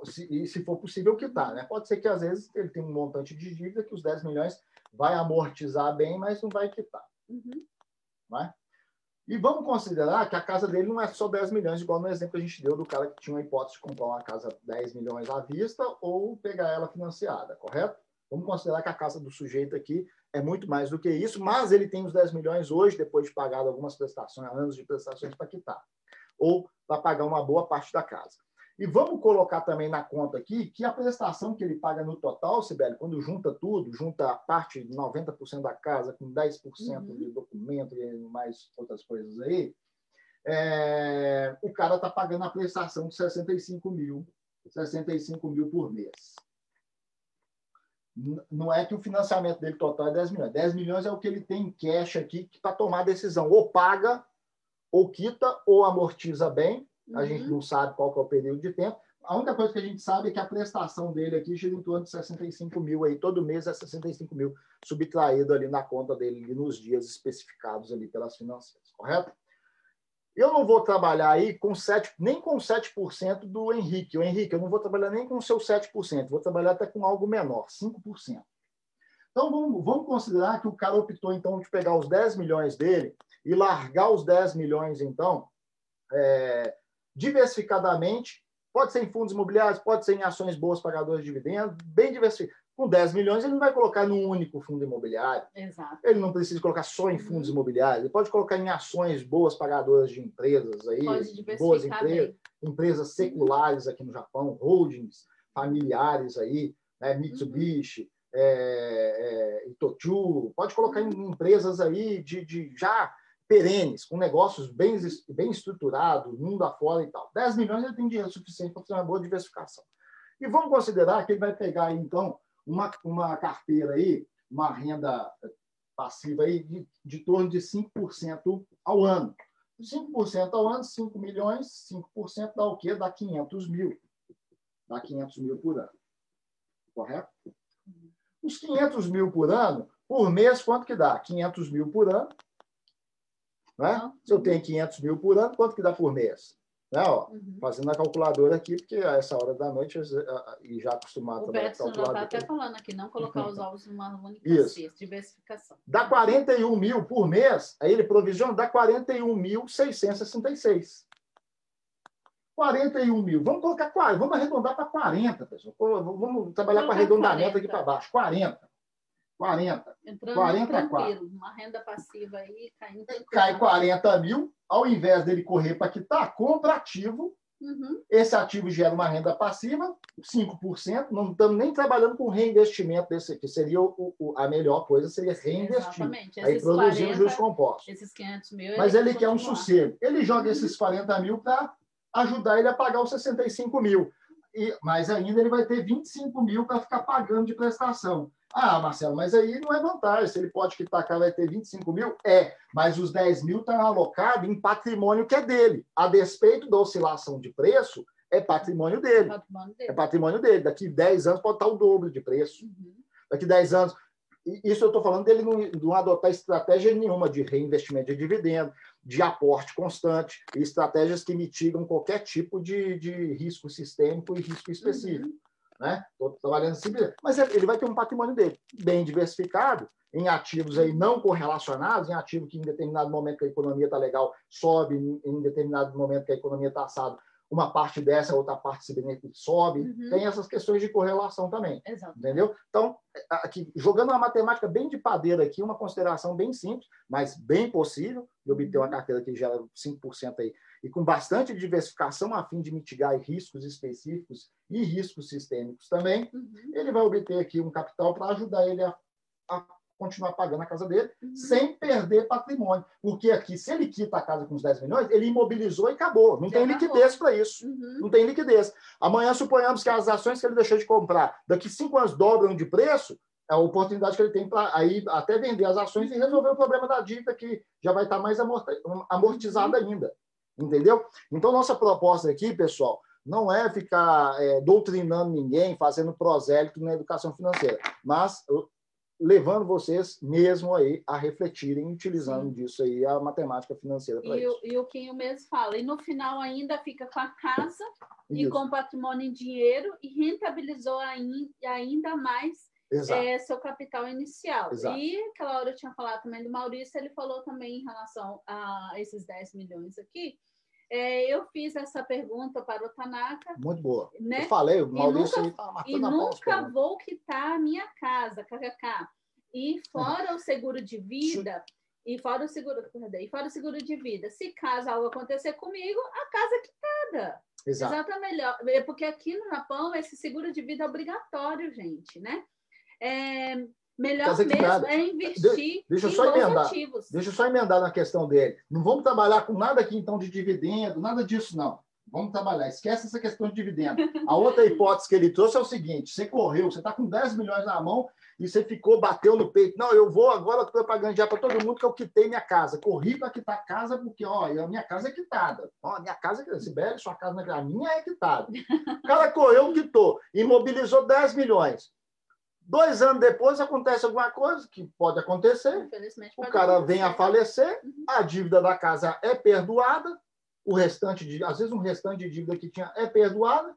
[0.05, 1.65] Se, se for possível quitar, né?
[1.65, 4.63] Pode ser que às vezes ele tem um montante de dívida que os 10 milhões
[4.93, 7.03] vai amortizar bem, mas não vai quitar.
[7.27, 7.67] Uhum.
[8.29, 8.55] Não é?
[9.29, 12.33] E vamos considerar que a casa dele não é só 10 milhões, igual no exemplo
[12.33, 14.95] que a gente deu do cara que tinha uma hipótese de comprar uma casa 10
[14.95, 17.99] milhões à vista ou pegar ela financiada, correto?
[18.29, 21.71] Vamos considerar que a casa do sujeito aqui é muito mais do que isso, mas
[21.71, 25.47] ele tem os 10 milhões hoje, depois de pagar algumas prestações, anos de prestações para
[25.47, 25.81] quitar.
[26.39, 28.39] Ou para pagar uma boa parte da casa.
[28.83, 32.65] E vamos colocar também na conta aqui que a prestação que ele paga no total,
[32.65, 36.59] Sibeli, quando junta tudo, junta a parte de 90% da casa com 10%
[36.99, 37.17] uhum.
[37.17, 39.73] de documento e mais outras coisas aí,
[40.45, 44.27] é, o cara está pagando a prestação de 65 mil,
[44.67, 46.35] 65 mil por mês.
[48.51, 50.53] Não é que o financiamento dele total é 10 milhões.
[50.53, 53.49] 10 milhões é o que ele tem em cash aqui para tomar a decisão.
[53.49, 54.27] Ou paga,
[54.91, 56.85] ou quita, ou amortiza bem,
[57.15, 57.27] a uhum.
[57.27, 58.99] gente não sabe qual é o período de tempo.
[59.25, 61.83] A única coisa que a gente sabe é que a prestação dele aqui gira em
[61.83, 66.53] torno de 65 mil aí, todo mês é 65 mil subtraído ali na conta dele
[66.53, 69.33] nos dias especificados ali pelas financeiras, correto?
[70.35, 74.17] Eu não vou trabalhar aí com 7, nem com 7% do Henrique.
[74.17, 77.05] O Henrique, eu não vou trabalhar nem com o seu 7%, vou trabalhar até com
[77.05, 78.43] algo menor, 5%.
[79.31, 83.15] Então vamos, vamos considerar que o cara optou então de pegar os 10 milhões dele
[83.45, 85.49] e largar os 10 milhões então
[86.13, 86.77] é,
[87.15, 92.13] diversificadamente, pode ser em fundos imobiliários, pode ser em ações boas pagadoras de dividendos, bem
[92.13, 92.63] diversificado.
[92.75, 95.47] Com 10 milhões, ele não vai colocar num único fundo imobiliário.
[95.55, 95.99] Exato.
[96.03, 97.55] Ele não precisa colocar só em fundos uhum.
[97.55, 98.01] imobiliários.
[98.05, 101.05] Ele pode colocar em ações boas pagadoras de empresas aí,
[101.59, 103.15] boas empresas, empresas uhum.
[103.15, 108.09] seculares aqui no Japão, holdings familiares aí, né, Mitsubishi, uhum.
[108.41, 110.51] é, é, Itochu.
[110.57, 111.31] Pode colocar em uhum.
[111.31, 113.15] empresas aí de, de já
[113.53, 114.97] perenes, com negócios bem,
[115.29, 117.31] bem estruturados, mundo afora e tal.
[117.35, 119.85] 10 milhões ele tem dinheiro suficiente para fazer uma boa diversificação.
[120.41, 125.31] E vamos considerar que ele vai pegar, então, uma, uma carteira aí, uma renda
[125.95, 129.37] passiva aí de, de torno de 5% ao ano.
[129.79, 132.95] 5% ao ano, 5 milhões, 5% dá o quê?
[132.95, 134.01] Dá 500 mil.
[134.89, 135.91] Dá 500 mil por ano.
[136.95, 137.29] Correto?
[138.43, 141.19] Os 500 mil por ano, por mês, quanto que dá?
[141.19, 142.31] 500 mil por ano,
[143.79, 144.13] né?
[144.25, 146.57] Se eu tenho 500 mil por ano, quanto que dá por mês?
[146.93, 147.03] Né?
[147.07, 147.57] Ó, uhum.
[147.59, 149.99] Fazendo a calculadora aqui, porque a essa hora da noite
[150.61, 154.47] e já acostumado o Beto está até falando aqui, não colocar os ovos numa única
[154.47, 154.75] Isso.
[154.75, 155.79] cesta, diversificação.
[155.87, 161.07] Dá 41 mil por mês, aí ele provisiona, dá 41.666.
[162.55, 163.43] 41 mil.
[163.43, 165.75] Vamos colocar 40, vamos arredondar para 40, pessoal.
[165.79, 167.59] Vamos trabalhar com arredondamento 40.
[167.59, 168.13] aqui para baixo.
[168.13, 168.71] 40.
[169.43, 169.97] 40.
[170.07, 171.27] Entrando 44.
[171.27, 173.05] Uma renda passiva aí caindo.
[173.33, 177.35] Cai 40 mil, ao invés dele correr para quitar, compra ativo.
[177.61, 178.03] Uhum.
[178.09, 181.09] Esse ativo gera uma renda passiva, 5%.
[181.11, 183.49] Não estamos nem trabalhando com reinvestimento desse aqui.
[183.49, 186.05] Seria o, o, a melhor coisa, seria reinvestir.
[186.05, 186.41] Exatamente.
[186.41, 187.89] Aí produzindo juros compostos.
[187.89, 188.77] Esses 500 mil.
[188.77, 189.97] Mas ele, ele quer um sossego.
[190.01, 190.53] Ele joga uhum.
[190.53, 191.75] esses 40 mil para
[192.15, 194.13] ajudar ele a pagar os 65 mil.
[194.55, 198.31] E, mas ainda ele vai ter 25 mil para ficar pagando de prestação.
[198.55, 200.27] Ah, Marcelo, mas aí não é vantagem.
[200.29, 202.15] Se ele pode quitar cá, vai ter 25 mil?
[202.25, 205.87] É, mas os 10 mil estão alocados em patrimônio que é dele.
[205.97, 209.27] A despeito da oscilação de preço, é patrimônio dele.
[209.27, 209.91] É patrimônio dele.
[209.91, 210.61] É patrimônio dele.
[210.61, 212.65] Daqui 10 anos pode estar o dobro de preço.
[212.65, 212.95] Uhum.
[213.31, 213.95] Daqui 10 anos,
[214.65, 218.73] isso eu estou falando dele não, não, adotar estratégia nenhuma de reinvestimento de dividendo,
[219.05, 224.71] de aporte constante, e estratégias que mitigam qualquer tipo de, de risco sistêmico e risco
[224.71, 225.29] específico.
[225.29, 225.39] Uhum.
[225.83, 226.01] Né?
[226.13, 226.93] Estou trabalhando assim,
[227.25, 232.15] mas ele vai ter um patrimônio dele bem diversificado, em ativos aí não correlacionados, em
[232.15, 236.31] ativos que em determinado momento que a economia está legal sobe, em determinado momento que
[236.31, 237.19] a economia está assado,
[237.53, 238.95] uma parte dessa, outra parte se
[239.35, 239.81] sobe.
[239.81, 240.09] Uhum.
[240.09, 241.83] Tem essas questões de correlação também.
[241.87, 242.19] Exato.
[242.19, 242.55] Entendeu?
[242.71, 242.97] Então,
[243.29, 248.27] aqui, jogando uma matemática bem de padeira aqui, uma consideração bem simples, mas bem possível,
[248.45, 248.91] de obter uma uhum.
[248.91, 254.51] carteira que gera 5% aí, e com bastante diversificação a fim de mitigar riscos específicos
[254.71, 256.71] e riscos sistêmicos também, uhum.
[256.73, 258.97] ele vai obter aqui um capital para ajudar ele a,
[259.51, 259.67] a
[260.03, 261.37] continuar pagando a casa dele uhum.
[261.37, 262.85] sem perder patrimônio.
[263.01, 266.41] Porque aqui, se ele quita a casa com os 10 milhões, ele imobilizou e acabou.
[266.41, 266.81] Não Já tem acabou.
[266.81, 267.67] liquidez para isso.
[267.67, 267.99] Uhum.
[268.01, 268.73] Não tem liquidez.
[269.01, 272.65] Amanhã, suponhamos que as ações que ele deixou de comprar, daqui cinco anos dobram de
[272.65, 273.17] preço,
[273.51, 276.57] é a oportunidade que ele tem para aí até vender as ações e resolver o
[276.57, 278.39] problema da dívida, que já vai estar mais
[279.09, 279.91] amortizada uhum.
[279.91, 280.13] ainda.
[280.59, 281.05] Entendeu?
[281.31, 287.35] Então, nossa proposta aqui, pessoal, não é ficar é, doutrinando ninguém, fazendo prosélito na educação
[287.35, 288.43] financeira, mas
[289.23, 292.53] levando vocês mesmo aí a refletirem, utilizando Sim.
[292.53, 294.61] disso aí a matemática financeira para isso.
[294.65, 297.85] e o Quinho mesmo fala, e no final ainda fica com a casa
[298.29, 298.43] isso.
[298.43, 302.73] e com patrimônio em dinheiro e rentabilizou ainda mais
[303.11, 304.73] é, seu capital inicial.
[304.73, 304.99] Exato.
[304.99, 308.93] E aquela hora eu tinha falado também do Maurício, ele falou também em relação a
[308.97, 310.37] esses 10 milhões aqui,
[310.93, 313.55] é, eu fiz essa pergunta para o Tanaka.
[313.57, 314.11] Muito boa.
[314.21, 314.45] Né?
[314.45, 319.09] Eu falei, o Maurício está matando E nunca vou quitar a minha casa, kkk.
[319.55, 321.65] E fora o seguro de vida,
[322.05, 322.83] e fora o seguro,
[323.19, 327.43] e fora o seguro de vida, se caso algo acontecer comigo, a casa é quitada.
[327.67, 327.95] Exato.
[327.95, 328.43] Exatamente.
[328.69, 332.45] É porque aqui no Japão, esse seguro de vida é obrigatório, gente, né?
[333.01, 333.67] É,
[333.99, 337.11] Melhor mesmo é investir deixa, só emendar, ativos.
[337.11, 338.57] Deixa eu só emendar na questão dele.
[338.71, 341.79] Não vamos trabalhar com nada aqui, então, de dividendo, nada disso, não.
[342.11, 342.69] Vamos trabalhar.
[342.69, 344.03] Esquece essa questão de dividendo.
[344.29, 347.37] A outra hipótese que ele trouxe é o seguinte: você correu, você está com 10
[347.39, 348.09] milhões na mão
[348.39, 349.79] e você ficou, bateu no peito.
[349.79, 352.79] Não, eu vou agora propagandear para todo mundo que eu quitei minha casa.
[352.79, 355.71] Corri para quitar a casa, porque ó, a minha casa é quitada.
[355.83, 358.49] Ó, minha casa é Sibeli, sua casa não é A minha é quitada.
[358.51, 361.91] O cara correu, quitou, imobilizou 10 milhões.
[362.65, 365.89] Dois anos depois acontece alguma coisa que pode acontecer.
[366.37, 368.05] O cara vem a falecer, uhum.
[368.09, 370.19] a dívida da casa é perdoada,
[370.65, 373.75] o restante de, às vezes um restante de dívida que tinha é perdoada,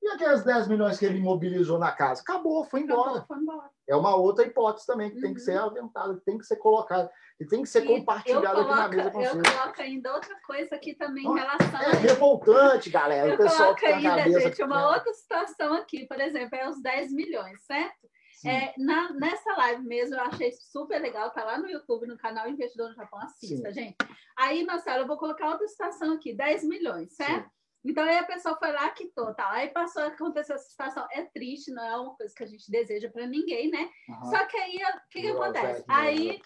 [0.00, 3.18] e aqueles 10 milhões que ele imobilizou na casa, acabou, foi embora.
[3.18, 3.70] Acabou, foi embora.
[3.88, 5.22] É uma outra hipótese também que uhum.
[5.22, 5.66] tem que ser uhum.
[5.66, 9.10] aventada, que tem que ser colocada, que tem que ser e compartilhada aqui na mesa
[9.10, 11.80] com Eu coloco ainda outra coisa aqui também em relação.
[11.80, 13.28] É revoltante, galera.
[13.28, 16.80] Eu o pessoal coloco ainda, cabeça, gente, uma outra situação aqui, por exemplo, é os
[16.80, 18.08] 10 milhões, certo?
[18.46, 22.48] É, na, nessa live mesmo, eu achei super legal, tá lá no YouTube, no canal
[22.48, 23.74] Investidor no Japão, assista, Sim.
[23.74, 23.96] gente.
[24.36, 27.44] Aí, Marcelo, eu vou colocar outra situação aqui, 10 milhões, certo?
[27.44, 27.58] Sim.
[27.84, 29.50] Então aí a pessoa foi lá, quitou, tá?
[29.52, 31.06] Aí passou, aconteceu essa situação.
[31.12, 33.88] É triste, não é uma coisa que a gente deseja para ninguém, né?
[34.08, 34.24] Uhum.
[34.30, 35.84] Só que aí o que, que acontece?
[35.88, 36.40] Aí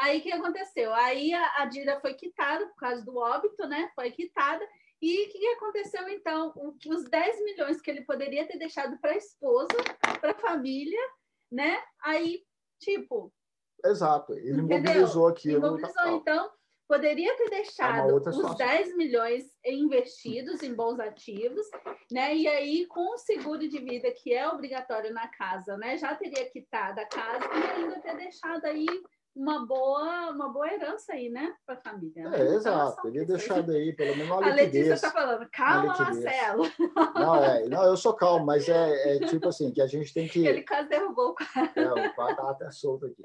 [0.00, 0.92] aí que aconteceu?
[0.94, 3.90] Aí a, a foi quitada por causa do óbito, né?
[3.94, 4.66] Foi quitada.
[5.00, 6.52] E o que aconteceu então?
[6.86, 9.76] Os 10 milhões que ele poderia ter deixado para a esposa,
[10.20, 11.00] para a família,
[11.50, 11.78] né?
[12.02, 12.42] Aí,
[12.80, 13.32] tipo.
[13.84, 14.78] Exato, ele entendeu?
[14.78, 15.58] imobilizou aquilo.
[15.58, 16.50] Imobilizou, então,
[16.88, 21.66] poderia ter deixado é os 10 milhões investidos em bons ativos,
[22.10, 22.34] né?
[22.34, 25.98] E aí, com o seguro de vida, que é obrigatório na casa, né?
[25.98, 28.86] Já teria quitado a casa e ainda ter deixado aí
[29.34, 32.28] uma boa, uma boa herança aí, né, para a família.
[32.28, 32.40] Né?
[32.40, 33.06] É, exato.
[33.06, 36.64] Ele deixado aí, pelo menos uma A Letícia está falando, calma, Marcelo.
[37.14, 40.26] Não, é, não, eu sou calmo, mas é, é, tipo assim, que a gente tem
[40.26, 40.44] que...
[40.44, 41.80] Ele quase derrubou o quadro.
[41.80, 43.22] É, o quadro estava até solto aqui.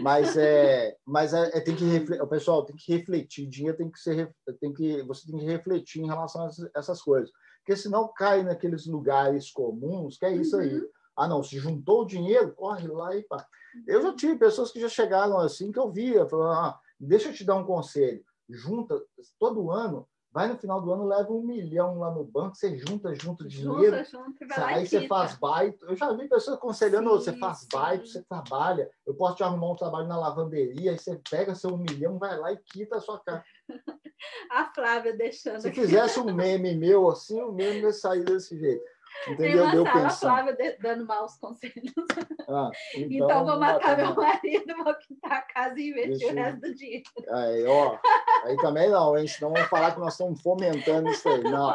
[0.00, 3.90] Mas, é, mas é, é tem que refletir, o pessoal tem que refletir, dinheiro tem
[3.90, 7.30] que ser, tem que, você tem que refletir em relação a essas coisas.
[7.58, 10.62] Porque senão cai naqueles lugares comuns, que é isso uhum.
[10.62, 10.82] aí.
[11.16, 13.46] Ah, não, se juntou o dinheiro, corre lá e pá.
[13.86, 17.34] Eu já tive pessoas que já chegaram assim, que eu via, falando, ah, deixa eu
[17.34, 18.22] te dar um conselho.
[18.48, 19.00] Junta,
[19.38, 23.14] todo ano, vai no final do ano, leva um milhão lá no banco, você junta,
[23.14, 24.02] junta dinheiro.
[24.04, 25.84] Junta, aí você faz baito.
[25.84, 27.68] Eu já vi pessoas aconselhando, sim, você faz sim.
[27.70, 31.74] baito, você trabalha, eu posso te arrumar um trabalho na lavanderia, aí você pega seu
[31.74, 33.44] um milhão, vai lá e quita a sua cara.
[34.50, 35.60] A Flávia deixando.
[35.60, 35.80] Se aqui.
[35.80, 38.82] fizesse um meme meu assim, o meme ia sair desse jeito.
[39.28, 39.70] Entendeu?
[39.70, 41.92] Tem uma sala Flávia dando maus conselhos.
[42.48, 46.60] Ah, então, então, vou matar meu marido, vou quitar a casa e investir o resto
[46.60, 47.02] do dia.
[47.30, 47.98] Aí, ó,
[48.44, 49.26] aí também não, hein?
[49.26, 51.42] Senão vão falar que nós estamos fomentando isso aí.
[51.42, 51.74] Não,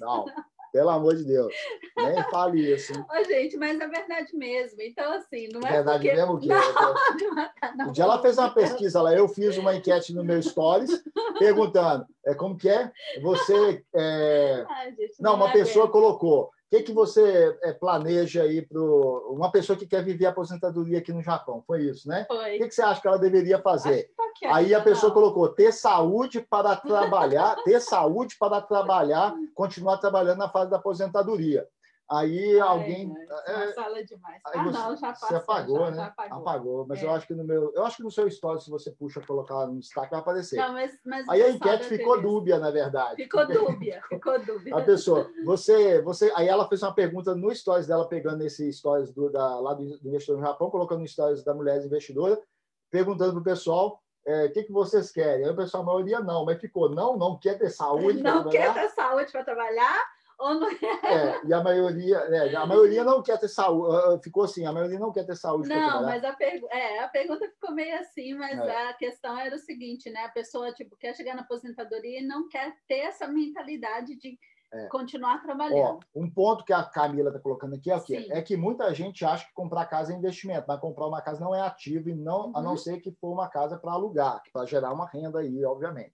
[0.00, 0.26] não.
[0.72, 1.54] Pelo amor de Deus.
[1.96, 2.92] Nem fale isso.
[2.92, 4.82] Ô, gente, mas é verdade mesmo.
[4.82, 5.72] Então, assim, não é.
[5.72, 6.14] Verdade porque...
[6.14, 6.48] mesmo que.
[6.52, 10.22] Não, não, não, um dia ela fez uma pesquisa lá, eu fiz uma enquete no
[10.22, 11.02] meu Stories,
[11.38, 12.90] perguntando é, como que é?
[13.22, 13.82] Você.
[13.94, 14.66] É...
[14.68, 16.50] Ai, gente, não, uma pessoa colocou.
[16.66, 20.98] O que, que você é, planeja aí para uma pessoa que quer viver a aposentadoria
[20.98, 21.62] aqui no Japão?
[21.64, 22.24] Foi isso, né?
[22.26, 22.56] Foi.
[22.56, 24.10] O que, que você acha que ela deveria fazer?
[24.46, 30.48] Aí a pessoa colocou ter saúde para trabalhar, ter saúde para trabalhar, continuar trabalhando na
[30.48, 31.66] fase da aposentadoria.
[32.08, 33.12] Aí alguém.
[33.46, 34.40] É, sala demais.
[34.44, 35.96] Ah, você, não, já passou, Você apagou, já, né?
[35.96, 36.38] Já apagou.
[36.38, 36.86] apagou.
[36.86, 37.06] Mas é.
[37.06, 37.72] eu acho que no meu.
[37.74, 40.56] Eu acho que no seu story, se você puxa colocar no destaque, vai aparecer.
[40.56, 43.22] Não, mas, mas aí a enquete ficou dúbia, na verdade.
[43.22, 44.76] Ficou dúbia, ficou dúbia.
[44.76, 46.32] A pessoa, você, você.
[46.36, 49.98] Aí ela fez uma pergunta no stories dela, pegando esse stories do, da, lá do,
[49.98, 52.40] do investidor no Japão, colocando no stories da mulher investidora,
[52.88, 55.44] perguntando para o pessoal é, o que, que vocês querem?
[55.44, 58.20] Aí o pessoal, a maioria não, mas ficou, não, não quer ter saúde.
[58.26, 60.04] Não quer ter saúde para trabalhar,
[60.38, 60.74] não é?
[61.04, 64.66] é e a maioria, é, a maioria não quer ter saúde, ah, ah, ficou assim,
[64.66, 65.68] a maioria não quer ter saúde.
[65.68, 68.88] Não, mas a, pergu é, a pergunta ficou meio assim, mas é.
[68.88, 70.24] a questão era o seguinte, né?
[70.24, 74.38] A pessoa tipo, quer chegar na aposentadoria e não quer ter essa mentalidade de
[74.72, 74.86] é.
[74.88, 76.00] continuar trabalhando.
[76.14, 78.28] Ó, um ponto que a Camila está colocando aqui é o quê?
[78.30, 81.54] É que muita gente acha que comprar casa é investimento, mas comprar uma casa não
[81.54, 82.52] é ativo, e não, uhum.
[82.56, 82.76] a não uhum.
[82.76, 86.12] ser que for uma casa para alugar, para gerar uma renda aí, obviamente.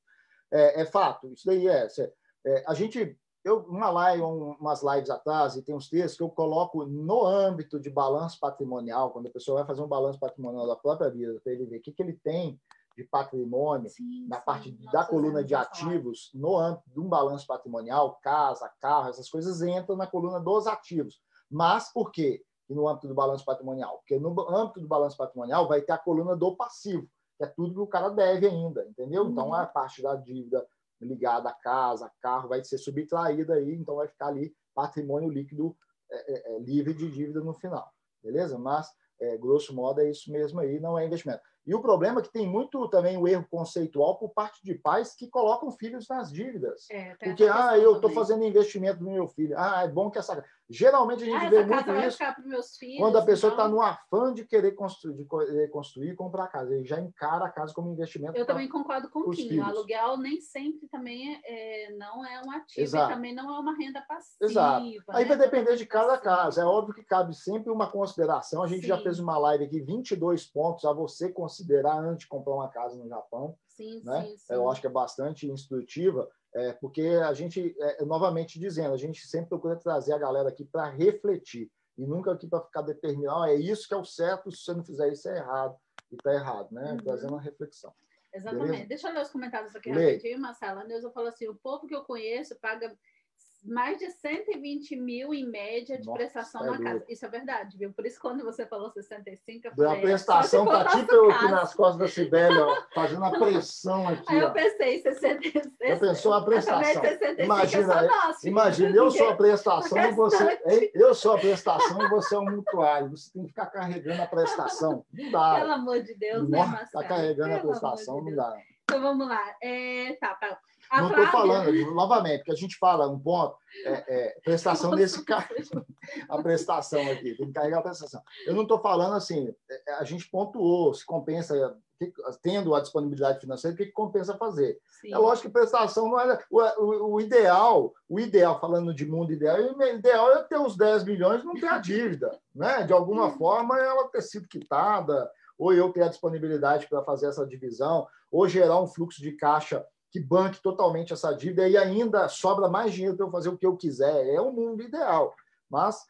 [0.52, 1.88] É, é fato, isso daí é,
[2.46, 2.64] é.
[2.66, 6.84] A gente eu uma live, umas lives atrás, e tem uns textos que eu coloco
[6.84, 11.10] no âmbito de balanço patrimonial, quando a pessoa vai fazer um balanço patrimonial da própria
[11.10, 12.60] vida, para ele ver o que, que ele tem
[12.96, 17.46] de patrimônio sim, na sim, parte da coluna de ativos, no âmbito de um balanço
[17.46, 21.20] patrimonial, casa, carro, essas coisas entram na coluna dos ativos.
[21.50, 22.42] Mas por quê?
[22.68, 23.98] E no âmbito do balanço patrimonial?
[23.98, 27.74] Porque no âmbito do balanço patrimonial vai ter a coluna do passivo, que é tudo
[27.74, 29.26] que o cara deve ainda, entendeu?
[29.26, 29.50] Então, uhum.
[29.50, 30.66] Então, a parte da dívida
[31.04, 35.76] ligada à casa, carro, vai ser subtraída aí, então vai ficar ali patrimônio líquido
[36.10, 37.90] é, é, é, livre de dívida no final,
[38.22, 38.58] beleza?
[38.58, 38.88] Mas,
[39.20, 41.42] é, grosso modo, é isso mesmo aí, não é investimento.
[41.64, 45.14] E o problema é que tem muito também o erro conceitual por parte de pais
[45.14, 46.86] que colocam filhos nas dívidas.
[46.90, 49.56] É, Porque, ah, eu estou fazendo investimento no meu filho.
[49.56, 50.44] Ah, é bom que essa.
[50.72, 52.18] Geralmente a gente ah, vê muito isso
[52.78, 56.74] filhos, quando a pessoa está no afã de querer construir, de construir e comprar casa.
[56.74, 58.36] Ele já encara a casa como investimento.
[58.36, 59.58] Eu também concordo com o Kim.
[59.58, 63.12] O aluguel nem sempre também é, é, não é um ativo Exato.
[63.12, 64.50] e também não é uma renda passiva.
[64.50, 64.86] Exato.
[65.10, 65.28] Aí né?
[65.28, 66.62] vai depender de cada casa.
[66.62, 68.62] É óbvio que cabe sempre uma consideração.
[68.62, 68.88] A gente Sim.
[68.88, 72.96] já fez uma live aqui, 22 pontos a você considerar antes de comprar uma casa
[72.96, 73.56] no Japão.
[73.68, 74.22] Sim, né?
[74.22, 74.54] sim, sim.
[74.54, 76.28] Eu acho que é bastante instrutiva.
[76.54, 80.64] É, porque a gente, é, novamente dizendo, a gente sempre procura trazer a galera aqui
[80.64, 84.64] para refletir e nunca aqui para ficar determinado, é isso que é o certo, se
[84.64, 85.76] você não fizer isso é errado,
[86.10, 86.92] e está errado, né?
[86.92, 86.96] Uhum.
[86.98, 87.92] Trazendo uma reflexão.
[88.34, 88.70] Exatamente.
[88.70, 88.88] Beleza?
[88.88, 90.12] Deixa eu ler os comentários aqui Lê.
[90.12, 90.80] rapidinho, Marcela.
[90.80, 92.96] A Neuza falou assim: o povo que eu conheço paga
[93.64, 97.04] mais de 120 mil em média de Nossa, prestação é na casa.
[97.08, 97.92] Isso é verdade, viu?
[97.92, 99.98] Por isso, quando você falou 65, eu falei...
[99.98, 104.24] A prestação tá tipo eu aqui nas costas da Sibeli, ó, fazendo a pressão aqui.
[104.26, 104.48] Aí ó.
[104.48, 105.90] eu pensei, 66.
[105.90, 107.02] Já pensou a prestação?
[107.38, 108.08] Imagina,
[108.44, 110.60] imagina eu sou a prestação e você...
[110.94, 113.10] Eu sou a prestação e você é um mutuário.
[113.10, 115.04] Você tem que ficar carregando a prestação.
[115.12, 115.54] Não dá.
[115.60, 116.86] Pelo amor de Deus, né, Marcelo?
[116.86, 118.56] Ficar carregando Pelo a prestação, de não dá.
[118.84, 119.54] Então, vamos lá.
[119.62, 120.58] É, tá, tá.
[120.90, 125.24] A não estou falando, novamente, porque a gente fala um ponto, é, é, prestação desse
[125.24, 125.48] caso,
[126.28, 128.20] a prestação aqui, tem que carregar a prestação.
[128.46, 131.78] Eu não estou falando assim, é, é, a gente pontuou, se compensa,
[132.42, 134.78] tendo a disponibilidade financeira, o que, que compensa fazer?
[135.00, 135.14] Sim.
[135.14, 136.38] É lógico que prestação não é.
[136.50, 140.76] O, o, o, ideal, o ideal, falando de mundo ideal, o ideal é ter uns
[140.76, 142.38] 10 milhões e não ter a dívida.
[142.54, 142.82] Né?
[142.82, 143.38] De alguma uhum.
[143.38, 148.48] forma, ela ter sido quitada, ou eu ter a disponibilidade para fazer essa divisão, ou
[148.48, 153.16] gerar um fluxo de caixa que banque totalmente essa dívida e ainda sobra mais dinheiro
[153.16, 154.26] para eu fazer o que eu quiser.
[154.26, 155.34] É o mundo ideal.
[155.70, 156.04] Mas,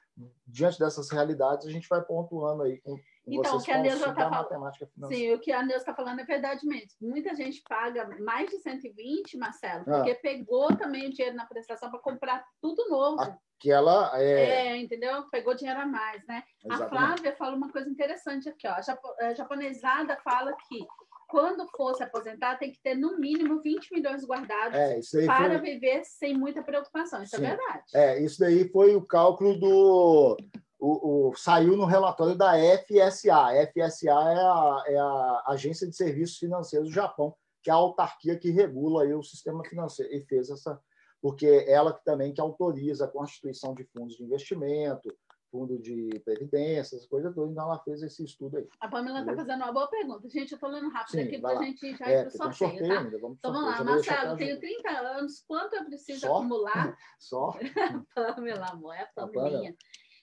[0.46, 4.28] diante dessas realidades, a gente vai pontuando aí com, então, o que a Neuza está
[4.28, 5.08] falando.
[5.08, 6.90] Sim, o que a Neuza está falando é verdade mesmo.
[7.00, 10.18] Muita gente paga mais de 120, Marcelo, porque ah.
[10.20, 13.22] pegou também o dinheiro na prestação para comprar tudo novo.
[13.60, 14.70] Aquela é...
[14.72, 15.28] é, entendeu?
[15.30, 16.42] Pegou dinheiro a mais, né?
[16.64, 16.82] Exatamente.
[16.82, 18.74] A Flávia fala uma coisa interessante aqui, ó.
[19.20, 20.84] A japonesada fala que
[21.32, 25.72] quando for se aposentar, tem que ter no mínimo 20 milhões guardados é, para foi...
[25.72, 27.22] viver sem muita preocupação.
[27.22, 27.44] Isso é Sim.
[27.46, 27.84] é verdade.
[27.94, 30.36] É, isso daí foi o cálculo do.
[30.78, 33.48] O, o, saiu no relatório da FSA.
[33.72, 38.38] FSA é a, é a Agência de Serviços Financeiros do Japão, que é a autarquia
[38.38, 40.78] que regula aí o sistema financeiro e fez essa,
[41.22, 45.08] porque ela que também que autoriza a constituição de fundos de investimento,
[45.52, 48.66] fundo de previdência, essas coisas todas, então ela fez esse estudo aí.
[48.80, 50.28] A Pamela está fazendo uma boa pergunta.
[50.30, 52.30] Gente, eu estou lendo rápido Sim, aqui para a gente já é, ir para o
[52.30, 53.00] sorteio, sorteio, tá?
[53.00, 56.38] Ainda, vamos então vamos lá, Marcelo, tenho 30 anos, quanto eu preciso Só?
[56.38, 56.96] acumular?
[57.20, 57.52] Só?
[58.14, 59.76] Pamela, amor, é a Pamelinha.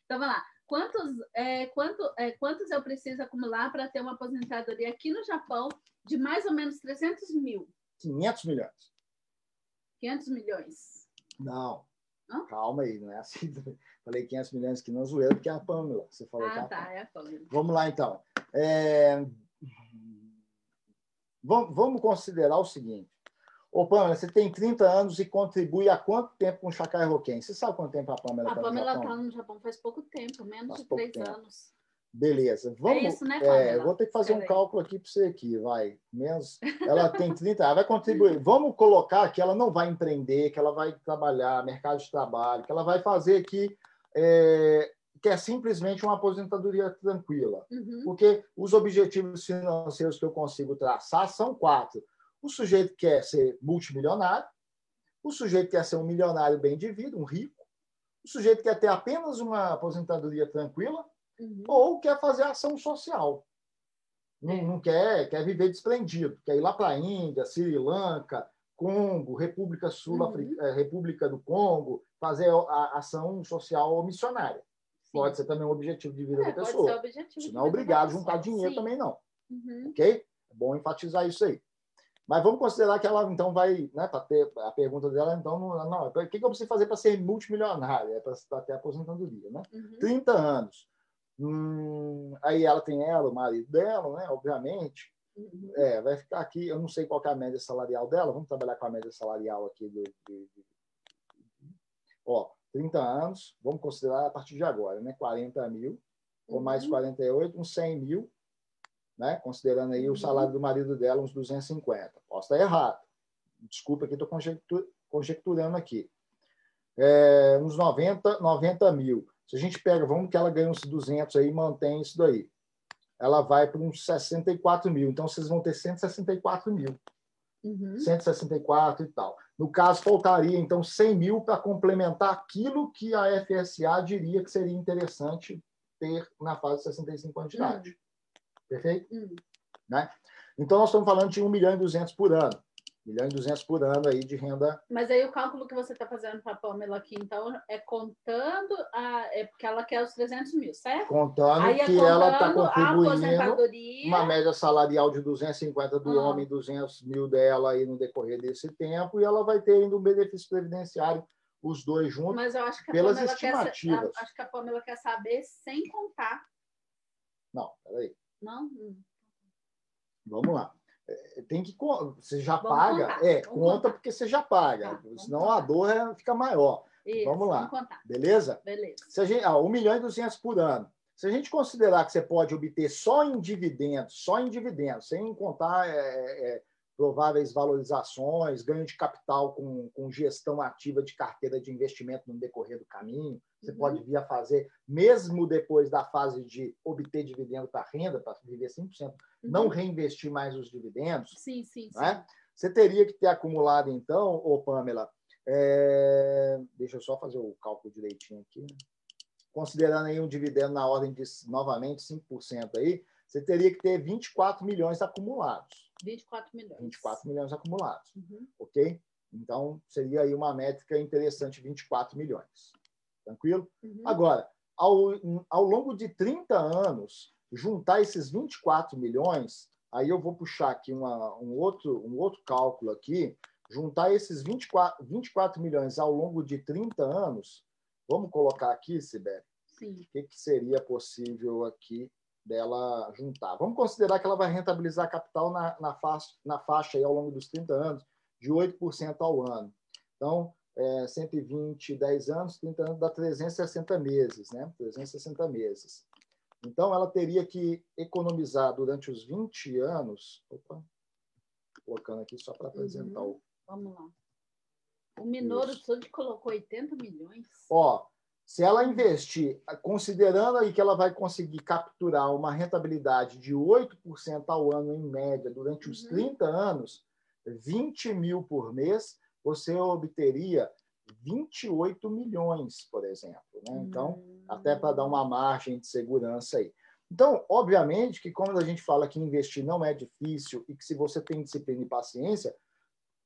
[0.05, 0.43] Então vamos lá.
[0.65, 5.69] Quantos, é, quanto, é, quantos eu preciso acumular para ter uma aposentadoria aqui no Japão
[6.05, 7.67] de mais ou menos 300 mil?
[7.99, 8.93] 500 milhões.
[9.99, 11.07] 500 milhões.
[11.39, 11.85] Não.
[12.31, 12.45] Hã?
[12.45, 13.51] Calma aí, não é assim.
[14.09, 16.07] Falei 500 milhões que não zoeira, porque é a Pamela.
[16.09, 17.45] Você falou ah, que é a tá, é a Pamela.
[17.51, 18.19] Vamos lá, então.
[18.51, 19.23] É...
[21.43, 23.07] Vamos considerar o seguinte.
[23.71, 27.39] Ô, Pamela, você tem 30 anos e contribui há quanto tempo com o Chacai Roquem?
[27.39, 28.81] Você sabe quanto tempo a Pamela está no Japão?
[28.81, 31.29] A Pamela está no Japão faz pouco tempo, menos faz de três tempo.
[31.29, 31.71] anos.
[32.11, 32.75] Beleza.
[32.79, 35.55] Vamos, é isso, né, é, vou ter que fazer um cálculo aqui para você aqui,
[35.59, 35.99] vai.
[36.11, 38.39] Menos, ela tem 30, ela vai contribuir.
[38.39, 42.71] Vamos colocar que ela não vai empreender, que ela vai trabalhar, mercado de trabalho, que
[42.71, 43.77] ela vai fazer aqui,
[44.15, 44.91] é,
[45.21, 47.65] que é simplesmente uma aposentadoria tranquila.
[47.71, 48.01] Uhum.
[48.05, 52.03] Porque os objetivos financeiros que eu consigo traçar são quatro.
[52.41, 54.47] O sujeito quer ser multimilionário,
[55.21, 57.59] o sujeito quer ser um milionário bem de vida, um rico,
[58.23, 61.05] o sujeito quer ter apenas uma aposentadoria tranquila,
[61.39, 61.63] uhum.
[61.67, 63.45] ou quer fazer ação social.
[64.41, 68.49] Não, não, quer, quer viver desprendido, quer ir lá para a Índia, Sri Lanka,
[68.79, 70.55] Congo, República Sul uhum.
[70.61, 74.63] Eh, República do Congo, fazer a ação social ou missionária.
[75.03, 75.11] Sim.
[75.11, 76.93] Pode ser também um objetivo de vida é, da pessoa.
[76.93, 78.75] Pode ser objetivo Você não é obrigado a juntar dinheiro Sim.
[78.75, 79.17] também, não.
[79.51, 79.89] Uhum.
[79.89, 80.25] Ok?
[80.51, 81.61] É bom enfatizar isso aí.
[82.25, 85.89] Mas vamos considerar que ela então vai, né, para ter a pergunta dela, então, não,
[85.89, 88.13] não o que, que eu preciso fazer para ser multimilionária?
[88.13, 89.61] É para ter aposentadoria, né?
[89.73, 89.97] Uhum.
[89.99, 90.87] 30 anos.
[91.37, 94.29] Hum, aí ela tem ela, o marido dela, né?
[94.29, 95.11] Obviamente.
[95.35, 95.71] Uhum.
[95.75, 98.75] É, vai ficar aqui, eu não sei qual é a média salarial dela, vamos trabalhar
[98.75, 100.03] com a média salarial aqui do.
[100.03, 100.65] De, de,
[102.25, 105.15] ó, 30 anos, vamos considerar a partir de agora, né?
[105.17, 106.55] 40 mil, uhum.
[106.55, 108.31] ou mais 48, uns 100 mil,
[109.17, 109.37] né?
[109.37, 110.13] Considerando aí uhum.
[110.13, 112.13] o salário do marido dela, uns 250.
[112.27, 112.99] Posso estar errado.
[113.59, 114.29] Desculpa que estou
[115.09, 116.09] conjecturando aqui.
[116.97, 119.27] É, uns 90, 90 mil.
[119.47, 122.49] Se a gente pega, vamos que ela ganha uns 200 aí e mantém isso daí.
[123.19, 125.09] Ela vai para uns 64 mil.
[125.09, 126.99] Então, vocês vão ter 164 mil.
[127.63, 127.99] Uhum.
[127.99, 129.35] 164 e tal.
[129.57, 134.73] No caso, faltaria, então, 100 mil para complementar aquilo que a FSA diria que seria
[134.73, 135.61] interessante
[135.99, 137.89] ter na fase de 65 anos de idade.
[137.89, 137.95] Uhum.
[138.69, 139.13] Perfeito?
[139.13, 139.35] Uhum.
[139.89, 140.09] Né?
[140.57, 142.63] Então, nós estamos falando de 1 milhão e 200 por ano
[143.09, 144.81] milhão e duzentos por ano aí de renda.
[144.89, 148.75] Mas aí o cálculo que você está fazendo para a Pamela aqui, então, é contando,
[148.93, 151.07] a, é porque ela quer os 300 mil, certo?
[151.07, 156.29] Contando aí é que ela está contribuindo uma média salarial de 250 do ah.
[156.29, 160.01] homem, 200 mil dela aí no decorrer desse tempo, e ela vai ter ainda um
[160.01, 161.27] benefício previdenciário
[161.61, 164.11] os dois juntos, Mas eu acho que a pelas Pamela estimativas.
[164.11, 166.41] Quer, acho que a Pamela quer saber sem contar.
[167.53, 168.15] Não, peraí.
[168.41, 168.69] Não?
[170.25, 170.73] Vamos lá.
[171.37, 171.75] É, tem que
[172.17, 173.89] você já vamos paga, contar, é, conta contar.
[173.91, 175.57] porque você já paga, tá, senão contar.
[175.57, 176.85] a dor é, fica maior.
[177.05, 178.61] Isso, vamos lá, vamos beleza?
[178.63, 178.95] Beleza.
[179.07, 180.89] Se a gente, ah, 1 milhão e 200 por ano.
[181.15, 185.33] Se a gente considerar que você pode obter só em dividendos, só em dividendos, sem
[185.33, 186.63] contar é, é,
[186.99, 192.77] prováveis valorizações, ganho de capital com, com gestão ativa de carteira de investimento no decorrer
[192.77, 193.77] do caminho, você uhum.
[193.77, 198.67] pode vir a fazer, mesmo depois da fase de obter dividendo para renda, para viver
[198.67, 199.13] 100%, uhum.
[199.43, 201.35] não reinvestir mais os dividendos.
[201.37, 202.15] Sim, sim, né?
[202.15, 202.35] sim.
[202.53, 205.09] Você teria que ter acumulado, então, ô Pamela,
[205.47, 206.59] é...
[206.77, 208.67] deixa eu só fazer o cálculo direitinho aqui.
[209.53, 214.65] Considerando aí um dividendo na ordem de, novamente, 5% aí, você teria que ter 24
[214.65, 215.88] milhões acumulados.
[216.03, 216.81] 24 milhões.
[216.81, 218.15] 24 milhões acumulados.
[218.15, 218.47] Uhum.
[218.59, 219.01] Ok?
[219.33, 222.73] Então, seria aí uma métrica interessante, 24 milhões.
[223.23, 223.69] Tranquilo?
[223.83, 224.01] Uhum.
[224.05, 225.11] Agora, ao,
[225.49, 231.37] ao longo de 30 anos, juntar esses 24 milhões, aí eu vou puxar aqui uma,
[231.39, 233.37] um, outro, um outro cálculo aqui,
[233.69, 237.63] juntar esses 24, 24 milhões ao longo de 30 anos,
[238.09, 239.43] vamos colocar aqui, Sibeli,
[239.81, 242.09] o que, que seria possível aqui
[242.45, 243.55] dela juntar.
[243.57, 247.31] Vamos considerar que ela vai rentabilizar capital na, na, faixa, na faixa aí, ao longo
[247.31, 248.05] dos 30 anos
[248.39, 249.73] de 8% ao ano.
[250.15, 254.71] Então, é, 120, 10 anos, 30 anos dá 360 meses, né?
[254.77, 256.05] 360 meses.
[256.65, 260.43] Então, ela teria que economizar durante os 20 anos.
[260.49, 260.83] Opa,
[261.85, 263.31] colocando aqui só para apresentar uhum.
[263.31, 263.41] o.
[263.67, 264.09] Vamos lá.
[265.19, 267.47] O Minoro Sud colocou 80 milhões.
[267.69, 268.07] Ó,
[268.49, 274.75] se ela investir, considerando aí que ela vai conseguir capturar uma rentabilidade de 8% ao
[274.75, 276.09] ano em média durante os uhum.
[276.09, 277.05] 30 anos,
[277.45, 280.67] 20 mil por mês, você obteria
[281.21, 283.39] 28 milhões, por exemplo.
[283.67, 283.83] Né?
[283.83, 286.73] Então, até para dar uma margem de segurança aí.
[287.11, 290.95] Então, obviamente que quando a gente fala que investir não é difícil e que se
[290.95, 292.55] você tem disciplina e paciência,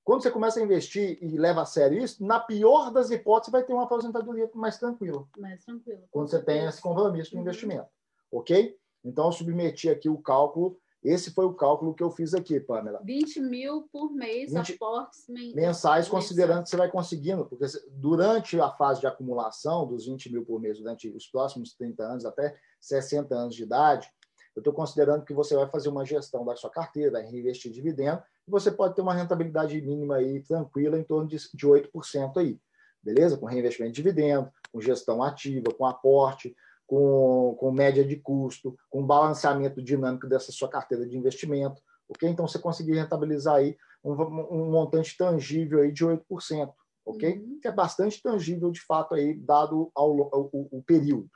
[0.03, 3.63] quando você começa a investir e leva a sério isso, na pior das hipóteses, vai
[3.63, 5.25] ter uma aposentadoria mais tranquila.
[5.37, 6.03] Mais tranquila.
[6.11, 7.41] Quando você tem esse compromisso do uhum.
[7.41, 7.87] investimento.
[8.31, 8.77] Ok?
[9.03, 10.77] Então, eu submeti aqui o cálculo.
[11.01, 13.01] Esse foi o cálculo que eu fiz aqui, Pamela.
[13.03, 18.71] 20 mil por mês, 20 aportes mensais, considerando que você vai conseguindo, porque durante a
[18.71, 23.35] fase de acumulação dos 20 mil por mês, durante os próximos 30 anos, até 60
[23.35, 24.09] anos de idade,
[24.55, 28.21] eu estou considerando que você vai fazer uma gestão da sua carteira, vai reinvestir dividendo,
[28.47, 32.59] e você pode ter uma rentabilidade mínima aí tranquila em torno de, de 8% aí,
[33.01, 33.37] beleza?
[33.37, 36.55] Com reinvestimento de dividendo, com gestão ativa, com aporte,
[36.85, 42.29] com, com média de custo, com balanceamento dinâmico dessa sua carteira de investimento, ok?
[42.29, 46.71] Então, você conseguir rentabilizar aí um, um montante tangível aí de 8%,
[47.05, 47.37] ok?
[47.37, 47.59] Uhum.
[47.59, 51.29] Que é bastante tangível, de fato, aí, dado ao, ao, o período.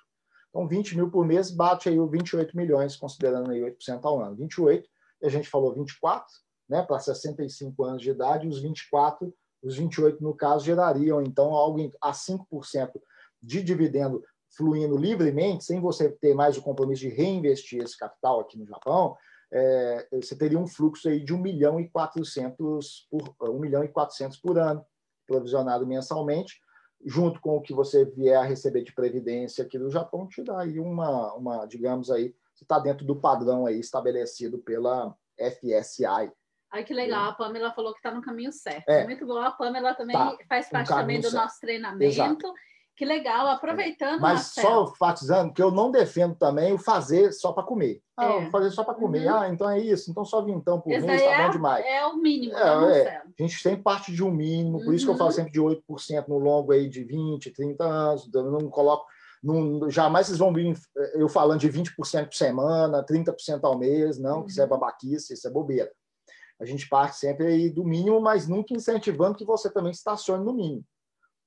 [0.57, 4.35] Então, 20 mil por mês bate aí o 28 milhões, considerando aí 8% ao ano.
[4.35, 4.89] 28,
[5.21, 6.25] e a gente falou 24,
[6.67, 9.31] né, para 65 anos de idade, os 24,
[9.61, 12.91] os 28 no caso, gerariam então algo a 5%
[13.39, 18.57] de dividendo fluindo livremente, sem você ter mais o compromisso de reinvestir esse capital aqui
[18.57, 19.15] no Japão,
[19.53, 23.89] é, você teria um fluxo aí de 1 milhão e 400 por 1 milhão e
[23.89, 24.83] 400 por ano,
[25.27, 26.59] provisionado mensalmente,
[27.05, 30.61] junto com o que você vier a receber de previdência aqui no Japão, te dá
[30.61, 36.31] aí uma, uma digamos aí, você está dentro do padrão aí estabelecido pela FSI.
[36.71, 38.89] Ai, que legal, a Pamela falou que está no caminho certo.
[38.89, 39.05] É.
[39.05, 41.43] Muito bom, a Pamela também tá, faz parte também do certo.
[41.43, 42.03] nosso treinamento.
[42.03, 42.53] Exato.
[42.97, 44.19] Que legal, aproveitando.
[44.19, 48.01] Mas só enfatizando que eu não defendo também o fazer só para comer.
[48.17, 48.49] Ah, é.
[48.49, 49.27] fazer só para comer.
[49.27, 49.35] Uhum.
[49.35, 50.09] Ah, então é isso.
[50.09, 51.85] Então só vintão por Esse mês está é, bom demais.
[51.85, 52.57] É o mínimo.
[52.57, 53.17] É, é.
[53.17, 54.93] A gente tem parte de um mínimo, por uhum.
[54.93, 55.35] isso que eu falo uhum.
[55.35, 58.29] sempre de 8% no longo aí de 20, 30 anos.
[58.33, 59.05] Eu não coloco.
[59.43, 60.75] Não, jamais vocês vão vir
[61.13, 61.93] eu falando de 20%
[62.25, 64.43] por semana, 30% ao mês, não, uhum.
[64.45, 64.69] que isso é uhum.
[64.71, 65.91] babaquice, isso é bobeira.
[66.59, 70.53] A gente parte sempre aí do mínimo, mas nunca incentivando que você também estacione no
[70.53, 70.83] mínimo.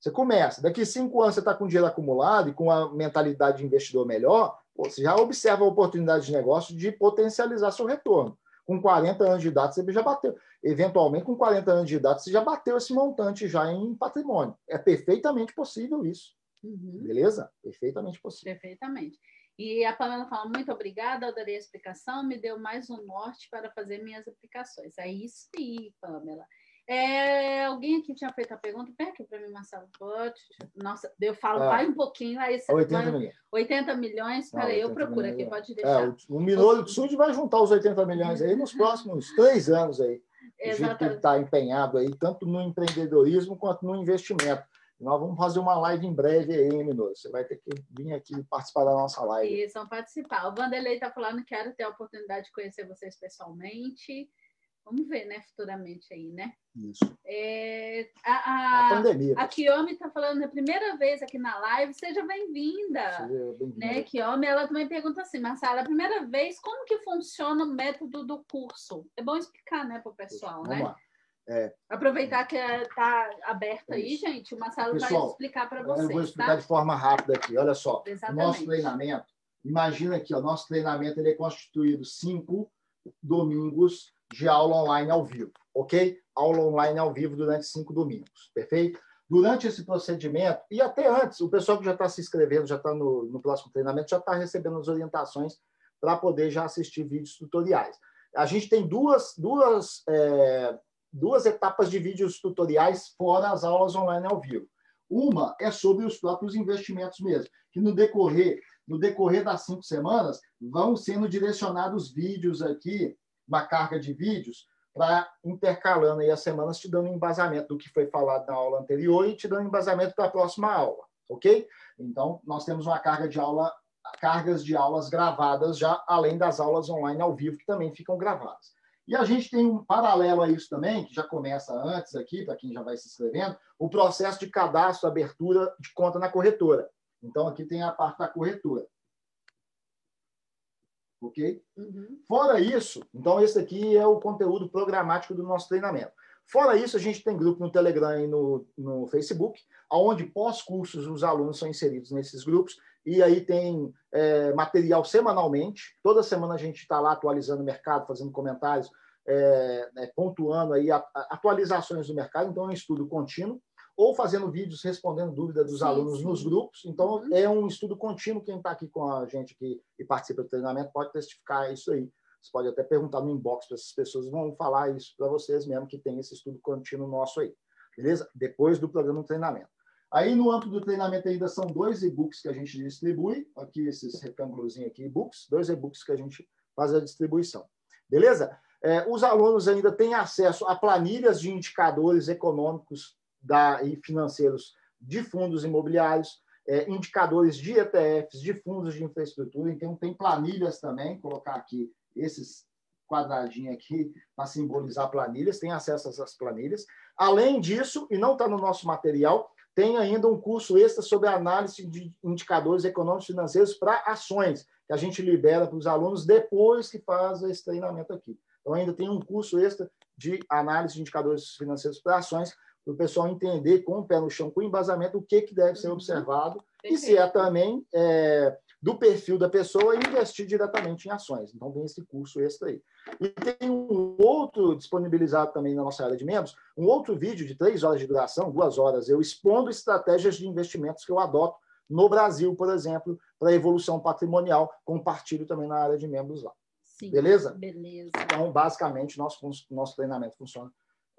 [0.01, 3.67] Você começa, daqui cinco anos você está com dinheiro acumulado e com a mentalidade de
[3.67, 8.39] investidor melhor, você já observa a oportunidade de negócio de potencializar seu retorno.
[8.65, 10.35] Com 40 anos de idade, você já bateu.
[10.63, 14.57] Eventualmente, com 40 anos de idade, você já bateu esse montante já em patrimônio.
[14.67, 16.35] É perfeitamente possível isso.
[16.63, 17.03] Uhum.
[17.03, 17.51] Beleza?
[17.63, 18.53] Perfeitamente possível.
[18.55, 19.19] Perfeitamente.
[19.59, 23.71] E a Pamela fala: muito obrigada, adorei a explicação, me deu mais um norte para
[23.73, 24.97] fazer minhas aplicações.
[24.97, 26.47] É isso aí, Pamela.
[26.93, 30.41] É, alguém aqui tinha feito a pergunta, pega aqui para mim, Marcelo, pode.
[30.75, 33.35] Nossa, eu falo, ah, vai um pouquinho, aí você 80 vai, milhões.
[33.53, 36.09] 80 milhões, peraí, eu procuro aqui, pode é, deixar.
[36.09, 40.01] É, o, Minoro do Sul vai juntar os 80 milhões aí nos próximos três anos
[40.01, 40.21] aí.
[40.59, 41.05] Exatamente.
[41.05, 44.65] ele está empenhado aí, tanto no empreendedorismo quanto no investimento.
[44.99, 47.15] Nós vamos fazer uma live em breve aí, Minoro.
[47.15, 49.63] Você vai ter que vir aqui participar da nossa live.
[49.63, 50.49] Isso, vão participar.
[50.49, 54.29] O Vanderlei está falando que quero ter a oportunidade de conhecer vocês pessoalmente.
[54.85, 56.53] Vamos ver, né, futuramente aí, né?
[56.75, 57.17] Isso.
[57.25, 59.35] É, a, a, a, pandemia.
[59.37, 61.95] A Kiyomi está falando a primeira vez aqui na live.
[61.95, 63.29] Seja bem-vinda.
[63.59, 67.73] Bem né, Kiyomi, ela também pergunta assim, Marcela, a primeira vez, como que funciona o
[67.73, 69.07] método do curso?
[69.17, 70.85] É bom explicar, né, para o pessoal, Vamos né?
[70.85, 70.97] Lá.
[71.49, 76.09] É, Aproveitar que está aberto aí, gente, o Marcelo Pessoal, vai explicar para vocês.
[76.09, 76.57] Eu vou explicar tá?
[76.57, 77.57] de forma rápida aqui.
[77.57, 78.45] Olha só, Exatamente.
[78.45, 79.27] o nosso treinamento,
[79.65, 82.71] imagina aqui, o nosso treinamento ele é constituído cinco
[83.21, 86.19] domingos de aula online ao vivo, ok?
[86.35, 89.01] Aula online ao vivo durante cinco domingos, perfeito?
[89.29, 92.95] Durante esse procedimento, e até antes, o pessoal que já está se inscrevendo, já está
[92.95, 95.55] no, no próximo treinamento, já está recebendo as orientações
[96.01, 97.97] para poder já assistir vídeos tutoriais.
[98.35, 100.79] A gente tem duas, duas, é,
[101.13, 104.67] duas etapas de vídeos tutoriais fora as aulas online ao vivo.
[105.09, 110.41] Uma é sobre os próprios investimentos mesmo, que no decorrer, no decorrer das cinco semanas
[110.61, 113.17] vão sendo direcionados vídeos aqui
[113.51, 118.07] uma carga de vídeos para intercalando aí as semanas, te dando embasamento do que foi
[118.07, 121.67] falado na aula anterior e te dando embasamento para a próxima aula, ok?
[121.99, 123.73] Então, nós temos uma carga de aula,
[124.21, 128.73] cargas de aulas gravadas já, além das aulas online ao vivo, que também ficam gravadas.
[129.07, 132.57] E a gente tem um paralelo a isso também, que já começa antes aqui, para
[132.57, 136.89] quem já vai se inscrevendo, o processo de cadastro, abertura de conta na corretora.
[137.23, 138.87] Então, aqui tem a parte da corretora
[141.21, 141.63] ok?
[141.77, 142.19] Uhum.
[142.27, 146.13] Fora isso, então esse aqui é o conteúdo programático do nosso treinamento.
[146.47, 149.61] Fora isso, a gente tem grupo no Telegram e no, no Facebook,
[149.91, 152.77] onde pós-cursos os alunos são inseridos nesses grupos,
[153.07, 155.97] e aí tem é, material semanalmente.
[156.03, 158.91] Toda semana a gente está lá atualizando o mercado, fazendo comentários,
[159.27, 163.61] é, é, pontuando aí a, a, atualizações do mercado, então é um estudo contínuo.
[164.01, 166.25] Ou fazendo vídeos respondendo dúvidas dos sim, alunos sim.
[166.25, 166.87] nos grupos.
[166.87, 167.35] Então, uhum.
[167.35, 168.43] é um estudo contínuo.
[168.43, 172.11] Quem está aqui com a gente aqui e participa do treinamento pode testificar isso aí.
[172.41, 175.87] Você pode até perguntar no inbox para essas pessoas, vão falar isso para vocês mesmo,
[175.87, 177.55] que tem esse estudo contínuo nosso aí.
[177.95, 178.27] Beleza?
[178.35, 179.69] Depois do programa de treinamento.
[180.11, 183.47] Aí, no âmbito do treinamento, ainda são dois e-books que a gente distribui.
[183.55, 185.47] Aqui, esses retângulos aqui, e-books.
[185.51, 187.67] Dois e-books que a gente faz a distribuição.
[188.09, 188.59] Beleza?
[188.83, 195.23] É, os alunos ainda têm acesso a planilhas de indicadores econômicos da, e financeiros de
[195.23, 199.73] fundos imobiliários, é, indicadores de ETFs, de fundos de infraestrutura.
[199.73, 202.67] Então, tem planilhas também, colocar aqui esses
[203.09, 206.87] quadradinhos aqui para simbolizar planilhas, tem acesso a essas planilhas.
[207.17, 211.85] Além disso, e não está no nosso material, tem ainda um curso extra sobre análise
[211.87, 216.91] de indicadores econômicos e financeiros para ações, que a gente libera para os alunos depois
[216.91, 218.39] que faz esse treinamento aqui.
[218.61, 222.55] Então, ainda tem um curso extra de análise de indicadores financeiros para ações,
[222.85, 225.79] para o pessoal entender com o pé no chão, com embasamento, o que, que deve
[225.79, 225.95] ser uhum.
[225.95, 231.55] observado e se é também é, do perfil da pessoa e investir diretamente em ações.
[231.55, 232.83] Então, tem esse curso extra aí.
[233.21, 237.55] E tem um outro disponibilizado também na nossa área de membros, um outro vídeo de
[237.55, 241.59] três horas de duração, duas horas, eu expondo estratégias de investimentos que eu adoto
[241.89, 244.73] no Brasil, por exemplo, para evolução patrimonial.
[244.85, 246.53] Compartilho também na área de membros lá.
[246.83, 247.53] Sim, beleza?
[247.53, 248.13] Beleza.
[248.23, 250.71] Então, basicamente, nosso, nosso treinamento funciona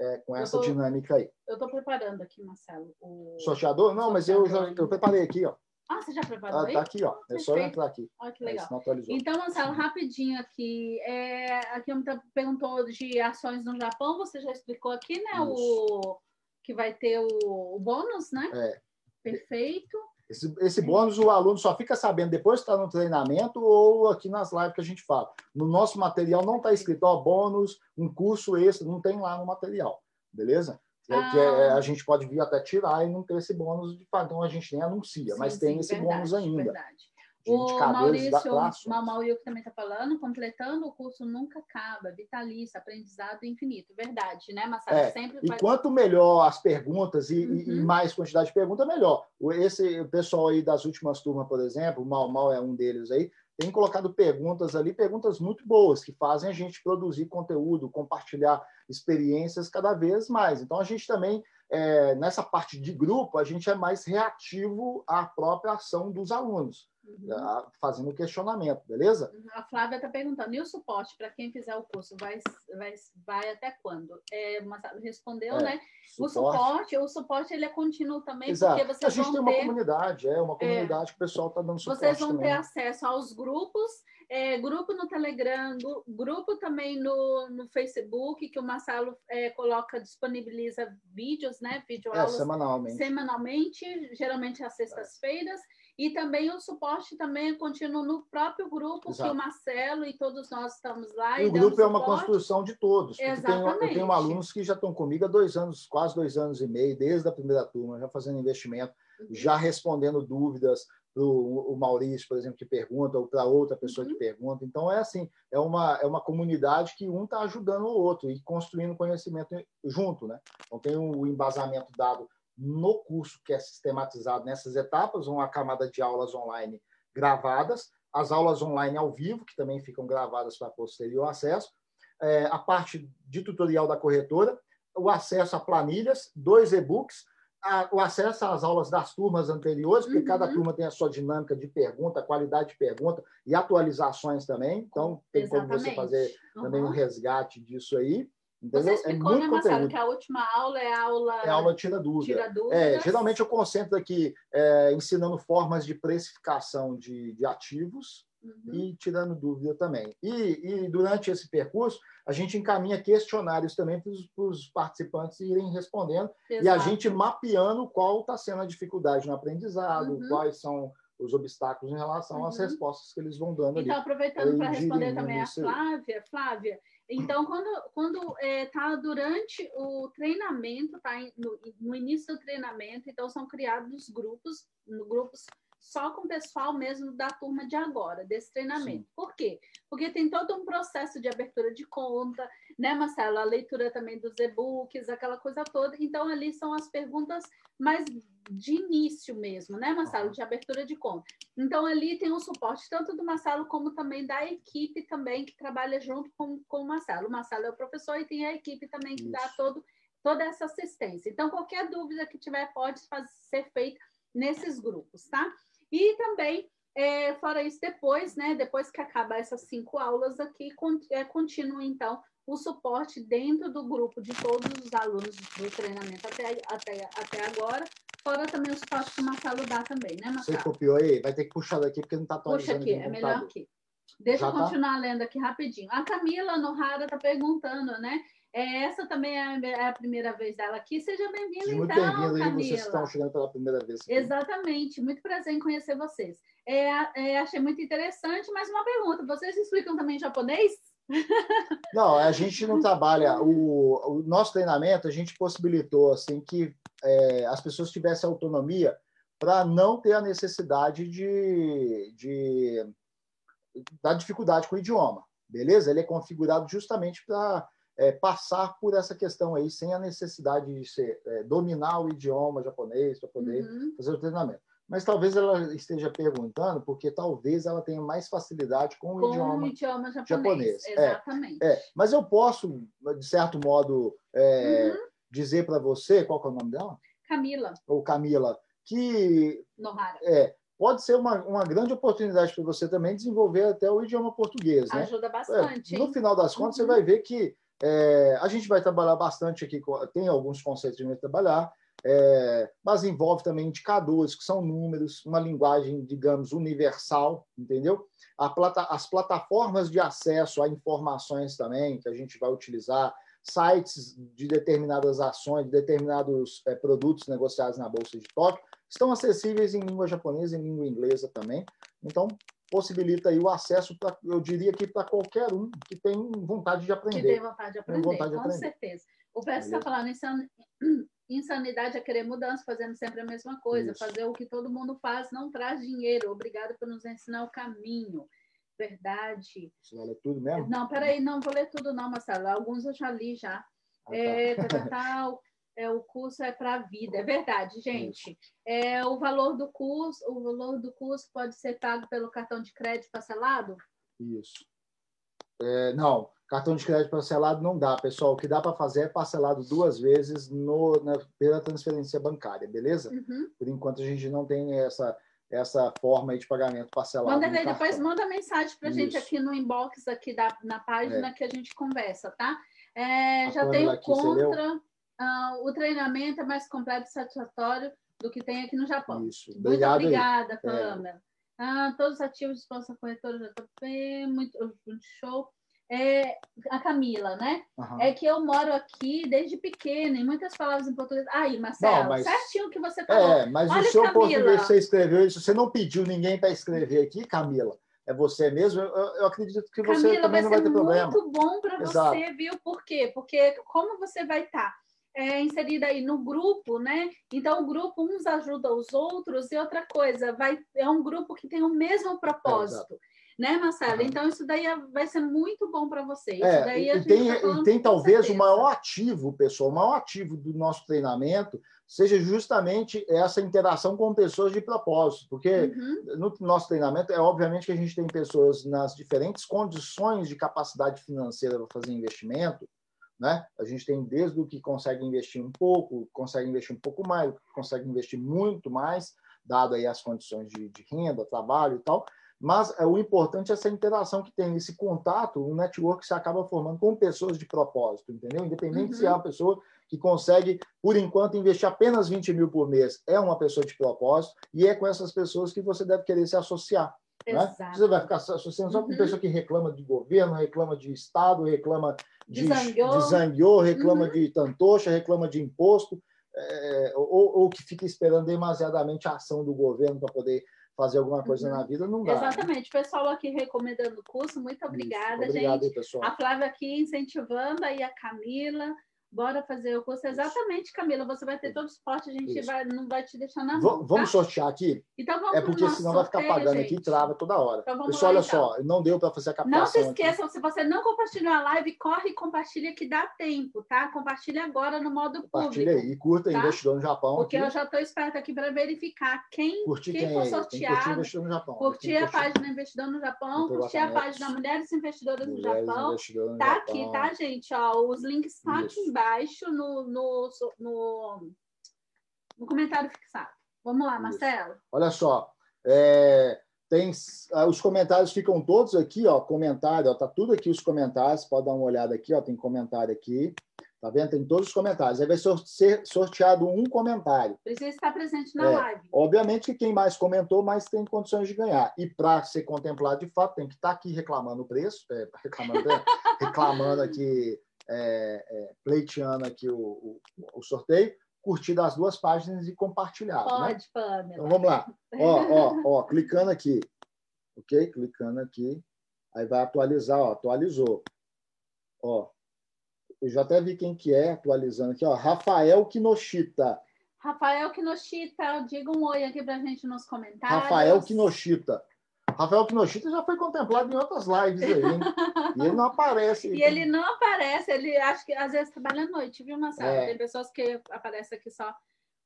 [0.02, 1.30] é, com essa tô, dinâmica aí.
[1.48, 2.94] Eu estou preparando aqui, Marcelo.
[3.00, 3.94] O sorteador?
[3.94, 5.56] Não, mas eu já eu preparei aqui, ó.
[5.88, 6.74] Ah, você já preparou ah, aí?
[6.74, 7.18] Tá aqui, ó.
[7.30, 8.10] É só entrar aqui.
[8.20, 8.68] Olha que legal.
[9.10, 11.00] então, Marcelo, rapidinho aqui.
[11.02, 12.04] É, aqui me
[12.34, 14.18] perguntou de ações no Japão.
[14.18, 15.42] Você já explicou aqui, né?
[15.42, 16.18] O
[16.64, 18.50] que vai ter o, o bônus, né?
[18.54, 18.82] É.
[19.22, 19.98] Perfeito.
[20.32, 24.30] Esse, esse bônus o aluno só fica sabendo depois que está no treinamento ou aqui
[24.30, 25.30] nas lives que a gente fala.
[25.54, 29.46] No nosso material não está escrito, ó, bônus, um curso extra, não tem lá no
[29.46, 30.02] material,
[30.32, 30.80] beleza?
[31.10, 31.32] É, ah.
[31.32, 34.42] que é, a gente pode vir até tirar e não ter esse bônus de então
[34.42, 36.64] a gente nem anuncia, sim, mas tem sim, esse verdade, bônus ainda.
[36.64, 37.11] Verdade.
[37.48, 43.94] O Maurício, o Maurício também está falando, completando o curso nunca acaba, vitalício, aprendizado infinito.
[43.96, 44.98] Verdade, né, Marcelo?
[44.98, 47.58] É, Sempre e quanto melhor as perguntas e, uhum.
[47.58, 49.26] e, mais quantidade de perguntas, melhor.
[49.54, 53.32] Esse pessoal aí das últimas turmas, por exemplo, o Mal Mal é um deles aí,
[53.58, 59.70] tem colocado perguntas ali, perguntas muito boas, que fazem a gente produzir conteúdo, compartilhar experiências
[59.70, 60.62] cada vez mais.
[60.62, 65.26] Então, a gente também, é, nessa parte de grupo, a gente é mais reativo à
[65.26, 67.66] própria ação dos alunos uhum.
[67.80, 69.32] fazendo questionamento, beleza?
[69.34, 69.46] Uhum.
[69.54, 72.40] A Flávia está perguntando, e o suporte para quem fizer o curso vai,
[72.78, 72.94] vai,
[73.26, 74.22] vai até quando?
[74.32, 74.60] É,
[75.04, 75.82] respondeu, é, né?
[76.08, 76.20] Suporte.
[76.20, 78.76] O suporte, o suporte ele é contínuo também, Exato.
[78.76, 79.52] porque vocês A gente vão tem ter...
[79.52, 82.46] uma comunidade, é uma comunidade é, que o pessoal está dando suporte Vocês vão também.
[82.46, 83.92] ter acesso aos grupos,
[84.32, 85.78] é, grupo no Telegram,
[86.08, 91.84] grupo também no, no Facebook, que o Marcelo é, coloca, disponibiliza vídeos, né?
[91.86, 92.96] Vídeo é, semanalmente.
[92.96, 95.60] Semanalmente, geralmente às sextas-feiras.
[96.00, 99.30] E também o suporte também continua no próprio grupo, Exato.
[99.30, 101.42] que o Marcelo e todos nós estamos lá.
[101.42, 103.20] E, e o grupo é uma construção de todos.
[103.20, 103.80] Exatamente.
[103.80, 106.68] Tem, eu tenho alunos que já estão comigo há dois anos, quase dois anos e
[106.68, 109.28] meio, desde a primeira turma, já fazendo investimento, uhum.
[109.30, 114.14] já respondendo dúvidas para o Maurício, por exemplo, que pergunta, ou para outra pessoa uhum.
[114.14, 114.66] que pergunta.
[114.66, 118.42] Então, é assim, é uma, é uma comunidade que um está ajudando o outro e
[118.42, 120.28] construindo conhecimento junto.
[120.28, 120.40] Né?
[120.66, 122.28] Então, tem o embasamento dado
[122.58, 126.82] no curso que é sistematizado nessas etapas, uma camada de aulas online
[127.14, 131.70] gravadas, as aulas online ao vivo, que também ficam gravadas para posterior acesso,
[132.22, 134.58] é, a parte de tutorial da corretora,
[134.96, 137.24] o acesso a planilhas, dois e-books,
[137.64, 140.26] a, o acesso às aulas das turmas anteriores, porque uhum.
[140.26, 144.80] cada turma tem a sua dinâmica de pergunta, qualidade de pergunta e atualizações também.
[144.80, 145.70] Então, tem Exatamente.
[145.70, 146.88] como você fazer também uhum.
[146.88, 148.30] um resgate disso aí.
[148.62, 148.84] Entendeu?
[148.84, 151.42] Você é explicou, é muito né, Marcelo, que a última aula é aula...
[151.44, 152.34] É aula tira dúvida.
[152.34, 152.76] Tira dúvida.
[152.76, 158.74] É, geralmente eu concentro aqui é, ensinando formas de precificação de, de ativos uhum.
[158.74, 160.16] e tirando dúvida também.
[160.22, 166.30] E, e, durante esse percurso, a gente encaminha questionários também para os participantes irem respondendo
[166.50, 166.66] Exato.
[166.66, 170.28] e a gente mapeando qual está sendo a dificuldade no aprendizado, uhum.
[170.28, 172.48] quais são os obstáculos em relação uhum.
[172.48, 173.90] às respostas que eles vão dando então, ali.
[173.90, 176.80] Então, aproveitando para responder também a Flávia, Flávia,
[177.12, 183.10] então, quando está quando, é, tá durante o treinamento, está no, no, início do treinamento,
[183.10, 185.46] então são criados grupos, grupos
[185.82, 189.04] só com o pessoal mesmo da turma de agora, desse treinamento.
[189.04, 189.14] Sim.
[189.16, 189.60] Por quê?
[189.90, 192.48] Porque tem todo um processo de abertura de conta,
[192.78, 193.40] né, Marcelo?
[193.40, 195.98] A leitura também dos e-books, aquela coisa toda.
[196.00, 197.44] Então, ali são as perguntas
[197.80, 198.06] mais
[198.50, 200.32] de início mesmo, né, Marcelo?
[200.32, 201.26] De abertura de conta.
[201.58, 206.00] Então, ali tem o suporte tanto do Marcelo como também da equipe também que trabalha
[206.00, 207.28] junto com, com o Marcelo.
[207.28, 209.32] O Marcelo é o professor e tem a equipe também que Isso.
[209.32, 209.84] dá todo
[210.24, 211.30] toda essa assistência.
[211.30, 214.00] Então, qualquer dúvida que tiver pode fazer, ser feita
[214.34, 215.52] nesses grupos, tá?
[215.92, 218.56] E também, é, fora isso, depois, né?
[218.56, 220.70] Depois que acabar essas cinco aulas aqui,
[221.12, 226.58] é, continua, então, o suporte dentro do grupo de todos os alunos do treinamento até,
[226.68, 227.86] até, até agora,
[228.24, 230.58] fora também o suporte que o Marcelo dá também, né, Marcelo?
[230.58, 231.22] Você copiou aí?
[231.22, 233.68] Vai ter que puxar daqui, porque não está atualizando Puxa aqui, é melhor aqui.
[234.20, 234.60] Deixa Já eu tá?
[234.60, 235.00] continuar tá?
[235.00, 235.88] lendo aqui rapidinho.
[235.92, 238.22] A Camila Nohara está perguntando, né?
[238.54, 241.00] É, essa também é, é a primeira vez dela aqui.
[241.00, 242.54] Seja bem-vinda, então, bem Camila.
[242.54, 244.02] Vocês estão chegando pela primeira vez.
[244.02, 244.14] Aqui.
[244.14, 245.02] Exatamente.
[245.02, 246.38] Muito prazer em conhecer vocês.
[246.68, 249.26] É, é, achei muito interessante, mas uma pergunta.
[249.26, 250.74] Vocês explicam também japonês?
[251.94, 253.42] Não, a gente não trabalha.
[253.42, 256.74] O, o nosso treinamento, a gente possibilitou assim que
[257.04, 258.98] é, as pessoas tivessem autonomia
[259.38, 262.86] para não ter a necessidade de, de
[264.02, 265.90] da dificuldade com o idioma, beleza?
[265.90, 267.68] Ele é configurado justamente para
[268.02, 272.64] é, passar por essa questão aí sem a necessidade de ser, é, dominar o idioma
[272.64, 273.94] japonês para poder uhum.
[273.96, 274.60] fazer o treinamento.
[274.90, 279.68] Mas talvez ela esteja perguntando porque talvez ela tenha mais facilidade com, com o idioma,
[279.68, 280.28] idioma japonês.
[280.28, 280.86] japonês.
[280.88, 281.64] É, Exatamente.
[281.64, 282.84] É, é, mas eu posso,
[283.20, 285.08] de certo modo, é, uhum.
[285.30, 286.98] dizer para você, qual é o nome dela?
[287.30, 287.74] Camila.
[287.88, 290.18] Ou Camila, que Nohara.
[290.24, 294.90] É, pode ser uma, uma grande oportunidade para você também desenvolver até o idioma português.
[294.92, 295.04] Né?
[295.04, 295.96] Ajuda bastante.
[295.96, 296.88] É, no final das contas, uhum.
[296.88, 299.82] você vai ver que é, a gente vai trabalhar bastante aqui,
[300.14, 301.72] tem alguns conceitos de trabalhar,
[302.04, 308.08] é, mas envolve também indicadores, que são números, uma linguagem, digamos, universal, entendeu?
[308.56, 313.14] Plata, as plataformas de acesso a informações também, que a gente vai utilizar,
[313.44, 319.74] sites de determinadas ações, de determinados é, produtos negociados na Bolsa de Tóquio, estão acessíveis
[319.74, 321.66] em língua japonesa e em língua inglesa também.
[322.04, 322.28] Então,
[322.72, 326.92] possibilita aí o acesso, pra, eu diria que para qualquer um que tem vontade de
[326.92, 327.22] aprender.
[327.22, 328.58] Que tem vontade de aprender, vontade de com aprender.
[328.58, 329.04] certeza.
[329.34, 330.10] O Pérez está falando,
[331.30, 333.92] insanidade é querer mudança, fazendo sempre a mesma coisa.
[333.92, 334.00] Isso.
[334.00, 336.32] Fazer o que todo mundo faz não traz dinheiro.
[336.32, 338.26] Obrigado por nos ensinar o caminho.
[338.78, 339.72] Verdade.
[339.82, 340.70] Você vai ler tudo mesmo?
[340.70, 342.48] Não, peraí, não vou ler tudo não, Marcelo.
[342.48, 343.64] Alguns eu já li já.
[344.08, 344.16] Ah, tá.
[344.16, 344.56] é,
[345.78, 348.38] é, o curso é para a vida, é verdade, gente.
[348.66, 352.74] É, o valor do curso, o valor do curso pode ser pago pelo cartão de
[352.74, 353.78] crédito parcelado?
[354.20, 354.66] Isso.
[355.62, 358.34] É, não, cartão de crédito parcelado não dá, pessoal.
[358.34, 363.12] O que dá para fazer é parcelado duas vezes no, na, pela transferência bancária, beleza?
[363.12, 363.50] Uhum.
[363.58, 365.18] Por enquanto a gente não tem essa
[365.52, 367.30] essa forma de pagamento parcelado.
[367.30, 371.34] Manda depois manda mensagem para a gente aqui no inbox aqui da, na página é.
[371.34, 372.58] que a gente conversa, tá?
[372.96, 374.80] É, já tem o contra
[375.20, 379.28] uh, o treinamento é mais completo e satisfatório do que tem aqui no Japão.
[379.28, 379.52] Isso.
[379.52, 381.10] Obrigado muito obrigada, Pamela.
[381.10, 381.32] É.
[381.58, 384.58] Ah, todos ativos de expansão corretora JP, muito,
[384.88, 385.48] muito show.
[385.94, 386.38] É,
[386.70, 387.64] a Camila, né?
[387.78, 388.02] Uhum.
[388.02, 391.28] É que eu moro aqui desde pequena, e muitas palavras em português.
[391.34, 393.34] Aí, Marcelo, não, mas, certinho que você falou.
[393.34, 394.14] É, mas Olha, o seu Camila.
[394.14, 397.78] português você escreveu isso, você não pediu ninguém para escrever aqui, Camila.
[398.08, 401.10] É você mesmo, eu, eu acredito que você Camila, também não vai ter problema.
[401.10, 402.58] É muito bom para você, viu?
[402.64, 403.12] Por quê?
[403.14, 404.81] Porque como você vai estar tá
[405.16, 407.10] é, inserida aí no grupo, né?
[407.34, 411.48] Então o grupo uns ajuda os outros e outra coisa, vai é um grupo que
[411.48, 412.94] tem o mesmo propósito.
[412.94, 413.12] É,
[413.42, 414.02] né, Marcelo?
[414.02, 414.08] Uhum.
[414.08, 416.40] Então, isso daí é, vai ser muito bom para vocês.
[416.42, 418.34] É, e, tem, tá e tem talvez certeza.
[418.34, 424.14] o maior ativo, pessoal, o maior ativo do nosso treinamento seja justamente essa interação com
[424.14, 426.18] pessoas de propósito, porque uhum.
[426.18, 431.04] no nosso treinamento é obviamente que a gente tem pessoas nas diferentes condições de capacidade
[431.04, 432.66] financeira para fazer investimento,
[433.22, 433.46] né?
[433.60, 437.32] A gente tem desde o que consegue investir um pouco, consegue investir um pouco mais,
[437.54, 439.14] consegue investir muito mais,
[439.46, 442.04] dado aí as condições de, de renda, trabalho e tal.
[442.40, 446.08] Mas é, o importante é essa interação que tem, esse contato, o um network que
[446.08, 448.44] se acaba formando com pessoas de propósito, entendeu?
[448.44, 448.98] Independente uhum.
[448.98, 453.20] se é uma pessoa que consegue, por enquanto, investir apenas 20 mil por mês, é
[453.20, 456.92] uma pessoa de propósito, e é com essas pessoas que você deve querer se associar.
[457.28, 457.56] Né?
[457.76, 458.98] Você vai ficar associando só com uhum.
[458.98, 461.96] pessoa que reclama de governo, reclama de Estado, reclama
[462.32, 462.48] de,
[463.62, 464.12] reclama uhum.
[464.12, 466.02] de tantocha, reclama de imposto,
[466.36, 470.44] é, ou, ou, que fica esperando demasiadamente a ação do governo para poder
[470.76, 471.58] fazer alguma coisa uhum.
[471.58, 472.14] na vida, não dá.
[472.14, 472.28] Né?
[472.28, 472.70] Exatamente.
[472.74, 472.82] Né?
[472.82, 475.32] Pessoal aqui recomendando o curso, muito obrigada, Isso.
[475.32, 475.72] Obrigado, gente.
[475.72, 476.04] Aí, pessoal.
[476.06, 478.74] A Flávia aqui incentivando, aí a Camila
[479.12, 480.08] Bora fazer o curso.
[480.08, 481.04] Exatamente, Camila.
[481.06, 483.86] Você vai ter todo o suporte, a gente vai, não vai te deixar na mão.
[483.86, 484.24] Vamos tá?
[484.24, 484.82] sortear aqui?
[484.98, 486.66] Então vamos É porque senão vai ficar pagando gente.
[486.66, 487.60] aqui e trava toda hora.
[487.62, 488.50] Então vamos Pessoal, lá, olha então.
[488.56, 489.60] só, não deu para fazer a captação.
[489.60, 490.34] Não se esqueçam, aqui.
[490.34, 493.90] se você não compartilhou a live, corre e compartilha que dá tempo, tá?
[493.90, 495.88] Compartilha agora no modo compartilha público.
[495.88, 496.40] aí e curta tá?
[496.40, 497.16] Investidor no Japão.
[497.18, 497.46] Porque aqui.
[497.46, 500.76] eu já estou esperta aqui para verificar quem, curtir quem, quem for sorteado.
[500.76, 501.56] Curtir Investidor no Japão.
[501.56, 505.98] Curtir a página Investidor no Japão, curtir a página Mulheres Investidoras no Japão.
[506.38, 507.54] Tá aqui, tá, gente?
[507.54, 510.30] Ó, os links estão aqui embaixo embaixo no, no,
[510.60, 511.32] no,
[512.38, 513.30] no comentário fixado.
[513.64, 514.56] Vamos lá, Marcelo.
[514.72, 515.32] Olha só,
[515.66, 516.92] é, tem
[517.34, 521.46] ah, os comentários ficam todos aqui, ó, comentário, ó, tá tudo aqui os comentários, pode
[521.46, 523.34] dar uma olhada aqui, ó, tem comentário aqui.
[523.82, 524.12] Tá vendo?
[524.12, 525.02] Tem todos os comentários.
[525.02, 527.36] Aí vai ser sorteado um comentário.
[527.44, 528.82] Precisa estar presente na é, live.
[528.94, 531.74] Obviamente que quem mais comentou, mais tem condições de ganhar.
[531.76, 535.10] E para ser contemplado de fato, tem que estar tá aqui reclamando o preço, é,
[535.24, 535.68] reclamando,
[536.22, 540.02] reclamando aqui, é, é, pleiteando aqui o, o,
[540.34, 543.24] o, sorteio, curtir as duas páginas e compartilhar.
[543.24, 543.30] Né?
[543.30, 543.70] Pode, né?
[543.74, 544.14] Pamela.
[544.14, 544.74] Então vamos lá.
[544.96, 546.60] Ó, ó, ó, clicando aqui.
[547.38, 547.68] Ok?
[547.68, 548.62] Clicando aqui.
[549.16, 550.84] Aí vai atualizar, ó, atualizou.
[551.84, 552.10] Ó,
[553.02, 556.62] eu já até vi quem que é, atualizando aqui, ó, Rafael Kinoshita.
[556.98, 560.44] Rafael Kinoshita, diga um oi aqui pra gente nos comentários.
[560.44, 561.64] Rafael Kinoshita.
[562.22, 564.80] Rafael Kinoshita já foi contemplado em outras lives aí, hein?
[565.36, 566.28] e ele não aparece.
[566.28, 569.70] E ele não aparece, ele acho que às vezes trabalha à noite, viu, Marcelo?
[569.70, 569.88] É.
[569.88, 571.54] Tem pessoas que aparecem aqui só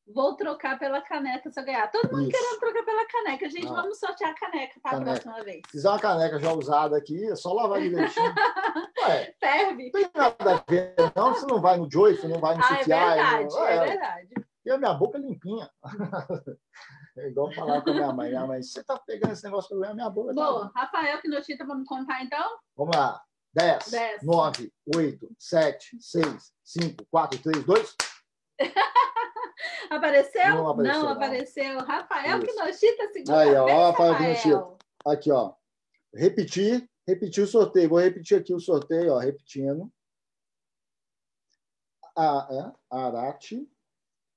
[0.08, 1.90] Vou trocar pela caneca se eu ganhar.
[1.90, 2.32] Todo mundo Isso.
[2.32, 3.50] querendo trocar pela caneca.
[3.50, 5.62] Gente, vamos sortear a caneca para a próxima vez.
[5.66, 8.34] Se fizer uma caneca já usada aqui, é só lavar direitinho.
[9.08, 9.86] Ué, Serve.
[9.86, 11.34] Não tem nada a ver, não.
[11.34, 14.30] Você não vai no Joyce, não vai no ah, É verdade, não, é, é verdade.
[14.64, 15.70] E a minha boca é limpinha.
[17.18, 18.30] É igual falar com a minha mãe.
[18.30, 20.34] Minha mãe, você tá pegando esse negócio pra minha boca.
[20.34, 20.72] Bom, tá...
[20.76, 22.58] Rafael Quinotita, vamos contar então?
[22.76, 23.24] Vamos lá.
[23.54, 27.96] 10, 10, 9, 8, 7, 6, 5, 4, 3, 2.
[29.90, 30.56] Apareceu?
[30.56, 31.02] Não apareceu.
[31.02, 31.78] Não apareceu.
[31.80, 32.48] Rafael Isso.
[32.48, 34.78] Kinoshita, segunda Aí, ó, vez, Rafael Kinoshita.
[35.06, 35.54] Aqui, ó.
[36.14, 37.90] Repetir, repetir o sorteio.
[37.90, 39.90] Vou repetir aqui o sorteio, ó, repetindo.
[42.18, 43.70] A, é, Arate.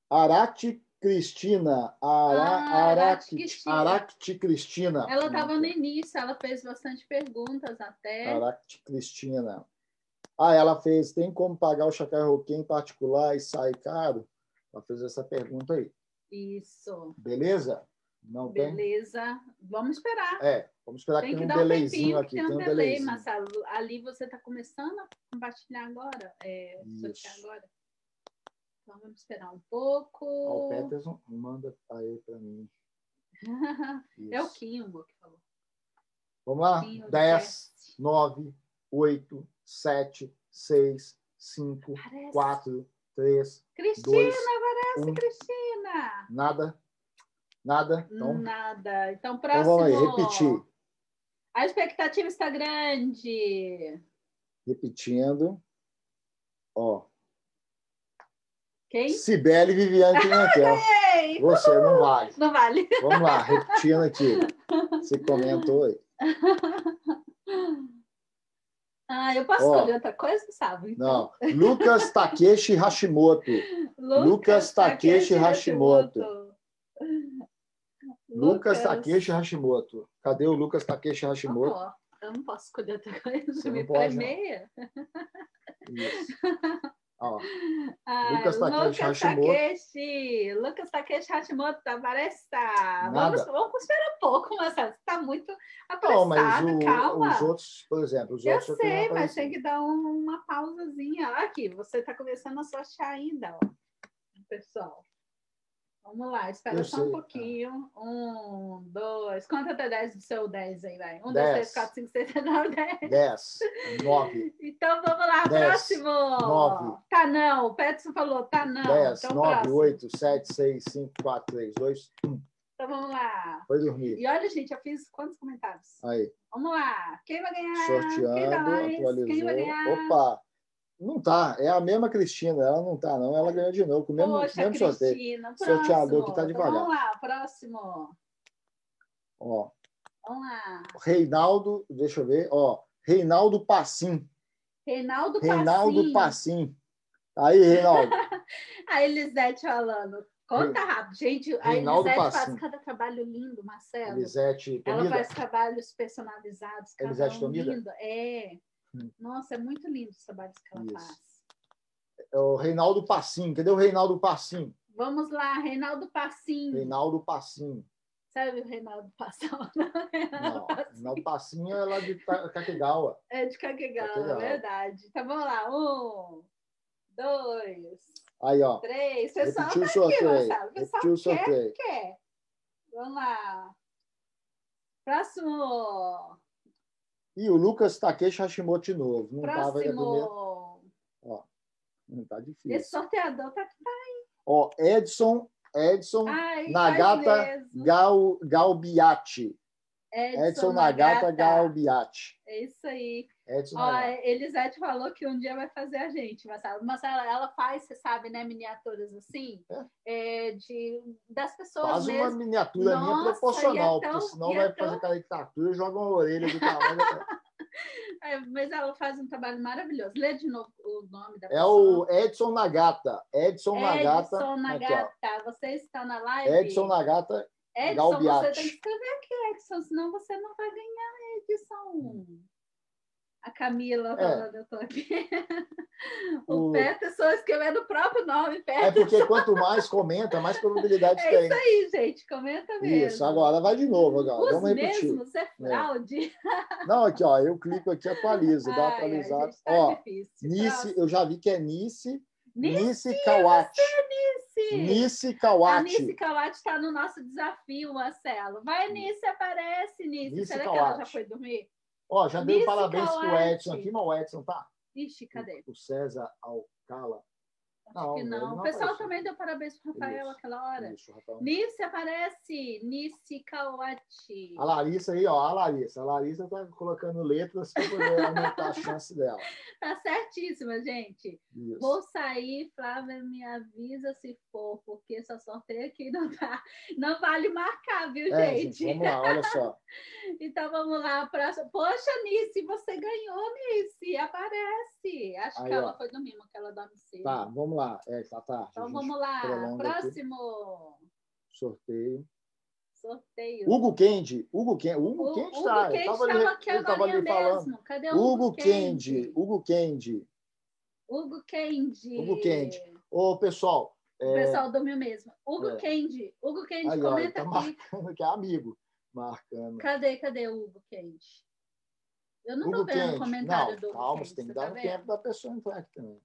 [0.08, 1.96] Arate Cristina.
[2.00, 5.06] Ara, ah, Aracti, Cristina.
[5.08, 8.32] Ela estava no início, ela fez bastante perguntas até.
[8.32, 9.64] Aracti Cristina.
[10.38, 14.28] Ah, ela fez, tem como pagar o Chacai Roquem em particular e sai caro?
[14.72, 15.90] Ela fez essa pergunta aí.
[16.30, 17.14] Isso.
[17.18, 17.82] Beleza?
[18.22, 19.20] Não Beleza.
[19.20, 19.54] Tem?
[19.62, 20.44] Vamos esperar.
[20.44, 22.36] É, vamos esperar tem que tem um delayzinho aqui.
[22.36, 23.48] Tem um, tem um delay, Marcelo.
[23.66, 26.80] Ali você está começando a compartilhar agora, é,
[27.38, 27.64] agora.
[28.88, 30.24] Então vamos esperar um pouco.
[30.24, 32.66] o Peterson manda aí para mim.
[34.32, 35.38] é o Kimbo que falou.
[36.46, 36.80] Vamos lá?
[37.10, 38.54] 10, 9,
[38.90, 41.94] 8, 7, 6, 5,
[42.32, 43.62] 4, Três.
[43.74, 45.14] Cristina, dois, parece um.
[45.14, 46.26] Cristina.
[46.30, 46.80] Nada.
[47.62, 48.08] Nada.
[48.10, 49.12] Então, Nada.
[49.12, 49.60] Então, próximo.
[49.60, 50.64] Então, vamos aí, repetir.
[51.52, 54.00] A expectativa está grande.
[54.66, 55.60] Repetindo.
[56.74, 57.07] Ó.
[58.90, 59.08] Quem?
[59.10, 60.76] Sibeli Viviane Pimentel.
[61.40, 62.32] Você não vale.
[62.38, 62.88] Não vale.
[63.02, 64.38] Vamos lá, repetindo aqui.
[65.02, 66.00] Você comentou aí.
[69.10, 70.92] Ah, eu posso escolher outra coisa, sabe?
[70.92, 71.30] Então.
[71.40, 71.50] Não.
[71.54, 73.50] Lucas Takeshi Hashimoto.
[73.98, 76.20] Lucas Takeshi Hashimoto.
[78.28, 80.08] Lucas Takeshi Hashimoto.
[80.22, 81.74] Cadê o Lucas Takeshi Hashimoto?
[81.74, 83.52] Oh, eu não posso escolher outra coisa.
[83.52, 84.70] Você me meia.
[85.88, 86.32] Isso.
[87.20, 87.40] Ó,
[88.06, 89.46] ah, Lucas Takeshi Hashimoto.
[89.48, 90.54] Takeshi.
[90.54, 92.48] Lucas Takeshi Hashimoto, aparece.
[92.48, 93.10] Tá.
[93.12, 95.52] Vamos, vamos esperar um pouco, mas está muito
[95.88, 97.34] apressado, não, mas o, calma.
[97.34, 98.70] Os outros, por exemplo, os eu outros...
[98.70, 101.28] Eu sei, mas tem que dar um, uma pausazinha.
[101.38, 103.66] Aqui, você está começando a sortear ainda, ó,
[104.48, 105.04] pessoal.
[106.14, 107.06] Vamos lá, espera eu só sei.
[107.06, 107.90] um pouquinho.
[107.96, 109.46] Um, dois.
[109.46, 111.20] Conta até 10 do seu 10 aí, vai.
[111.24, 113.10] Um, dois, três, quatro, cinco, seis, sete, nove, dez.
[113.10, 113.58] Dez.
[114.02, 114.54] Nove.
[114.60, 116.04] Então vamos lá, dez, próximo.
[116.04, 116.98] Nove.
[117.10, 117.66] Tá não.
[117.66, 118.82] O Petson falou, tá não.
[118.82, 119.76] Dez, então, nove, próximo.
[119.76, 122.40] oito, sete, seis, cinco, quatro, três, dois, um.
[122.74, 123.64] Então vamos lá.
[123.66, 124.18] Foi dormir.
[124.18, 126.02] E olha, gente, eu fiz quantos comentários?
[126.04, 126.32] Aí.
[126.54, 127.20] Vamos lá.
[127.26, 127.86] Quem vai ganhar?
[127.86, 129.26] Sorteando, Quem atualizou.
[129.26, 130.06] Quem vai ganhar?
[130.06, 130.40] Opa!
[131.00, 133.36] Não tá, é a mesma Cristina, ela não tá, não.
[133.36, 135.40] Ela ganhou de novo, com o mesmo, Poxa, mesmo sorteio.
[135.42, 135.76] Próximo.
[135.76, 136.72] Sorteador que tá devagar.
[136.72, 137.78] Vamos lá, próximo.
[139.38, 139.70] Ó.
[140.26, 140.82] Vamos lá.
[141.04, 142.82] Reinaldo, deixa eu ver, ó.
[143.06, 144.28] Reinaldo Passim.
[144.84, 146.76] Reinaldo, Reinaldo Passim.
[147.36, 148.10] Aí, Reinaldo.
[148.90, 150.26] a Elisete falando.
[150.48, 151.54] Conta rápido, gente.
[151.58, 152.46] A Reinaldo Elisete Passim.
[152.50, 154.18] faz cada trabalho lindo, Marcelo.
[154.18, 156.94] Elisete Ela faz trabalhos personalizados.
[156.94, 157.90] Cada Elisete um lindo.
[158.00, 158.58] É.
[159.18, 160.94] Nossa, é muito lindo os trabalhos que ela Isso.
[160.94, 161.18] faz.
[162.32, 163.54] É o Reinaldo Passim.
[163.54, 164.74] Cadê o Reinaldo Passim?
[164.94, 166.72] Vamos lá, Reinaldo Passim.
[166.72, 167.84] Reinaldo Passim.
[168.30, 169.48] Sabe o Reinaldo Passim?
[170.42, 172.14] Não, Reinaldo Passim é lá de
[172.52, 173.18] Caquegawa.
[173.30, 175.06] É de Caquegawa, é verdade.
[175.06, 175.70] Então vamos lá.
[175.70, 176.44] Um,
[177.10, 178.00] dois,
[178.42, 178.78] Aí, ó.
[178.80, 179.30] três.
[179.32, 180.52] O pessoal Repetiu tá o sorteio.
[180.52, 181.72] aqui, O pessoal Repetiu quer, sorteio.
[181.74, 182.18] quer.
[182.92, 183.74] Vamos lá.
[185.04, 186.37] Próximo.
[187.38, 189.28] E o Lucas Takeshi Hashimoto de novo.
[189.30, 189.64] Não Próximo.
[189.64, 190.28] tava ainda primeiro.
[191.22, 191.42] Ó.
[192.28, 192.72] tá difícil.
[192.72, 194.26] Esse sorteador tá, tá aí.
[194.44, 199.56] Ó, Edson, Edson Ai, Nagata Gal, Galbiati.
[200.12, 202.40] Edson, Edson Nagata, Nagata Galbiati.
[202.44, 203.28] É isso aí.
[203.48, 206.84] Edson Ó, Elisete falou que um dia vai fazer a gente, Marcelo.
[206.84, 210.48] Marcelo, ela faz, você sabe, né, miniaturas assim, é.
[210.48, 212.22] É, de, das pessoas Faz mesmo.
[212.22, 214.86] uma miniatura Nossa, minha proporcional, é tão, porque senão vai é tão...
[214.86, 216.98] fazer caricatura e joga uma orelha do tamanho.
[218.20, 220.12] É, mas ela faz um trabalho maravilhoso.
[220.16, 222.06] Lê de novo o nome da é pessoa.
[222.10, 223.22] É o Edson Nagata.
[223.32, 224.36] Edson Nagata.
[224.36, 225.04] Edson Nagata.
[225.22, 226.52] Aqui, você está na live?
[226.54, 227.48] Edson Nagata
[227.78, 228.46] Edson, Galbiati.
[228.46, 231.96] você tem que escrever aqui, Edson, senão você não vai ganhar a edição.
[231.96, 232.42] Hum.
[233.42, 234.60] A Camila falando, é.
[234.60, 235.08] eu tô aqui.
[236.46, 238.86] O, o Peterson escrevendo o próprio nome, Peterson.
[238.86, 241.38] É porque quanto mais comenta, mais probabilidade é tem.
[241.38, 243.06] É isso aí, gente, comenta mesmo.
[243.08, 244.44] Isso, agora vai de novo, agora.
[244.44, 245.10] Os Vamos repetir.
[245.10, 246.26] mesmos, é fraude.
[246.26, 246.30] É.
[246.86, 249.52] Não, aqui, ó, eu clico aqui, atualizo, dá atualizado.
[249.64, 252.22] Tá ó, difícil, Nice, eu já vi que é Nice,
[252.54, 253.80] Nice, Kawati.
[253.80, 254.76] É Nice.
[254.76, 255.78] Nice Kawati.
[255.78, 258.62] A Nice Kawati está no nosso desafio, Marcelo.
[258.62, 260.34] Vai, Nice, aparece, Nice.
[260.34, 260.78] Nice Será Kawati.
[260.78, 261.68] que ela já foi dormir?
[262.08, 264.66] Ó, já dei parabéns pro Edson aqui, mas o Edson tá.
[264.94, 265.62] Ixi, cadê?
[265.66, 267.22] O César Alcala
[267.94, 268.40] não, que não.
[268.40, 268.58] não.
[268.58, 268.98] O pessoal apareceu.
[268.98, 270.92] também deu parabéns para Rafael isso, aquela hora.
[270.92, 271.38] Isso, Rafael.
[271.40, 272.80] Nice aparece.
[272.84, 274.54] Nice Kawati.
[274.58, 275.38] A Larissa aí, ó.
[275.38, 276.00] A Larissa.
[276.00, 279.38] A Larissa tá colocando letras para poder aumentar a chance dela.
[279.80, 281.40] Tá certíssima, gente.
[281.54, 281.80] Isso.
[281.80, 286.62] Vou sair, Flávia me avisa se for, porque essa sorteio aqui não tá.
[286.96, 288.78] Não vale marcar, viu, é, gente?
[288.78, 288.98] gente?
[288.98, 289.78] Vamos lá, olha só.
[290.40, 291.26] então vamos lá.
[291.26, 291.68] Próxima.
[291.70, 294.16] Poxa, Nice, você ganhou, Nice.
[294.16, 295.36] Aparece.
[295.36, 297.22] Acho aí, que ela foi domingo, que ela dorme cedo.
[297.22, 298.00] Tá, vamos lá.
[298.06, 298.68] É, tá tarde.
[298.70, 299.76] Então vamos lá.
[299.76, 300.96] Próximo.
[300.96, 301.08] Aqui.
[301.52, 302.26] Sorteio.
[302.94, 303.70] Sorteio.
[303.70, 304.48] Hugo Kendi.
[304.52, 304.98] Hugo Kendi.
[304.98, 305.88] Hugo Kendi está.
[305.88, 307.28] Kendi estava aqui agora mesmo.
[307.28, 307.78] Falando.
[307.84, 309.32] Cadê o Hugo, Kendi?
[309.34, 310.26] Hugo Kendi.
[311.08, 312.18] Hugo Kendi.
[312.18, 312.94] Hugo Kendi.
[313.10, 313.96] Ô, pessoal.
[314.20, 314.44] O é...
[314.44, 315.32] pessoal dormiu mesmo.
[315.46, 315.76] Hugo é.
[315.76, 316.34] Kendi.
[316.42, 317.76] Hugo Kendi, Aí, comenta ó, tá aqui.
[317.76, 318.78] marcando que é amigo.
[319.14, 319.78] Marcando.
[319.78, 321.46] Cadê, cadê o Hugo Kendi?
[322.44, 324.72] Eu não tô vendo o comentário não, do Hugo calma, você tem que dar tá
[324.72, 326.20] um tempo da pessoa entrar aqui também.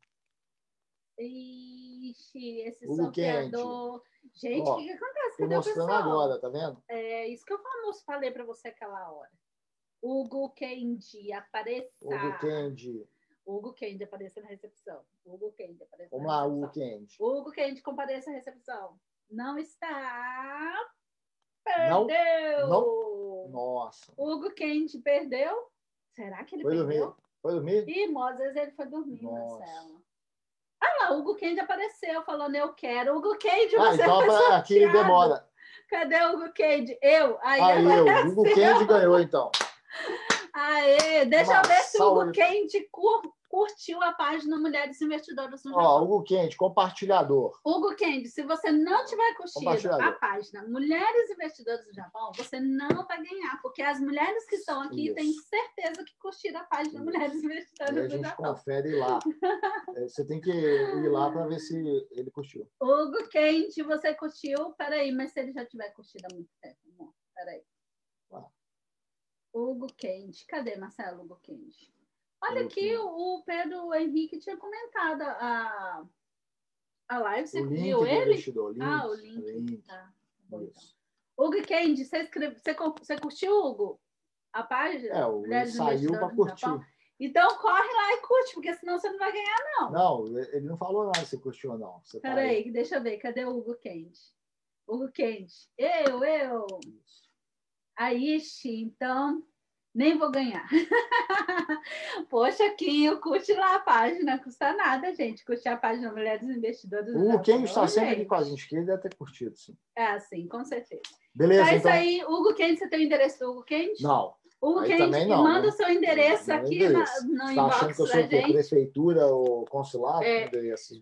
[1.19, 4.01] Ixi, esse Hugo sorteador.
[4.33, 5.37] Gente, o que, que acontece?
[5.37, 6.83] Cadê mostrando agora, tá vendo?
[6.87, 7.59] É isso que eu
[8.05, 9.31] falei para você aquela hora.
[10.01, 11.91] Hugo Kendi, apareça.
[12.01, 13.07] Hugo Kendi.
[13.45, 15.01] Hugo Kendi apareça na recepção.
[15.25, 17.15] Hugo Kendi apareça Vamos lá, Hugo Kendi.
[17.19, 18.99] Hugo Kendi compareça à recepção.
[19.29, 20.91] Não está.
[21.63, 22.67] Perdeu!
[22.67, 23.47] Não.
[23.47, 23.49] Não.
[23.49, 24.13] Nossa.
[24.17, 25.71] Hugo Kendi perdeu?
[26.11, 27.05] Será que ele foi perdeu?
[27.05, 27.23] Dormir.
[27.41, 27.87] Foi dormir?
[27.89, 29.59] Ih, Moses, ele foi dormir, Nossa.
[29.59, 30.02] Marcelo.
[31.03, 33.17] Ah lá, Hugo Kendi apareceu falando eu quero.
[33.17, 35.45] Hugo Kendi, ah, você então tá aqui demora.
[35.89, 36.97] Cadê o Hugo Kendi?
[37.01, 37.37] Eu.
[37.41, 38.05] Aí, Aí eu.
[38.05, 39.51] O Hugo Kendi ganhou, então.
[40.53, 42.87] Aê, deixa eu ver se o Hugo Kendi
[43.53, 45.85] curtiu a página Mulheres Investidoras no Japão.
[45.85, 47.59] Ó, Hugo Kendi, compartilhador.
[47.63, 53.05] Hugo Kendi, se você não tiver curtido a página Mulheres Investidoras no Japão, você não
[53.05, 55.15] vai ganhar, porque as mulheres que estão aqui Isso.
[55.15, 57.05] têm certeza que curtiram a página Isso.
[57.05, 58.45] Mulheres Investidoras no Japão.
[58.45, 59.19] a gente confere lá.
[59.95, 61.75] É, você tem que ir lá para ver se
[62.11, 62.67] ele curtiu.
[62.81, 64.73] Hugo Kendi, você curtiu?
[64.73, 67.13] Peraí, mas se ele já tiver curtido há muito tempo, amor.
[67.35, 67.63] Peraí.
[68.31, 68.47] Ah.
[69.53, 70.43] Hugo Kendi.
[70.47, 71.93] Cadê Marcelo Hugo Kendi?
[72.45, 76.05] Olha aqui, o Pedro Henrique tinha comentado a,
[77.07, 77.47] a live.
[77.47, 78.33] Você viu ele?
[78.33, 79.51] Link, ah, o link.
[79.51, 79.77] link.
[79.83, 80.13] Tá.
[80.49, 80.83] Bom, então.
[81.37, 83.99] Hugo Kendi, você, escreve, você, você curtiu, Hugo?
[84.51, 85.15] A página?
[85.15, 86.65] É, o saiu para curtir.
[87.19, 89.91] Então corre lá e curte, porque senão você não vai ganhar, não.
[89.91, 92.01] Não, ele não falou nada se curtiu ou não.
[92.03, 93.17] Você tá Peraí, tá deixa eu ver.
[93.17, 94.19] Cadê o Hugo Kendi?
[94.85, 95.53] Hugo Kendi.
[95.77, 96.67] Eu, eu.
[96.85, 97.23] Isso.
[97.95, 99.43] Aí, então,
[99.93, 100.67] nem vou ganhar.
[102.29, 105.45] Poxa, Quinho, curte lá a página, custa nada, gente.
[105.45, 107.13] Curte a página Mulheres Investidoras.
[107.15, 109.77] O quem está sempre aqui com a gente, que ele deve ter curtido, sim.
[109.95, 111.01] É, sim, com certeza.
[111.33, 111.73] Beleza, então.
[111.73, 114.01] É isso aí, Hugo Kendi, você tem o endereço do Hugo Kendi?
[114.01, 114.33] Não.
[114.63, 117.27] Hugo aí não, manda o seu endereço não, aqui endereço.
[117.27, 118.53] Na, no tá inbox achando que eu sou gente.
[118.53, 120.23] prefeitura ou consulado?
[120.23, 120.49] É.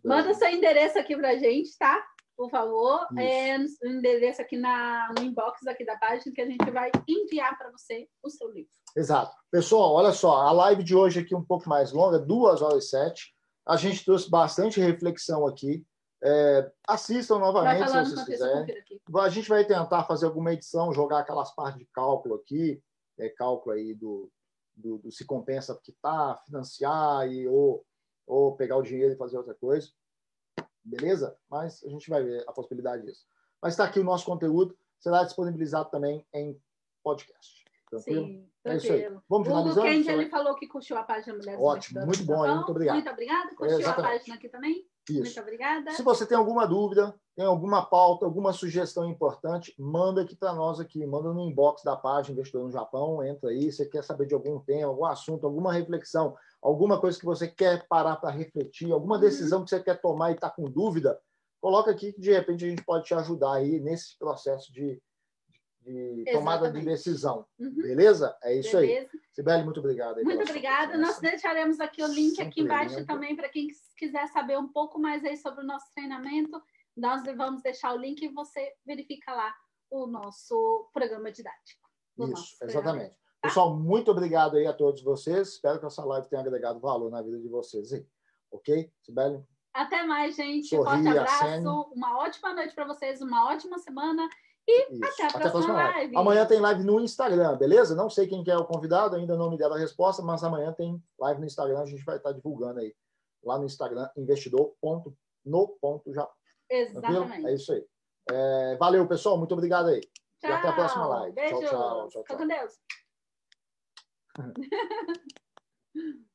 [0.03, 2.03] Manda o seu endereço aqui pra gente, tá?
[2.41, 6.71] Por favor, é, no endereço aqui na, no inbox aqui da página que a gente
[6.71, 8.71] vai enviar para você o seu livro.
[8.97, 9.31] Exato.
[9.51, 12.87] Pessoal, olha só, a live de hoje aqui um pouco mais longa, duas horas e
[12.87, 13.35] sete.
[13.63, 15.85] A gente trouxe bastante reflexão aqui.
[16.23, 18.75] É, assistam novamente se vocês quiserem.
[19.17, 22.81] A gente vai tentar fazer alguma edição, jogar aquelas partes de cálculo aqui,
[23.19, 24.31] é, cálculo aí do,
[24.75, 27.85] do, do se compensa quitar, financiar e, ou,
[28.25, 29.91] ou pegar o dinheiro e fazer outra coisa
[30.83, 31.35] beleza?
[31.49, 33.25] Mas a gente vai ver a possibilidade disso.
[33.61, 36.59] Mas está aqui o nosso conteúdo, será disponibilizado também em
[37.03, 37.61] podcast.
[37.89, 38.25] Tranquilo?
[38.25, 38.63] Sim, tranquilo.
[38.63, 39.17] É isso aí.
[39.27, 39.81] Vamos finalizando?
[39.81, 42.55] O Kendi, ele falou que curtiu a página Mulheres Ótimo, muito bom, hein?
[42.55, 42.95] muito obrigado.
[42.95, 43.55] Muito obrigada.
[43.55, 44.87] Curtiu a página aqui também?
[45.09, 45.21] Isso.
[45.21, 45.91] Muito obrigada.
[45.91, 50.79] Se você tem alguma dúvida, tem alguma pauta, alguma sugestão importante, manda aqui para nós
[50.79, 54.33] aqui, manda no inbox da página Investidor no Japão, entra aí, você quer saber de
[54.33, 59.15] algum tema, algum assunto, alguma reflexão, alguma coisa que você quer parar para refletir, alguma
[59.15, 59.21] uhum.
[59.21, 61.19] decisão que você quer tomar e está com dúvida,
[61.59, 65.01] coloca aqui que de repente a gente pode te ajudar aí nesse processo de,
[65.81, 67.45] de tomada de decisão.
[67.59, 67.73] Uhum.
[67.75, 68.37] Beleza?
[68.43, 69.09] É isso Beleza.
[69.13, 69.21] aí.
[69.31, 70.23] Sibeli, muito obrigado.
[70.23, 70.97] Muito obrigada.
[70.97, 73.13] Nós deixaremos aqui o link Sempre aqui embaixo lembra.
[73.13, 73.67] também para quem
[73.97, 76.61] quiser saber um pouco mais aí sobre o nosso treinamento.
[76.95, 79.53] Nós vamos deixar o link e você verifica lá
[79.89, 81.89] o nosso programa didático.
[82.19, 83.15] Isso, exatamente.
[83.41, 85.49] Pessoal, muito obrigado aí a todos vocês.
[85.49, 88.05] Espero que essa live tenha agregado valor na vida de vocês aí.
[88.51, 88.91] Ok?
[89.01, 89.43] Sibeli?
[89.73, 90.67] Até mais, gente.
[90.67, 91.45] Sorri, Forte abraço.
[91.45, 91.67] Acene.
[91.67, 94.29] Uma ótima noite para vocês, uma ótima semana.
[94.67, 95.03] E Isso.
[95.03, 95.97] até a próxima, até a próxima live.
[95.97, 96.17] live.
[96.17, 97.95] Amanhã tem live no Instagram, beleza?
[97.95, 100.71] Não sei quem que é o convidado, ainda não me deram a resposta, mas amanhã
[100.71, 102.93] tem live no Instagram, a gente vai estar divulgando aí.
[103.43, 106.31] Lá no Instagram, investidor.no.japão.
[106.69, 107.47] Exatamente.
[107.47, 107.83] É isso aí.
[108.29, 109.37] É, valeu, pessoal.
[109.37, 110.01] Muito obrigado aí.
[110.39, 110.49] Tchau.
[110.49, 111.33] E até a próxima live.
[111.33, 111.59] Beijo.
[111.59, 111.69] Tchau, tchau.
[111.69, 112.23] tchau, tchau.
[112.23, 112.73] Fica com Deus.
[114.37, 115.13] ハハハハ。